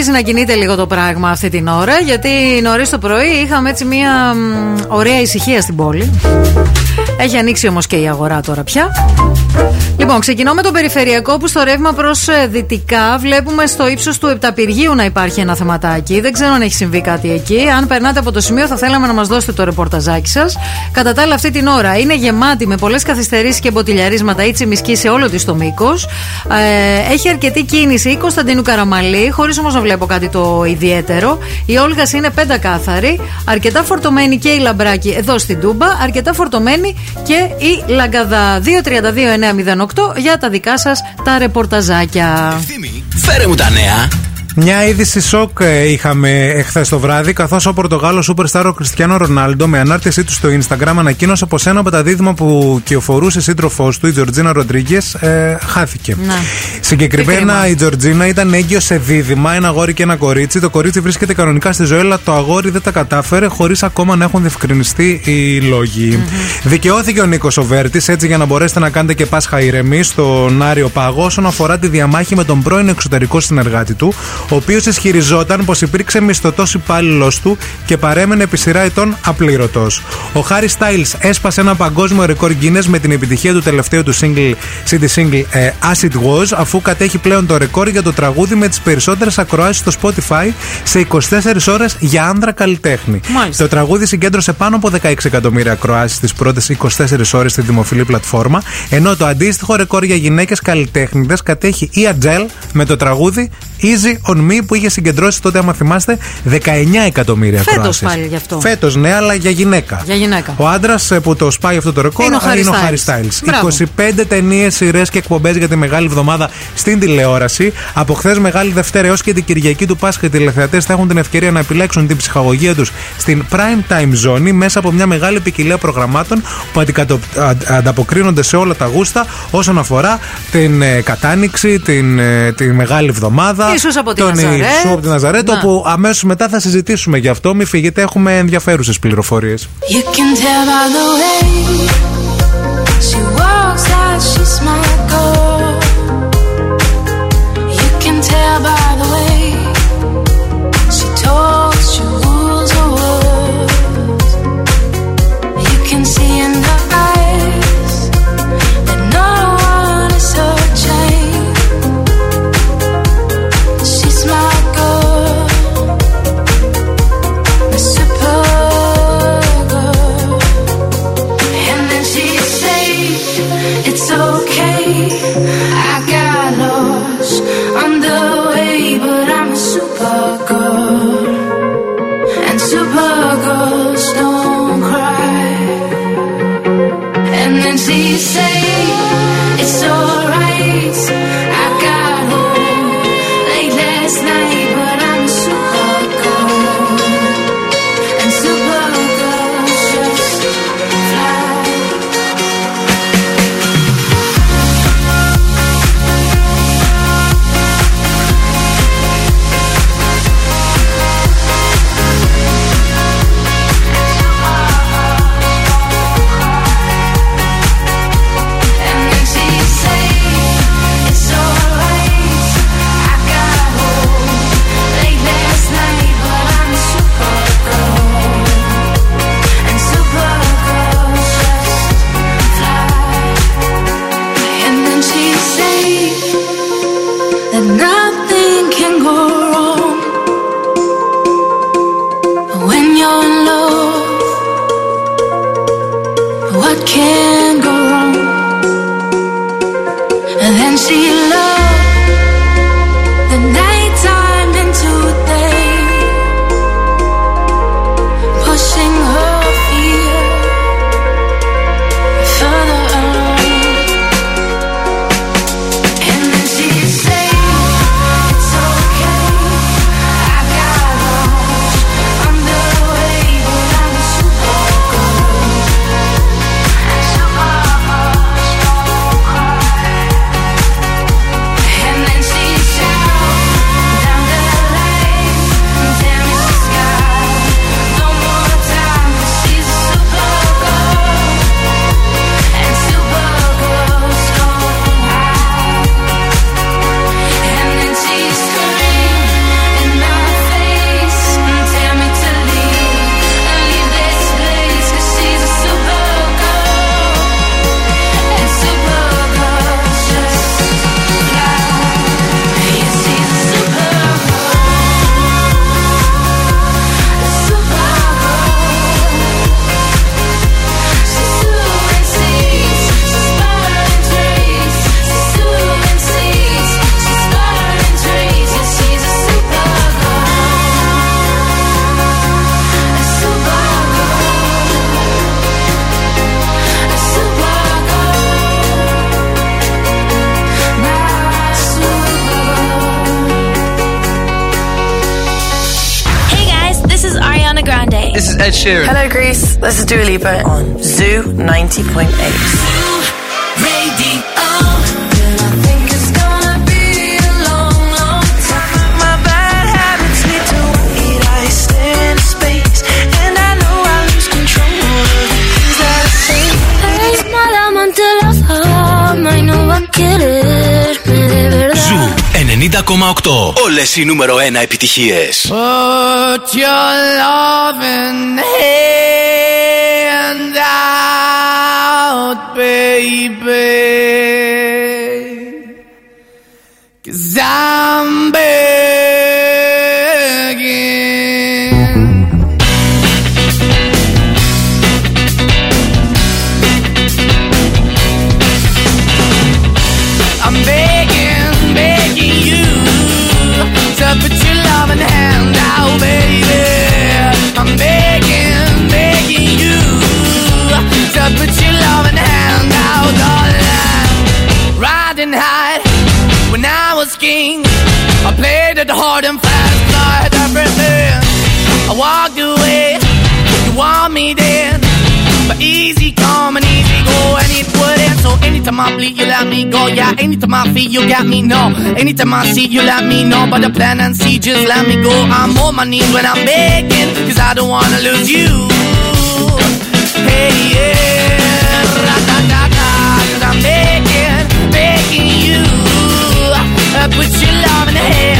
[0.00, 2.28] Αρχίζει να κινείται λίγο το πράγμα αυτή την ώρα, γιατί
[2.62, 6.10] νωρίς το πρωί είχαμε έτσι μια μ, ωραία ησυχία στην πόλη.
[7.18, 8.90] Έχει ανοίξει όμως και η αγορά τώρα πια.
[10.10, 14.94] Λοιπόν, ξεκινώ με το περιφερειακό που στο ρεύμα προς δυτικά βλέπουμε στο ύψος του Επταπηργείου
[14.94, 16.20] να υπάρχει ένα θεματάκι.
[16.20, 17.68] Δεν ξέρω αν έχει συμβεί κάτι εκεί.
[17.76, 20.56] Αν περνάτε από το σημείο, θα θέλαμε να μας δώσετε το ρεπορταζάκι σας.
[20.92, 24.96] Κατά τα άλλα, αυτή την ώρα είναι γεμάτη με πολλές καθυστερήσεις και μποτιλιαρίσματα ή τσιμισκή
[24.96, 26.08] σε όλο της το μήκος.
[26.48, 31.38] Ε, έχει αρκετή κίνηση η Κωνσταντίνου Καραμαλή, χωρίς όμως να βλέπω κάτι το ιδιαίτερο.
[31.66, 33.20] Η Όλγα είναι πεντακάθαρη.
[33.44, 35.86] Αρκετά φορτωμένη και η Λαμπράκη εδώ στην Τούμπα.
[36.02, 38.60] Αρκετά φορτωμένη και η Λαγκαδά.
[38.60, 42.60] 232-908 για τα δικά σας τα ρεπορταζάκια.
[43.16, 44.29] Φέρε μου τα νέα.
[44.62, 49.66] Μια είδηση σοκ ε, είχαμε εχθές το βράδυ, καθώς ο Πορτογάλος Superstar ο Κριστιανό Ρονάλντο
[49.66, 54.06] με ανάρτησή του στο Instagram ανακοίνωσε πως ένα από τα δίδυμα που κυοφορούσε σύντροφός του,
[54.06, 56.16] η Τζορτζίνα Ροντρίγκες, ε, χάθηκε.
[56.26, 56.34] Ναι.
[56.80, 60.60] Συγκεκριμένα η Τζορτζίνα ήταν έγκυος σε δίδυμα, ένα αγόρι και ένα κορίτσι.
[60.60, 64.24] Το κορίτσι βρίσκεται κανονικά στη ζωή, αλλά το αγόρι δεν τα κατάφερε χωρίς ακόμα να
[64.24, 66.18] έχουν διευκρινιστεί οι λογοι
[66.62, 70.88] Δικαιώθηκε ο Νίκος Οβέρτης, έτσι για να μπορέσετε να κάνετε και Πάσχα ηρεμή στον Άριο
[70.88, 74.14] Πάγο όσον αφορά τη διαμάχη με τον πρώην εξωτερικό συνεργάτη του,
[74.50, 80.02] ο οποίος ισχυριζόταν πως υπήρξε μισθωτός υπάλληλος του και παρέμενε επί σειρά ετών απλήρωτος.
[80.32, 84.54] Ο Χάρι Στάιλς έσπασε ένα παγκόσμιο ρεκόρ Guinness με την επιτυχία του τελευταίου του single,
[84.90, 88.68] CD single ε, As It Was, αφού κατέχει πλέον το ρεκόρ για το τραγούδι με
[88.68, 90.50] τις περισσότερες ακροάσεις στο Spotify
[90.82, 91.18] σε 24
[91.66, 93.20] ώρες για άνδρα καλλιτέχνη.
[93.28, 93.62] Μάλιστα.
[93.62, 98.62] Το τραγούδι συγκέντρωσε πάνω από 16 εκατομμύρια ακροάσεις στι πρώτες 24 ώρες στη δημοφιλή πλατφόρμα,
[98.90, 103.50] ενώ το αντίστοιχο ρεκόρ για γυναίκες καλλιτέχνηδες κατέχει η Adele με το τραγούδι
[103.82, 106.18] Easy on Me που είχε συγκεντρώσει τότε, άμα θυμάστε,
[106.50, 106.56] 19
[107.06, 108.02] εκατομμύρια Φέτος ακροάσεις.
[108.08, 108.60] πάλι γι' αυτό.
[108.60, 110.02] Φέτος, ναι, αλλά για γυναίκα.
[110.04, 110.54] Για γυναίκα.
[110.56, 112.82] Ο άντρας που το σπάει αυτό το ρεκόρ Είναι ο Harry είναι ο Styles.
[112.82, 113.28] Χάρι Στάιλ.
[113.44, 113.68] Μπράβο.
[114.20, 117.72] 25 ταινίες, σειρές και εκπομπές για τη μεγάλη εβδομάδα στην τηλεόραση.
[117.94, 121.16] Από χθες Μεγάλη Δευτέρα έως και την Κυριακή του Πάσχα, οι τηλεθεατές θα έχουν την
[121.16, 125.78] ευκαιρία να επιλέξουν την ψυχαγωγία τους στην prime time ζώνη μέσα από μια μεγάλη ποικιλία
[125.78, 126.42] προγραμμάτων
[126.72, 127.18] που αντικατο...
[127.38, 130.18] α- ανταποκρίνονται σε όλα τα γούστα όσον αφορά
[130.50, 133.70] την ε, κατάνοιξη, την, ε, τη μεγάλη εβδομάδα.
[133.70, 134.58] Ιησούς από τη τον Ναζαρέτ.
[134.58, 135.54] Ιησού από τη Ναζαρέτ, Να.
[135.54, 137.54] όπου αμέσως μετά θα συζητήσουμε γι' αυτό.
[137.54, 139.68] Μην φύγετε, έχουμε ενδιαφέρουσες πληροφορίες.
[139.80, 141.40] You can tell by the way
[143.08, 144.80] she walks like she's my
[372.72, 373.62] 90.8.
[373.64, 374.36] Όλες οι νούμερο
[424.12, 424.80] me then.
[425.48, 428.18] But easy come and easy go, and it wouldn't.
[428.20, 429.86] So anytime I bleed, you let me go.
[429.86, 431.42] Yeah, anytime I feel, you got me.
[431.42, 433.46] No, anytime I see, you let me know.
[433.50, 435.10] But the plan and see, just let me go.
[435.10, 438.48] I'm on my knees when I'm begging, cause I don't wanna lose you.
[440.28, 442.90] Hey, yeah, ra-da-da-da,
[443.32, 445.62] cause I'm begging, begging you.
[447.00, 448.39] Uh, put your love in the hand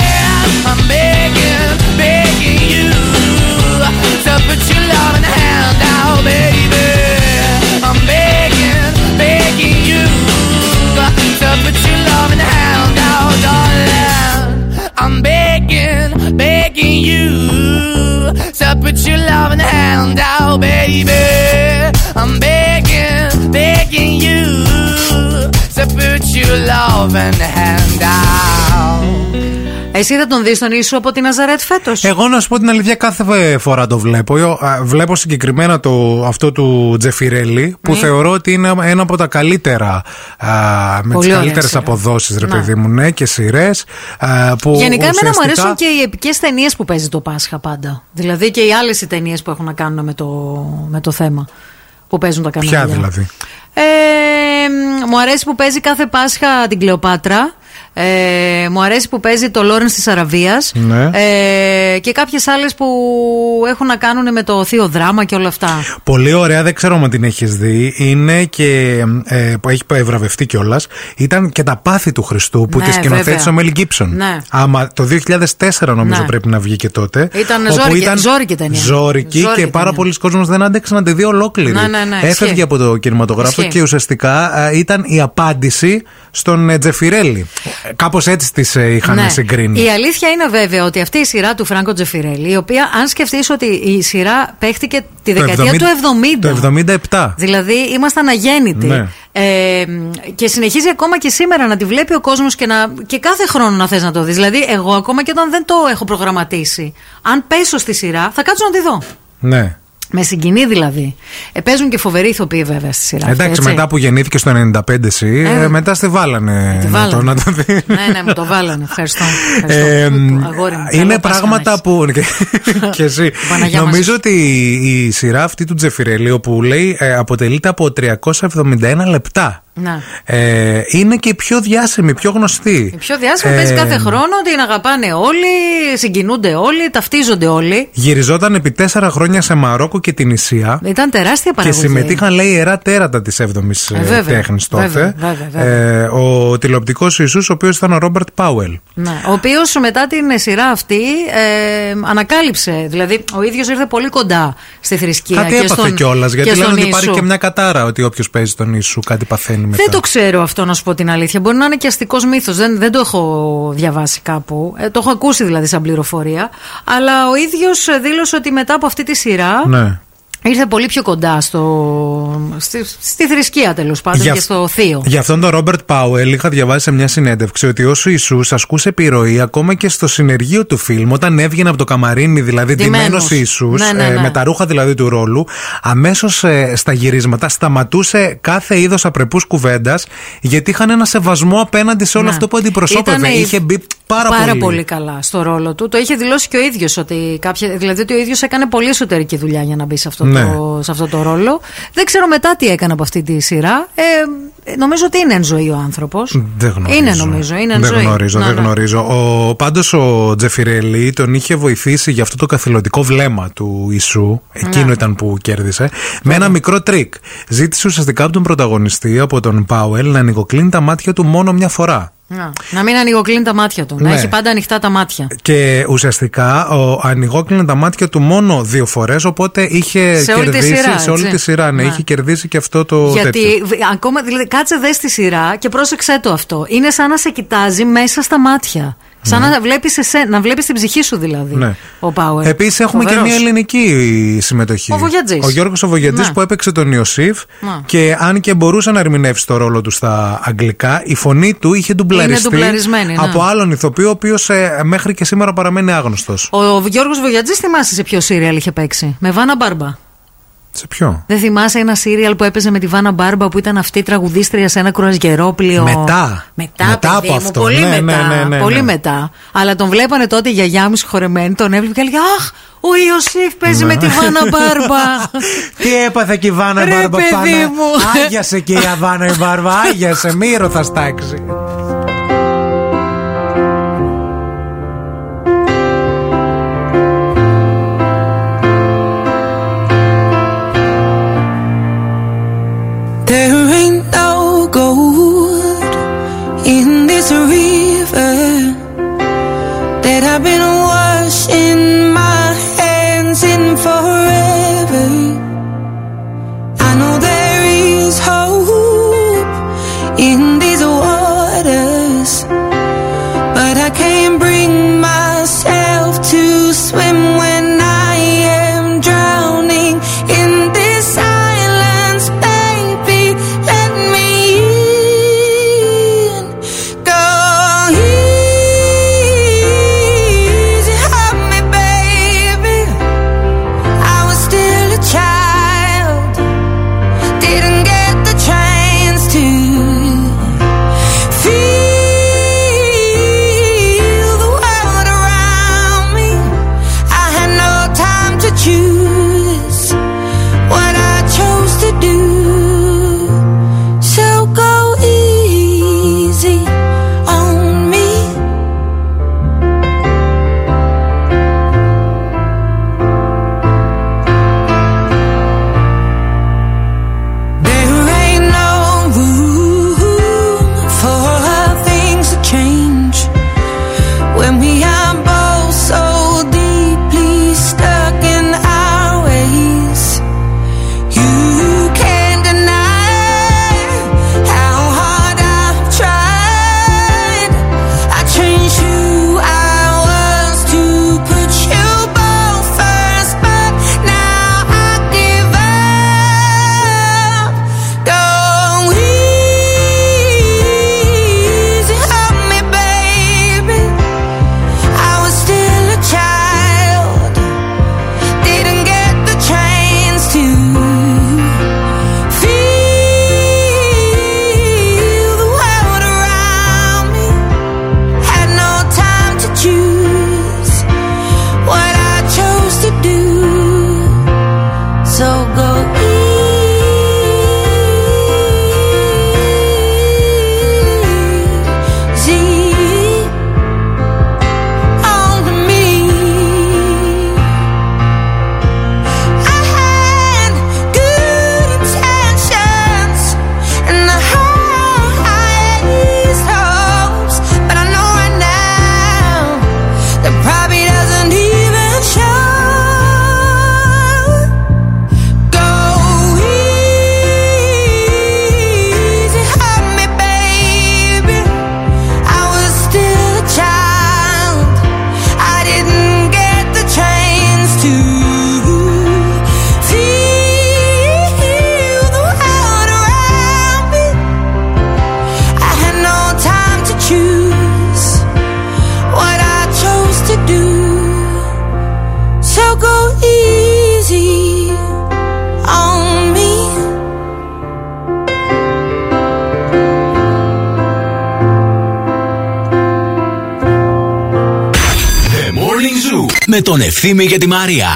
[0.63, 2.89] I'm begging, begging you
[4.25, 4.85] to put your
[6.23, 6.87] baby.
[7.83, 10.05] I'm begging, begging you
[11.41, 11.99] to put your
[13.45, 14.91] darling.
[14.97, 19.17] I'm begging, begging you to put your
[20.59, 21.11] baby.
[22.15, 24.43] I'm begging, begging you
[25.75, 26.57] to put your
[27.39, 29.60] hand out.
[30.01, 32.69] Εσύ θα τον δεις τον ίσο από την Ναζαρέτ φέτος; Εγώ να σου πω την
[32.69, 34.37] αλήθεια, κάθε φορά το βλέπω.
[34.37, 37.97] Εγώ, α, Βλέπω συγκεκριμένα το, αυτό του Τζεφιρέλη, που Ναι.
[37.97, 40.01] θεωρώ ότι είναι ένα από τα καλύτερα.
[40.37, 40.51] Α,
[41.03, 41.79] με Πολύ τι ωραία καλύτερες σειρά.
[41.79, 42.55] αποδόσεις, ρε Να.
[42.55, 43.83] παιδί μου, ναι, και σειρές.
[44.61, 48.03] Που Γενικά, εμένα μου ουσιαστικά- αρέσουν και οι επικές ταινίες που παίζει το Πάσχα πάντα.
[48.11, 50.25] Δηλαδή και οι άλλες ταινίες που έχουν να κάνουν με το,
[50.89, 51.45] με το θέμα.
[52.07, 52.77] Που παίζουν τα κανάλια.
[52.85, 53.27] Ποια δηλαδή;
[53.73, 53.81] Ε,
[54.69, 57.53] μ, μου αρέσει που παίζει κάθε Πάσχα την Κλεοπάτρα.
[57.93, 60.71] Ε, μου αρέσει που παίζει το Λόρεν της Αραβίας.
[60.75, 61.09] Ναι.
[61.13, 62.85] Ε, και κάποιες άλλες που
[63.69, 65.69] έχουν να κάνουν με το θείο δράμα και όλα αυτά.
[66.03, 67.93] Πολύ ωραία, δεν ξέρω αν την έχεις δει.
[67.97, 69.03] Είναι και.
[69.23, 70.87] Ε, που έχει ευραβευτεί κιόλας.
[71.17, 73.49] Ήταν και τα πάθη του Χριστού που Ναι, της σκηνοθέτησε βέβαια.
[73.49, 74.15] ο Μέλ Γκίψον.
[74.15, 74.37] Ναι.
[74.49, 76.27] Άμα το 2004 νομίζω Ναι.
[76.27, 77.29] πρέπει να βγει και τότε.
[77.33, 78.79] Ήταν όπου ζόρικη- ζόρικη ταινία.
[78.81, 81.71] Ζόρικη Ζόρικη και πάρα πολλοί κόσμος δεν άντεξαν να τη δει ολόκληρη.
[81.71, 82.61] Ναι, ναι, ναι, Έφευγε ισχύει.
[82.61, 83.73] από το κινηματογράφο Ισχύει.
[83.73, 87.47] και ουσιαστικά ε, ήταν η απάντηση στον ε, Τζεφιρέλη.
[87.95, 89.29] Κάπως έτσι τις είχαν Ναι.
[89.29, 89.81] συγκρίνει.
[89.83, 93.49] Η αλήθεια είναι βέβαια ότι αυτή η σειρά του Φράγκο Τζεφιρέλη, η οποία, αν σκεφτείς
[93.49, 96.39] ότι η σειρά παίχτηκε τη Το δεκαετία 70 του 70.
[96.41, 96.49] Το
[97.09, 97.33] 77.
[97.37, 98.85] Δηλαδή ήμασταν αγέννητοι.
[98.85, 99.07] Ναι.
[99.31, 99.85] Ε,
[100.35, 103.75] και συνεχίζει ακόμα και σήμερα να τη βλέπει ο κόσμος και, να, και κάθε χρόνο
[103.75, 104.35] να θες να το δεις.
[104.35, 108.65] Δηλαδή, εγώ ακόμα και όταν δεν το έχω προγραμματίσει, αν πέσω στη σειρά, θα κάτσω
[108.65, 109.01] να τη δω.
[109.39, 109.75] Ναι.
[110.13, 111.15] Με συγκινεί δηλαδή.
[111.51, 113.21] Ε, παίζουν και φοβεροί ηθοποιοί βέβαια στη σειρά.
[113.25, 113.69] αυτή, Εντάξει, έτσι.
[113.69, 116.77] μετά που γεννήθηκε στο 95 εσύ, Ε, ε, μετά στη βάλανε.
[116.81, 117.11] τη να βάλανε.
[117.15, 117.73] το- να το δει.
[117.73, 118.83] ναι, ναι, μου το βάλανε.
[118.83, 119.23] Ευχαριστώ.
[119.55, 119.89] Ευχαριστώ.
[119.89, 122.05] Ε, Αγόρι μου, καλό είναι Πάσχα να πράγματα που.
[122.95, 123.31] και εσύ.
[123.49, 124.13] Παναγιά μαζί Νομίζω σου.
[124.17, 124.29] ότι
[125.07, 129.63] η σειρά αυτή του Τζεφιρέλη, όπου λέει ε, αποτελείται από 371 λεπτά.
[129.73, 130.01] Να.
[130.25, 132.91] Ε, είναι και η πιο διάσημη, πιο γνωστή.
[132.93, 135.47] Η πιο διάσημη Ε, παίζει κάθε χρόνο, την αγαπάνε όλοι,
[135.97, 137.89] συγκινούνται όλοι, ταυτίζονται όλοι.
[137.91, 140.79] Γυριζόταν επί τέσσερα χρόνια σε Μαρόκο και την Ισία.
[140.85, 141.81] Ήταν τεράστια Και παραγωγή.
[141.87, 144.87] συμμετείχαν, λέει, ιερά τέρατα της 7η Ε, βέβαια, τέχνης τότε.
[144.87, 145.67] βέβαια, βέβαια, βέβαια.
[146.01, 148.79] Ε, ο τηλεοπτικός Ιησούς, ο οποίος ήταν ο Ρόμπερτ Πάουελ.
[148.93, 150.99] Ναι, ο οποίος μετά την σειρά αυτή
[151.33, 152.85] ε, ανακάλυψε.
[152.89, 155.37] Δηλαδή, ο ίδιος ήρθε πολύ κοντά στη θρησκεία.
[155.37, 157.19] Κάτι και έπαθε στον, κιόλας, γιατί και λένε στον ότι υπάρχει Ιησού.
[157.19, 159.83] και μια κατάρα ότι όποιος παίζει τον Ιησού κάτι παθαίνει μετά.
[159.83, 161.39] Δεν το ξέρω αυτό να σου πω την αλήθεια.
[161.39, 162.55] Μπορεί να είναι και αστικός μύθος.
[162.55, 164.73] Δεν, δεν το έχω διαβάσει κάπου.
[164.77, 166.49] Ε, το έχω ακούσει δηλαδή σαν πληροφορία.
[166.83, 169.99] Αλλά ο ίδιος δήλωσε ότι μετά από αυτή τη σειρά Ναι.
[170.43, 175.03] Ήρθε πολύ πιο κοντά στο, στη, στη θρησκεία τέλος πάντων Για- και στο θείο.
[175.05, 179.39] Για αυτόν τον Ρόμπερτ Πάουελ είχα διαβάσει σε μια συνέντευξη ότι όσο Ιησούς ασκούσε επιρροή
[179.41, 183.05] ακόμα και στο συνεργείο του φιλμ, όταν έβγαινε από το καμαρίνι, δηλαδή Ντυμένος.
[183.05, 184.19] ντυμένος Ιησούς, Ναι, ναι, ε, ναι.
[184.21, 185.45] με τα ρούχα δηλαδή του ρόλου,
[185.81, 186.43] αμέσως
[186.73, 190.05] στα γυρίσματα σταματούσε κάθε είδος απρεπούς κουβέντας,
[190.41, 192.33] γιατί είχαν ένα σεβασμό απέναντι σε όλο Ναι.
[192.33, 193.17] αυτό που αντιπροσώπευε.
[193.17, 194.83] Ήτανε Είχε μπει πάρα, πολύ.
[194.83, 195.89] καλά στο ρόλο του.
[195.89, 197.77] Το είχε δηλώσει και ο ίδιος ότι κάποια.
[197.77, 200.41] Δηλαδή ότι ο ίδιος έκανε πολύ εσωτερική δουλειά για να μπει σε αυτό, Ναι.
[200.55, 201.61] το, σε αυτό το ρόλο.
[201.93, 203.87] Δεν ξέρω μετά τι έκανε από αυτή τη σειρά.
[203.95, 206.41] Ε, νομίζω ότι είναι εν ζωή ο άνθρωπος.
[206.57, 206.97] Δεν γνωρίζω.
[206.99, 208.03] Είναι νομίζω, είναι εν δεν ζωή.
[208.03, 208.61] γνωρίζω, Να, δεν ναι.
[208.61, 208.99] γνωρίζω.
[209.49, 214.39] Ο, πάντως ο Τζεφιρέλι τον είχε βοηθήσει για αυτό το καθηλωτικό βλέμμα του Ιησού.
[214.53, 214.91] Εκείνο Ναι.
[214.91, 215.89] ήταν που κέρδισε.
[216.23, 217.13] Με ένα μικρό τρικ.
[217.47, 221.67] Ζήτησε ουσιαστικά από τον πρωταγωνιστή, από τον Πάουελ, να ανοιγοκλείνει τα μάτια του μόνο μια
[221.67, 222.13] φορά.
[222.35, 223.95] Να, να μην ανοιγοκλείνει τα μάτια του.
[223.99, 224.15] Να Ναι.
[224.15, 225.27] έχει πάντα ανοιχτά τα μάτια.
[225.41, 230.51] Και ουσιαστικά ο, ανοιγόκλεινε τα μάτια του μόνο δύο φορές, οπότε είχε Σε όλη τη
[230.51, 231.35] κερδίσει σειρά, σε όλη έτσι.
[231.35, 231.71] τη σειρά.
[231.71, 231.87] Ναι, Ναι.
[231.89, 233.21] είχε κερδίσει και αυτό το τέτοιο.
[233.21, 236.65] Γιατί β- ακόμα, δηλαδή, κάτσε δες στη σειρά και πρόσεξε το αυτό.
[236.69, 238.97] Είναι σαν να σε κοιτάζει μέσα στα μάτια.
[239.21, 241.55] Σαν να βλέπεις, εσέ, να βλέπεις την ψυχή σου δηλαδή.
[241.55, 241.75] Ναι.
[241.99, 242.47] Ο Πάουερ.
[242.47, 243.29] Επίσης έχουμε και Φοβερός.
[243.29, 244.93] μια ελληνική συμμετοχή.
[244.93, 245.45] Ο Βογιατζής.
[245.45, 246.33] Ο Γιώργος ο Βογιατζής Ναι.
[246.33, 247.81] που έπαιξε τον Ιωσήφ Να.
[247.85, 251.93] και αν και μπορούσε να ερμηνεύσει το ρόλο του στα αγγλικά, η φωνή του είχε
[251.93, 253.23] ντουμπλαριστεί ντουμπλαρισμένη, ναι.
[253.23, 254.49] από άλλον ηθοποιό, ο οποίος
[254.83, 256.49] μέχρι και σήμερα παραμένει άγνωστος.
[256.51, 259.97] Ο Γιώργος Βογιατζής θυμάσαι σε ποιο σύριαλ είχε παίξει; Με Βάνα Μπάρμπα.
[260.73, 264.03] Σε ποιο; Δεν θυμάσαι ένα σύριαλ που έπαιζε με τη Βάνα Μπάρμπα που ήταν αυτή
[264.03, 266.45] τραγουδίστρια σε ένα κρουαζιερόπλαιο; Μετά.
[266.53, 267.59] Μετά, Μετά παιδί από μου, αυτό.
[267.59, 268.27] Πολύ Ναι, μετά.
[268.27, 268.81] ναι, ναι, ναι, πολύ ναι.
[268.81, 269.31] μετά.
[269.51, 273.53] Αλλά τον βλέπανε τότε η γιαγιά μου συγχωρεμένη, τον έβλεπε και έλεγε Αχ, ο Ιωσήφ
[273.55, 273.93] παίζει Ναι.
[273.93, 275.29] με τη Βάνα Μπάρμπα.
[275.81, 278.21] Τι έπαθε και η Βάνα Ρε, Μπάρμπα παιδί πάνω; μου.
[278.25, 281.43] Άγιασε και η Αβάνα η Μπάρμπα, άγιασε, μύρο θα στάξει.
[296.65, 298.35] In this river
[300.03, 302.10] that I've been washing
[496.60, 497.88] με τον Ευθύμη και τη Μαρία.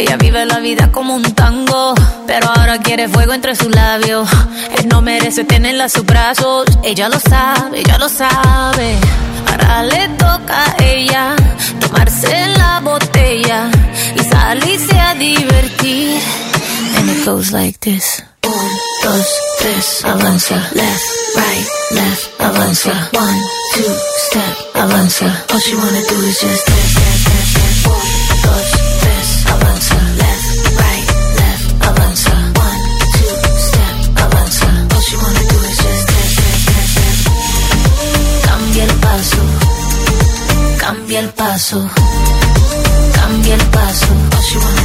[0.00, 1.94] Ella vive la vida como un tango,
[2.26, 4.28] pero ahora quiere fuego entre sus labios.
[4.78, 8.88] Él no merece tenerla a sus brazos, ella lo sabe, ella lo sabe.
[9.48, 11.24] Ahora le toca a ella
[11.80, 13.58] tomarse la botella
[14.18, 16.20] y salirse a divertir.
[16.96, 18.22] And it goes like this.
[18.45, 18.69] Un,
[19.03, 19.25] dos,
[19.59, 20.55] tres, avanza.
[20.73, 21.03] Left,
[21.35, 22.91] right, left, avanza.
[23.13, 23.39] One,
[23.73, 23.93] two,
[24.27, 25.45] step, avanza.
[25.51, 27.91] All she wanna do is just step, step, step.
[27.91, 28.01] Un,
[28.45, 28.67] dos,
[29.01, 29.95] tres, avanza.
[30.21, 30.47] Left,
[30.81, 31.07] right,
[31.39, 32.33] left, avanza.
[32.67, 32.81] One,
[33.15, 33.35] two,
[33.67, 34.67] step, avanza.
[34.93, 37.17] All she wanna do is just step, step, step, step.
[38.45, 39.41] Cambia el paso.
[40.77, 41.89] Cambia el paso.
[43.13, 44.07] Cambia el paso.
[44.35, 44.84] All she wanna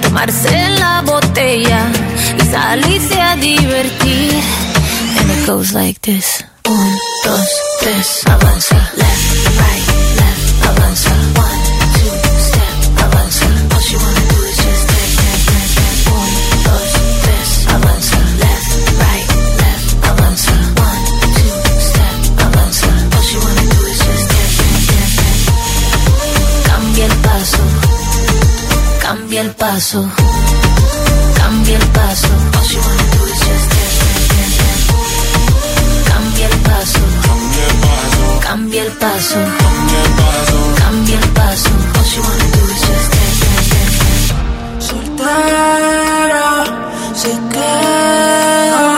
[0.00, 1.80] tomarse la botella
[2.38, 4.42] y salirse a divertir.
[5.18, 6.44] And it goes like this.
[6.66, 7.48] Un, dos,
[7.80, 8.76] tres, avanza.
[8.96, 9.86] Left, right,
[10.20, 11.10] left, avanza.
[11.34, 11.67] One,
[29.38, 30.10] Cambia el paso,
[31.36, 32.28] cambia el paso.
[36.08, 36.98] Cambia el paso,
[38.40, 39.38] cambia el paso,
[40.80, 41.70] cambia el paso.
[44.80, 46.64] Soltera,
[47.14, 48.97] se queda.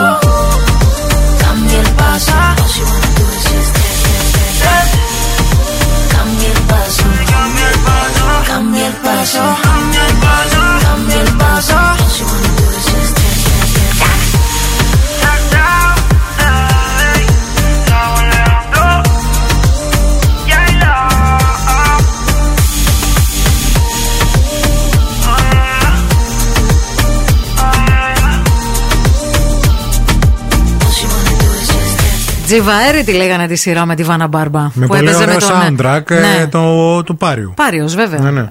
[0.00, 0.49] 幸。
[32.50, 34.60] Τζιβαέρη τη λέγανε τη σειρά με τη Βάνα Μπάρμπα.
[34.60, 35.50] Με που πολύ έπαιζε ωραίο με τον.
[35.50, 36.46] soundtrack ε, Ναι.
[36.46, 37.52] το, του Πάριου.
[37.56, 38.20] Πάριος, βέβαια.
[38.20, 38.48] Ναι, ναι.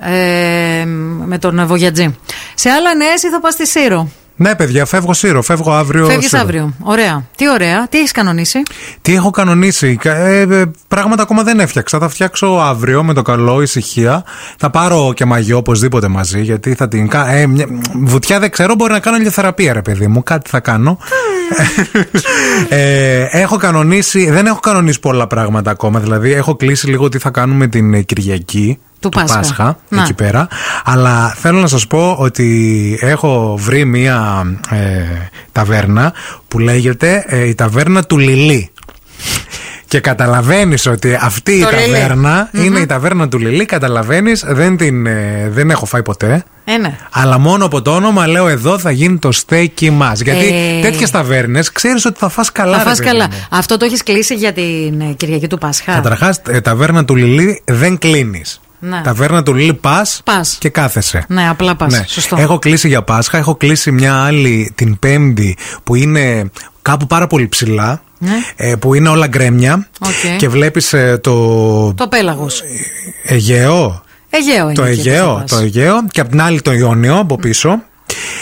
[0.82, 0.86] Ε,
[1.26, 2.18] με τον Βογιατζή.
[2.56, 4.10] Σε άλλα νέα θα πας στη Σύρο;
[4.42, 5.42] Ναι, παιδιά, φεύγω Σύρο.
[5.42, 6.06] Φεύγω αύριο.
[6.06, 6.42] Φεύγεις Σύρο.
[6.42, 6.74] αύριο.
[6.84, 7.24] Ωραία.
[7.36, 7.88] Τι ωραία.
[7.88, 8.60] Τι έχεις κανονίσει;
[9.02, 12.00] Τι έχω κανονίσει; Κα- Ε, ε, πράγματα ακόμα δεν έφτιαξα.
[12.00, 14.24] Θα φτιάξω αύριο με το καλό, ησυχία.
[14.58, 16.42] Θα πάρω και μαγιό οπωσδήποτε μαζί.
[16.42, 17.32] Γιατί θα την κάνω.
[17.32, 20.24] Ε, μια- βουτιά δεν ξέρω, μπορεί να κάνω ηλιοθεραπεία, ρε παιδί μου.
[20.24, 20.98] Κάτι θα κάνω.
[22.70, 24.30] ε, έχω κανονίσει.
[24.30, 26.00] Δεν έχω κανονίσει πολλά πράγματα ακόμα.
[26.00, 28.80] Δηλαδή, έχω κλείσει λίγο τι θα κάνουμε την ε, Κυριακή.
[29.00, 29.78] Του Πάσχα.
[29.90, 30.02] Να.
[30.02, 30.48] εκεί πέρα.
[30.84, 34.78] Αλλά θέλω να σας πω ότι έχω βρει μία ε,
[35.52, 36.14] ταβέρνα
[36.48, 38.70] που λέγεται ε, η ταβέρνα του Λιλί.
[39.88, 41.92] Και καταλαβαίνεις ότι αυτή η Το Λιλί.
[41.94, 42.64] ταβέρνα Μμμ.
[42.64, 43.66] είναι η ταβέρνα του Λιλί.
[43.66, 46.44] Καταλαβαίνεις, δεν, την, ε, δεν έχω φάει ποτέ.
[46.66, 46.98] Ε, ναι.
[47.12, 50.20] Αλλά μόνο από το όνομα λέω εδώ θα γίνει το στέκι μας.
[50.22, 50.82] Γιατί Ε.
[50.82, 52.78] τέτοιες ταβέρνες ξέρεις ότι θα φας καλά.
[52.78, 53.28] Θα ρε φας παιδί καλά.
[53.28, 53.36] μου.
[53.50, 55.94] Αυτό το έχεις κλείσει για την ε, Κυριακή του Πάσχα.
[55.94, 58.60] Καταρχάς, ταβέρνα του Λιλί δεν κλείνεις.
[58.80, 59.02] Ναι.
[59.04, 60.22] Ταβέρνα του Λιλί πας
[60.60, 61.26] και κάθεσαι.
[61.28, 61.94] Ναι, απλά πας.
[61.94, 62.04] Ναι.
[62.08, 62.36] Σωστό.
[62.40, 66.52] Έχω κλείσει για Πάσχα, έχω κλείσει μια άλλη την Πέμπτη που είναι
[66.82, 68.02] κάπου πάρα πολύ ψηλά.
[68.22, 68.32] Ναι.
[68.56, 70.38] ε, που είναι όλα γκρέμια Οκ.
[70.38, 72.64] και βλέπεις ε, το Το πέλαγος.
[73.24, 74.74] Αιγαίο Αιγαίο είναι.
[74.74, 75.50] το εκεί που Αιγαίο, θα πας.
[75.50, 77.82] το Αιγαίο και απ' την άλλη το Ιόνιο από πίσω.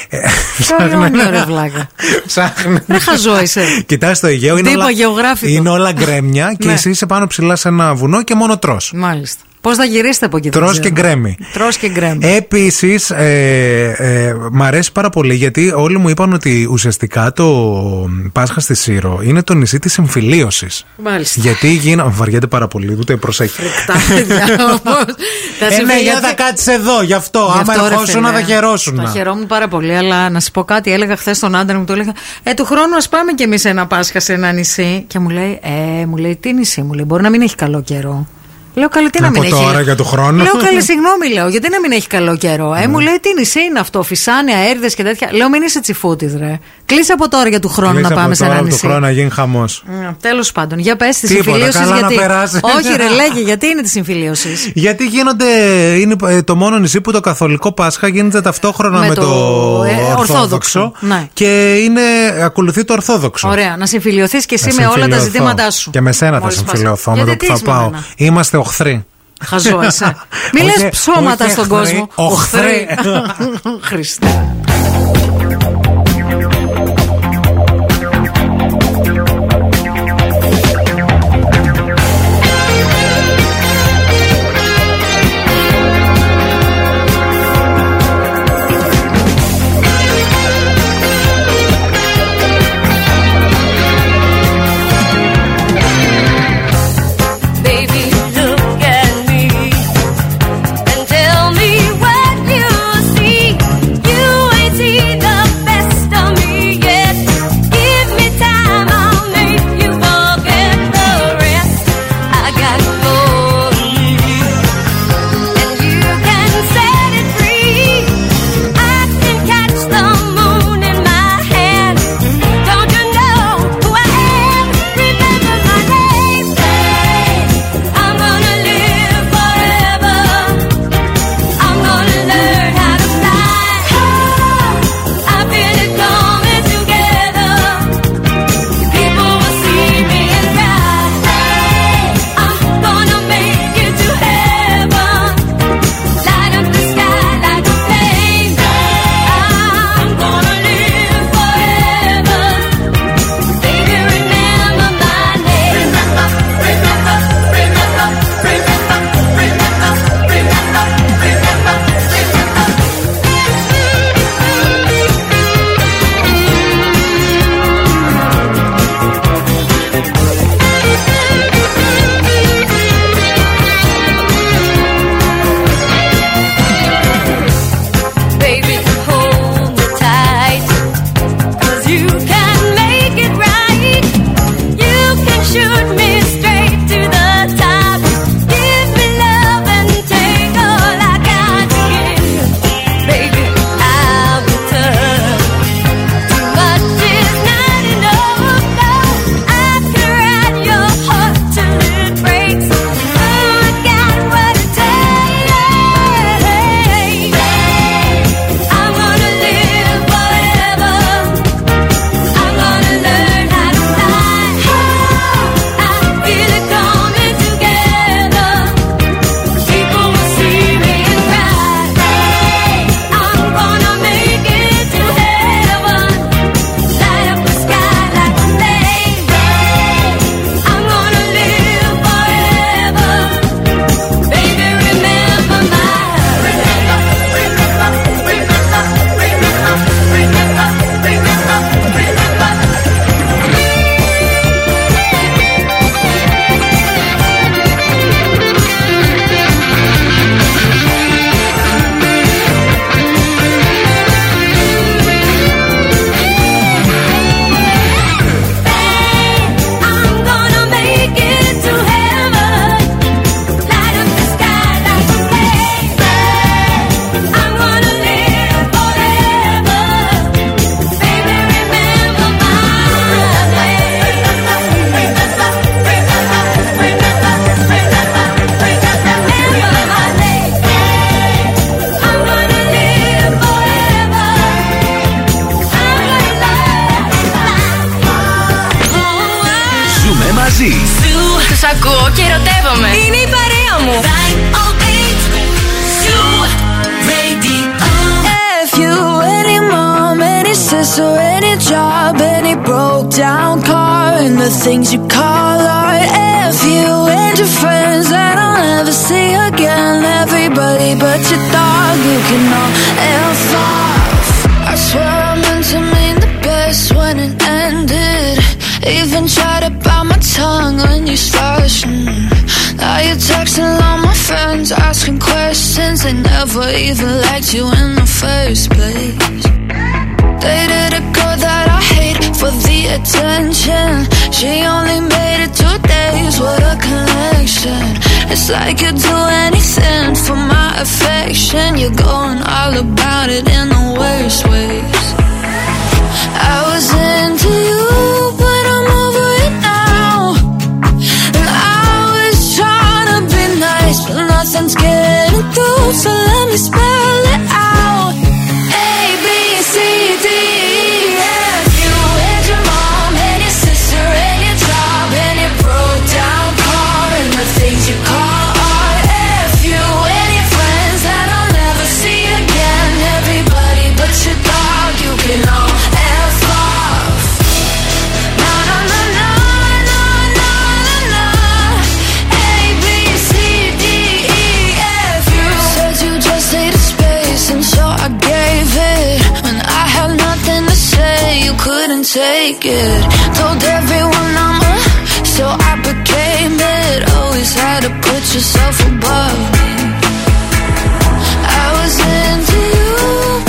[0.10, 0.18] Ε,
[0.58, 1.90] Ποιο Ιόνιο, ρε βλάκα.
[2.26, 2.80] Ψάχνει.
[2.86, 3.84] Δεν χαζό είσαι.
[3.86, 5.52] Κοιτάς το Αιγαίο, είναι Τύπο όλα, γεωγράφικο.
[5.52, 6.74] είναι όλα γκρέμια και Ναι.
[6.74, 8.92] εσύ είσαι πάνω ψηλά σε ένα βουνό και μόνο τρως.
[8.96, 9.42] Μάλιστα.
[9.62, 10.86] Πώς θα γυρίσετε από εκεί, δεν Τρως ξέρω.
[10.88, 11.38] και γκρέμι.
[11.54, 12.20] Τρως και γκρέμι.
[12.36, 17.46] Επίσης, ε, ε, μ' αρέσει πάρα πολύ γιατί όλοι μου είπαν ότι ουσιαστικά το
[18.32, 20.68] Πάσχα στη Σύρο είναι το νησί της συμφιλίωση.
[20.98, 21.42] Μάλιστα.
[21.42, 22.06] Γιατί γίνα.
[22.10, 23.62] Βαριέται πάρα πολύ, ούτε προσέχει.
[23.86, 24.82] Τα παιδιά όμως.
[25.60, 27.40] Τα Ε, ναι, συμφιλιώθη- γιατί θα κάτσεις εδώ, γι' αυτό.
[27.40, 28.40] Γι' Άμα αυτό, ρε ερχόσουν να φίλε.
[28.40, 28.96] τα χαιρόσουν.
[28.96, 30.92] Τα χαιρόμουν πάρα πολύ, αλλά να σου πω κάτι.
[30.92, 32.14] Έλεγα χθες στον άντρα μου, του έλεγα
[32.44, 35.04] Ε, του χρόνου ας πάμε κι εμείς ένα Πάσχα σε ένα νησί.
[35.08, 35.60] Και μου λέει,
[36.02, 38.28] Ε, μου λέει, τι νησί, μου λέει, Μπορεί να μην έχει καλό καιρό.
[38.78, 39.84] Λέω καλή, τι να Από μην τώρα έχει.
[39.84, 40.44] για του χρόνου.
[40.44, 42.74] Λέω καλή, συγγνώμη, λέω, γιατί να μην έχει καλό καιρό.
[42.74, 45.30] Ε, μου λέει, τι νησί είναι αυτό, φυσάνια, έρδες και τέτοια.
[45.32, 46.60] Λέω, μην είσαι τσιφούτης, ρε.
[46.86, 48.80] Κλείσε από τώρα για του χρόνου Κλείσε να από πάμε σε τώρα ένα του νησί.
[48.80, 49.84] χρόνου να γίνει χαμός.
[50.22, 51.78] Τέλος πάντων, για πες τη Τίποτα, συμφιλίωση.
[51.80, 52.16] καλά να Γιατί.
[52.16, 52.60] περάσεις.
[52.64, 54.72] Όχι, ρε, λέγε, γιατί είναι τη συμφιλίωση.
[54.74, 55.46] Γιατί γίνονται.
[56.00, 59.84] Είναι ε, το μόνο νησί που το καθολικό Πάσχα γίνεται ταυτόχρονα με, Με το, το,
[59.84, 60.18] ε, Ορθόδοξο.
[60.20, 60.92] Ορθόδοξο.
[61.00, 61.28] Ναι.
[61.34, 62.02] Και είναι,
[62.44, 63.50] ακολουθεί το Ορθόδοξο.
[63.50, 65.24] Ωραία, να συμφιλειωθείς και εσύ Να με όλα τα συμφιλειωθώ.
[65.26, 65.90] ζητήματά σου.
[65.92, 66.66] Και με σένα θα Μόλις πας.
[66.70, 67.90] συμφιλειωθώ με Γιατί το τι που θα είσαι με πάω.
[67.90, 69.06] μένα; Είμαστε οχθροί.
[69.46, 70.16] Χαζό είσαι.
[70.54, 72.10] Μη Όχι- λες ψώματα όχι στον εχθροί, κόσμο.
[72.16, 72.88] οχθροί.
[73.90, 74.56] Χριστέ.
[304.50, 306.08] The things you call art.
[306.48, 306.88] If you
[307.20, 312.72] and your friends that I'll never see again, everybody but your dog, you can all
[313.28, 314.28] F off.
[314.72, 318.40] I swear I meant to mean the best when it ended.
[318.88, 321.68] Even tried to bite my tongue when you started.
[321.84, 322.78] mm.
[322.78, 326.04] Now you're texting all my friends, asking questions.
[326.04, 329.57] They never even liked you in the first place.
[330.40, 334.06] Dated a girl that I hate for the attention.
[334.32, 337.84] She only made it two days, what a connection.
[338.32, 341.78] It's like you'd do anything for my affection.
[341.78, 345.06] You're going all about it in the worst ways.
[346.38, 346.86] I was
[347.18, 347.88] into you,
[348.38, 350.38] but I'm over it now.
[351.38, 355.92] And I was trying to be nice, but nothing's getting through.
[355.94, 357.27] So let me spell
[392.28, 393.02] it.
[393.36, 394.76] Told everyone I'm a,
[395.26, 397.10] so I became it.
[397.16, 399.72] Always had to put yourself above me.
[401.64, 402.96] I was into you,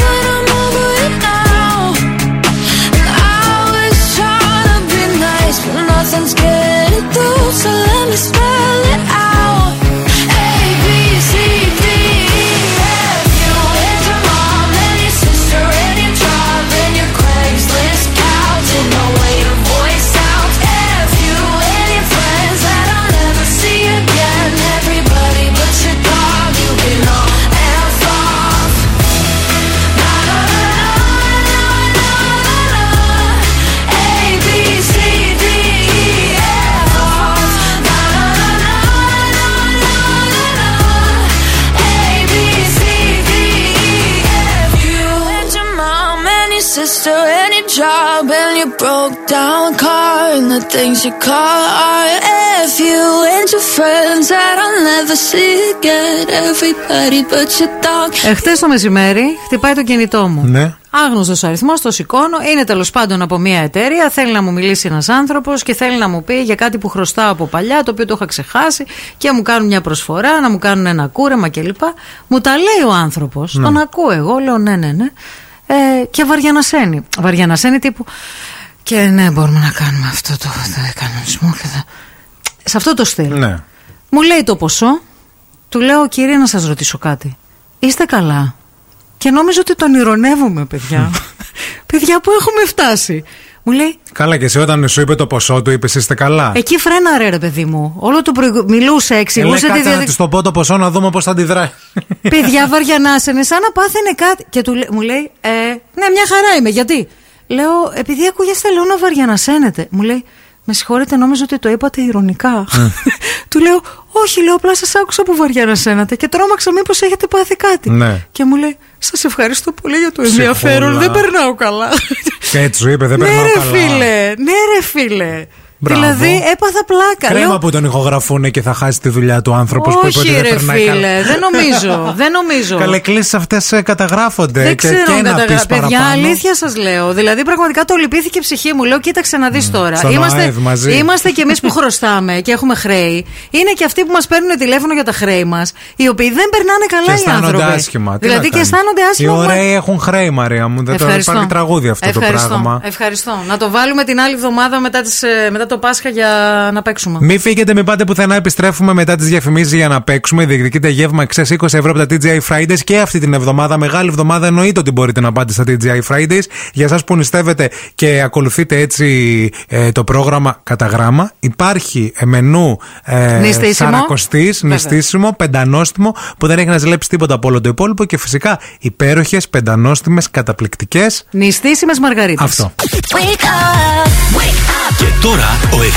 [0.01, 1.93] but I'm over it now.
[2.99, 7.51] And I was trying to be nice, but nothing's getting through.
[7.63, 7.78] So
[50.59, 51.63] the things you call
[51.95, 52.23] art.
[52.65, 53.03] If you
[53.35, 56.25] and your friends that I'll never see again.
[56.43, 58.11] Everybody but your dog.
[58.31, 60.43] Εχθές το μεσημέρι χτυπάει το κινητό μου.
[60.45, 60.75] Ναι.
[60.91, 62.39] Άγνωστος αριθμός, το σηκώνω.
[62.53, 64.11] Είναι τέλος πάντων από μια εταιρεία.
[64.11, 67.31] Θέλει να μου μιλήσει ένας άνθρωπος και θέλει να μου πει για κάτι που χρωστάω
[67.31, 68.85] από παλιά, το οποίο το είχα ξεχάσει
[69.17, 71.81] και μου κάνουν μια προσφορά, να μου κάνουν ένα κούρεμα κλπ.
[72.27, 73.55] Μου τα λέει ο άνθρωπος.
[73.55, 73.65] Ναι.
[73.65, 75.07] Τον ακούω εγώ, λέω ναι, ναι, ναι.
[75.67, 77.07] Ε, και βαριανασένει.
[77.19, 78.05] Βαριανασένει τύπου.
[78.89, 81.85] Και ναι, μπορούμε να κάνουμε αυτό το, το κανονισμό και θα...
[82.65, 83.39] Σε αυτό το στυλ.
[83.39, 83.57] Ναι.
[84.11, 85.01] Μου λέει το ποσό.
[85.69, 87.37] Του λέω, κύριε, να σας ρωτήσω κάτι.
[87.79, 88.55] Είστε καλά;
[89.19, 91.11] Και νόμιζα ότι τον ηρωνεύουμε, παιδιά.
[91.87, 93.25] παιδιά που έχουμε φτάσει;
[93.63, 96.53] Μου λέει, Καλά, και εσύ όταν σου είπε το ποσό του, είπες είστε καλά.
[96.55, 97.95] εκεί φρέναρε ρε παιδί μου.
[97.97, 98.65] Όλο το προηγου...
[98.69, 100.07] Μιλούσε, Ε, λέει, εξηγούσε τη κάτσε να διαδικασία.
[100.07, 101.71] της το πω το ποσό να δούμε πώς θα αντιδράει.
[102.23, 104.47] Παιδιά βαριανάσαινε, σαν να πάθαινε κάτι.
[104.51, 106.69] Και του, λέ- μου λέει, ε, ναι, μια χαρά είμαι.
[106.69, 107.09] Γιατί;
[107.49, 109.87] Λέω, επειδή ακούγεστε, λέω να βαριανασένετε.
[109.91, 110.25] Μου λέει,
[110.65, 112.67] με συγχωρείτε, νόμιζα ότι το είπατε ηρωνικά.
[113.51, 113.81] του λέω,
[114.13, 117.91] όχι, λέω, απλά σας άκουσα που βαριανασένατε και τρόμαξα μήπως έχετε πάθει κάτι.
[117.91, 118.27] Ναι.
[118.33, 120.45] Και μου λέει, σας ευχαριστώ πολύ για το Ψυχούλα.
[120.45, 120.99] ενδιαφέρον.
[120.99, 121.89] Δεν περνάω καλά.
[122.51, 123.65] Και έτσι σου είπε, δεν ναι, περνάω ρε καλά.
[123.65, 125.47] φίλε, ναι, ρε φίλε.
[125.81, 126.01] Μπράβο.
[126.01, 127.29] Δηλαδή, έπαθα πλάκα.
[127.35, 130.29] Κρέμα Λέω, που τον ηχογραφούν και θα χάσει τη δουλειά του άνθρωπος που είπε ότι
[130.29, 131.23] όχι, δεν ρε περνάει φίλε, καλά.
[131.23, 131.93] δεν νομίζω.
[132.21, 132.79] δεν νομίζω.
[132.79, 134.63] Καλέ κλήσει αυτές καταγράφονται.
[134.63, 135.55] Δεν και, ξέρω και αν να καταγρα...
[135.55, 136.13] πεις Παιδιά, παραπάνω.
[136.27, 137.13] αλήθεια σας λέω.
[137.13, 138.85] Δηλαδή, πραγματικά το λυπήθηκε η ψυχή μου.
[138.85, 139.97] Λέω, κοίταξε να δεις τώρα.
[139.97, 140.93] Στον Είμαστε, ΟΑΕΔ μαζί.
[140.97, 143.27] είμαστε κι εμείς που χρωστάμε και έχουμε χρέη.
[143.51, 146.85] Είναι και αυτοί που μας παίρνουν τηλέφωνο για τα χρέη μας, οι οποίοι δεν περνάνε
[146.89, 147.73] Και καλά οι αισθάνονται άνθρωποι.
[147.79, 148.13] άσχημα.
[148.19, 148.67] Τι Δηλαδή, να και κάνεις.
[148.73, 149.33] αισθάνονται άσχημα.
[149.33, 150.77] Οι μα- ωραίοι έχουν χρέη, Μαρία μου.
[150.77, 151.31] Δεν το Ευχαριστώ.
[151.31, 152.49] υπάρχει τραγούδι αυτό Ευχαριστώ.
[152.49, 152.81] το πράγμα.
[152.85, 153.33] Ευχαριστώ.
[153.49, 156.29] Να το βάλουμε την άλλη εβδομάδα μετά, τις, ε, μετά το Πάσχα για
[156.73, 157.19] να παίξουμε.
[157.21, 158.35] Μην φύγετε, μην πάτε πουθενά.
[158.35, 160.47] Επιστρέφουμε μετά τις διαφημίσεις για να παίξουμε.
[160.47, 163.79] Διεκδικείτε γεύμα εξέ 20 ευρώ από τα TGI Fridays και αυτή την εβδομάδα.
[163.79, 166.43] Μεγάλη εβδομάδα εννοείται ότι μπορείτε να πάτε στα TGI Fridays.
[166.73, 172.79] Για εσά που νηστεύετε και ακολουθείτε έτσι ε, το πρόγραμμα κατά γράμμα, υπάρχει ε, μενού
[173.05, 173.73] ε, Νηστίσιμο.
[173.91, 174.77] σαρακοστής, Βέβαια.
[174.77, 179.49] νηστίσιμο, πεντανόστιμο που δεν έχει να ζηλέψει τίποτα από όλο το υπόλοιπο και φυσικά υπέροχες,
[179.49, 181.25] πεντανόστιμες, καταπληκτικές.
[181.31, 182.45] Νηστίσιμες Μαργαρίτες.
[182.45, 182.73] Αυτό.
[182.79, 184.28] Wake up, wake up.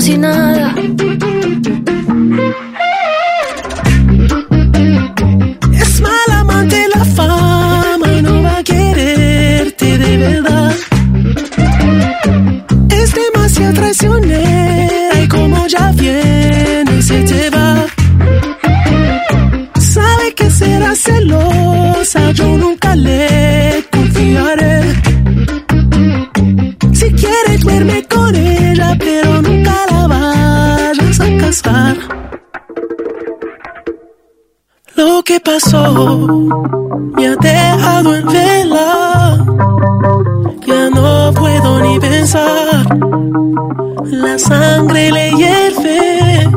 [0.00, 0.89] Si nada.
[35.44, 36.48] Pasó
[37.16, 39.46] me ha dejado en vela.
[40.66, 42.86] Ya no puedo ni pensar.
[44.04, 46.50] La sangre le hierve.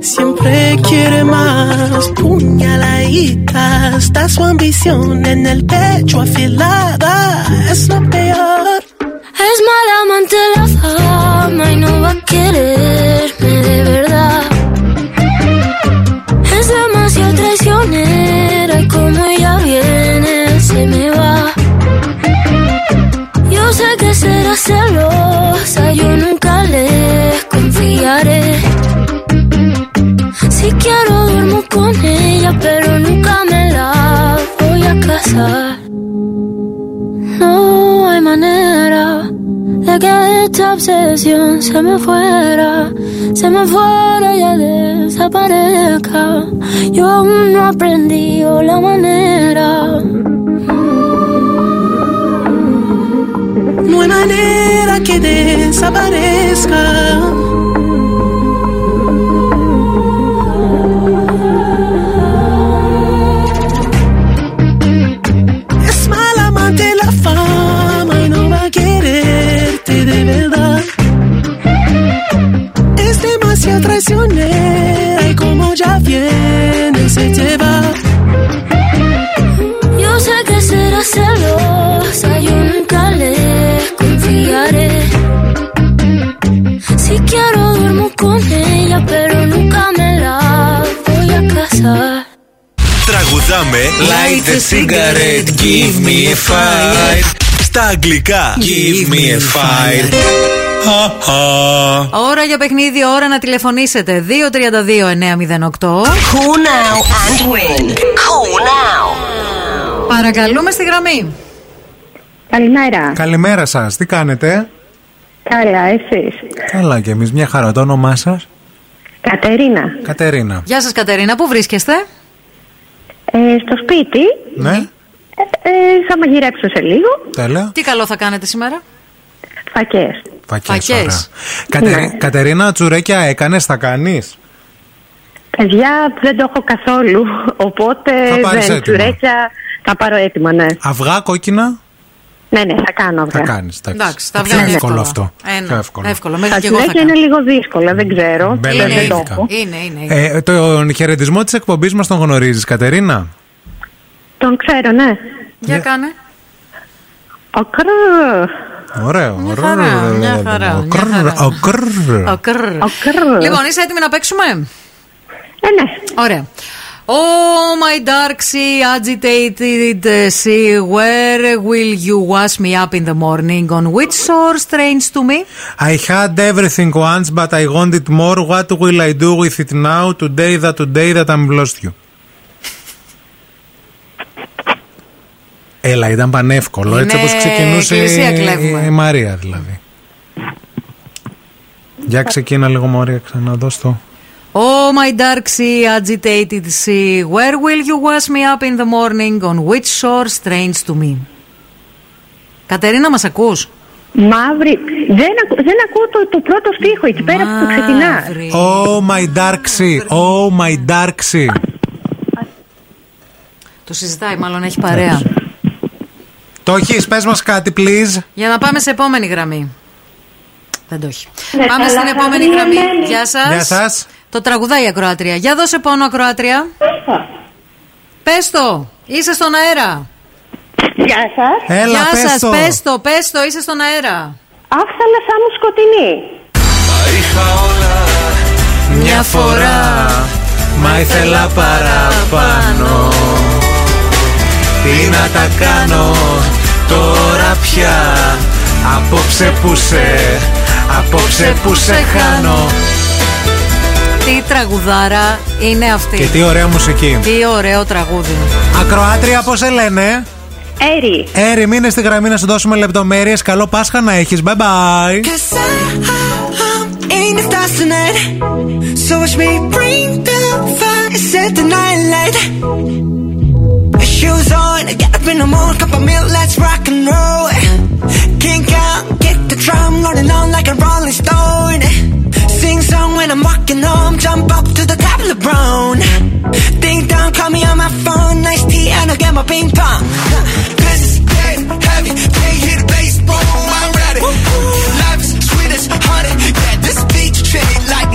[0.00, 2.08] Siempre quiere más.
[2.20, 3.96] Puñaladita.
[3.96, 7.46] Está su ambición en el pecho afilada.
[7.70, 8.82] Es lo peor.
[9.48, 9.96] Es mala
[41.62, 42.92] se me fuera,
[43.34, 46.44] se me fuera y desaparezca.
[46.90, 50.00] Yo aún no aprendí la manera.
[53.90, 57.31] No hay manera que desaparezca.
[94.42, 97.24] Light the cigarette, give me a fire
[97.62, 100.14] Στα αγγλικά Give me a fire
[102.10, 104.24] Ώρα για παιχνίδι, ώρα να τηλεφωνήσετε.
[104.28, 104.28] 232-908.
[105.60, 107.88] Call now and win.
[107.90, 109.06] Call now.
[110.08, 111.34] Παρακαλούμε στη γραμμή.
[112.50, 113.12] Καλημέρα.
[113.14, 114.68] Καλημέρα σας, τι κάνετε;
[115.42, 116.34] Καλά, εσείς.
[116.70, 117.72] Καλά και εμείς, μια χαρά.
[117.72, 118.48] Το όνομά σας;
[119.20, 119.82] Κατερίνα.
[120.02, 120.62] Κατερίνα.
[120.64, 121.92] Γεια σας Κατερίνα, πού βρίσκεστε;
[123.34, 124.20] Ε, στο σπίτι.
[124.56, 124.76] Ναι,
[125.62, 125.70] Ε,
[126.08, 127.08] θα μαγειρέψω σε λίγο.
[127.36, 127.70] τέλεια.
[127.74, 128.82] Τι καλό θα κάνετε σήμερα;
[129.72, 130.22] Φακές.
[130.46, 130.90] Φακές, Φακές.
[130.90, 131.18] ωραία.
[131.68, 134.38] Κατερι- Κατερίνα, τσουρέκια έκανες, θα κάνεις;
[135.56, 135.90] Παιδιά,
[136.22, 137.24] δεν το έχω καθόλου.
[137.56, 138.96] Οπότε Θα πάρεις δεν έτοιμα.
[138.96, 139.50] τσουρέκια.
[139.84, 140.66] Θα πάρω έτοιμα, ναι.
[140.82, 141.80] Αυγά, κόκκινα;
[142.54, 143.54] Ναι, ναι, θα κάνω Θα αυγά.
[143.54, 143.80] κάνεις.
[143.88, 145.00] Εντάξει, θα πιο βγαίνει εύκολο εύκολο.
[145.00, 145.32] αυτό.
[145.56, 145.66] Ε, ναι.
[145.66, 146.08] Πιο εύκολο.
[146.08, 147.14] Εύκολο, μέχρι Τα και εγώ θα τσουρέκια κάνω.
[147.18, 148.56] είναι λίγο δύσκολα, δεν ξέρω.
[148.60, 149.32] Μπέλα, δεν το μπέλικα.
[149.32, 149.46] έχω.
[149.48, 150.00] Είναι, είναι.
[150.14, 150.24] είναι.
[150.24, 153.26] Ε, τον χαιρετισμό της εκπομπής μας τον γνωρίζεις, Κατερίνα;
[154.38, 155.16] Τον ξέρω, ναι.
[155.58, 156.12] Για κάνε.
[157.56, 158.48] Ο κρρρ.
[159.06, 159.36] Ωραίο.
[159.36, 159.84] Μια χαρά,
[160.18, 161.34] μια χαρά, Ο μια κρρρ, χαρά.
[161.44, 161.82] ο κρρρ.
[162.32, 162.64] Ο κρρ.
[162.82, 163.40] Ο κρρ.
[163.42, 164.44] Λοιπόν, είσαι έτοιμη να παίξουμε;
[165.60, 165.90] Ε, ναι.
[166.22, 166.44] Ωραία.
[167.08, 173.14] Oh, my dark sea, agitated uh, sea, where will you wash me up in the
[173.14, 173.70] morning?
[173.72, 175.44] On which shore strange to me?
[175.80, 178.38] I had everything once, but I wanted more.
[178.46, 180.12] What will I do with it now?
[180.12, 181.92] Today that today that I'm lost you.
[185.80, 186.96] Έλα, ήταν πανεύκολο.
[186.96, 188.82] Έτσι Είναι όπως ξεκινούσε εκκλησία η, κλέβουμε.
[188.86, 189.80] η Μαρία δηλαδή.
[192.06, 193.96] Για ξεκίνα λίγο Μαρία, ξαναδώσ' το.
[194.54, 199.42] Oh my dark sea, agitated sea, where will you wash me up in the morning,
[199.42, 201.16] on which shore strange to me;
[202.66, 203.68] Κατερίνα, μας ακούς;
[204.12, 204.78] Μαύρη.
[205.08, 208.22] Δεν, ακού, δεν ακούω το, το πρώτο στίχο εκεί πέρα που ξεκινά.
[208.52, 210.08] Oh my dark sea.
[210.08, 211.54] Oh my dark sea.
[213.84, 215.22] Το συζητάει, μάλλον έχει παρέα.
[216.62, 218.18] Το έχεις, πες μας κάτι, please.
[218.34, 219.70] Για να πάμε σε επόμενη γραμμή.
[220.88, 221.28] Δεν το έχει.
[221.52, 222.74] Ναι, πάμε καλά, στην επόμενη καλά, γραμμή.
[222.74, 223.06] ναι, ναι.
[223.06, 223.48] Γεια σας.
[223.48, 224.06] Γεια σας.
[224.32, 225.36] Το τραγουδάει η ακροάτρια.
[225.36, 226.66] Για δώσε πόνο, ακροάτρια.
[228.22, 228.86] Πες το.
[229.06, 230.06] Είσαι στον αέρα.
[230.96, 231.76] Γεια σας.
[231.78, 232.50] Έλα, Γεια πες σας, το.
[232.50, 234.16] πες το, πες το, είσαι στον αέρα.
[234.68, 236.10] Αχ, θάλασσά μου σκοτεινή.
[239.02, 239.80] Μια φορά,
[240.82, 243.08] μα ήθελα παραπάνω.
[244.82, 246.14] Τι να τα κάνω
[246.88, 248.16] τώρα πια;
[248.96, 250.04] Απόψε που σε,
[250.98, 252.66] απόψε που σε χάνω.
[254.24, 256.16] Τι τραγουδάρα είναι αυτή.
[256.16, 257.18] Και τι ωραία μουσική.
[257.22, 258.36] Τι ωραίο τραγούδι.
[258.80, 260.26] Ακροάτρια, πώ σε λένε.
[260.96, 261.28] Έρη.
[261.50, 263.34] Έρη, μείνε στη γραμμή να σου δώσουμε λεπτομέρειε.
[263.44, 264.36] Καλό Πάσχα να έχει.
[264.44, 265.20] Bye bye.
[265.28, 265.68] Cause I,
[266.68, 266.88] I'm
[267.20, 268.16] in the stars tonight.
[269.06, 270.40] So watch me bring the
[270.80, 272.36] fire, set the night light.
[274.16, 277.46] Shoes on, get up in the morning, cup of milk, let's rock and roll.
[278.44, 281.80] Kink out, kick the drum, rolling on like a rolling stone.
[282.62, 285.98] Sing song when I'm walking home, jump up to the top of the brown.
[286.78, 290.02] Ding dong, call me on my phone, nice tea, and I'll get my ping pong.
[290.78, 294.22] This is getting heavy, can't the bass, boom, I'm ready.
[295.02, 298.10] Life is sweet as honey, yeah, this beach treat like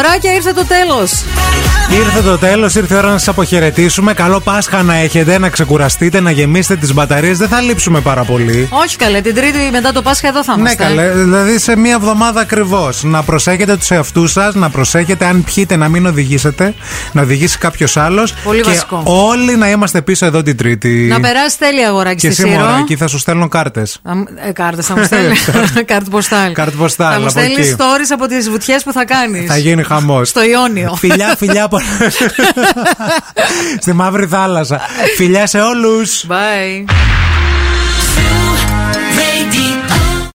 [0.00, 1.24] Μωράκια ήρθε το τέλος.
[1.92, 4.12] Ήρθε το τέλος, ήρθε η ώρα να σας αποχαιρετήσουμε.
[4.14, 7.38] Καλό Πάσχα να έχετε, να ξεκουραστείτε, να γεμίσετε τις μπαταρίες.
[7.38, 8.68] Δεν θα λείψουμε πάρα πολύ.
[8.70, 10.82] Όχι καλέ, την Τρίτη μετά το Πάσχα εδώ θα Ναι, είμαστε.
[10.82, 11.10] καλέ.
[11.12, 13.02] Δηλαδή σε μία εβδομάδα ακριβώς.
[13.04, 16.74] Να προσέχετε τους εαυτούς σας, να προσέχετε αν πιείτε να μην οδηγήσετε,
[17.12, 18.34] να οδηγήσει κάποιος άλλος.
[18.44, 19.02] Πολύ και βασικό.
[19.04, 20.88] όλοι να είμαστε πίσω εδώ την Τρίτη.
[20.88, 22.64] Να περάσει τέλεια αγοράκι Και στη εσύ, Σύρο.
[22.64, 24.00] μωρά, εκεί θα σου στέλνω κάρτες.
[24.48, 25.34] Ε, κάρτες θα μου στέλνει.
[25.90, 26.52] Κάρτες ποστάλ.
[26.52, 27.74] Κάρτες ποστάλ, Θα μου από στέλνει εκεί.
[27.78, 29.50] stories από τις βουτιές που θα κάνεις.
[29.50, 30.28] Θα γίνει χαμός.
[30.28, 30.94] Στο Ιόνιο.
[30.98, 31.64] Φιλιά, φιλιά.
[31.64, 31.77] από-
[33.80, 34.80] Στη μαύρη θάλασσα.
[35.16, 36.24] Φιλιά σε όλους.
[36.28, 36.84] Bye.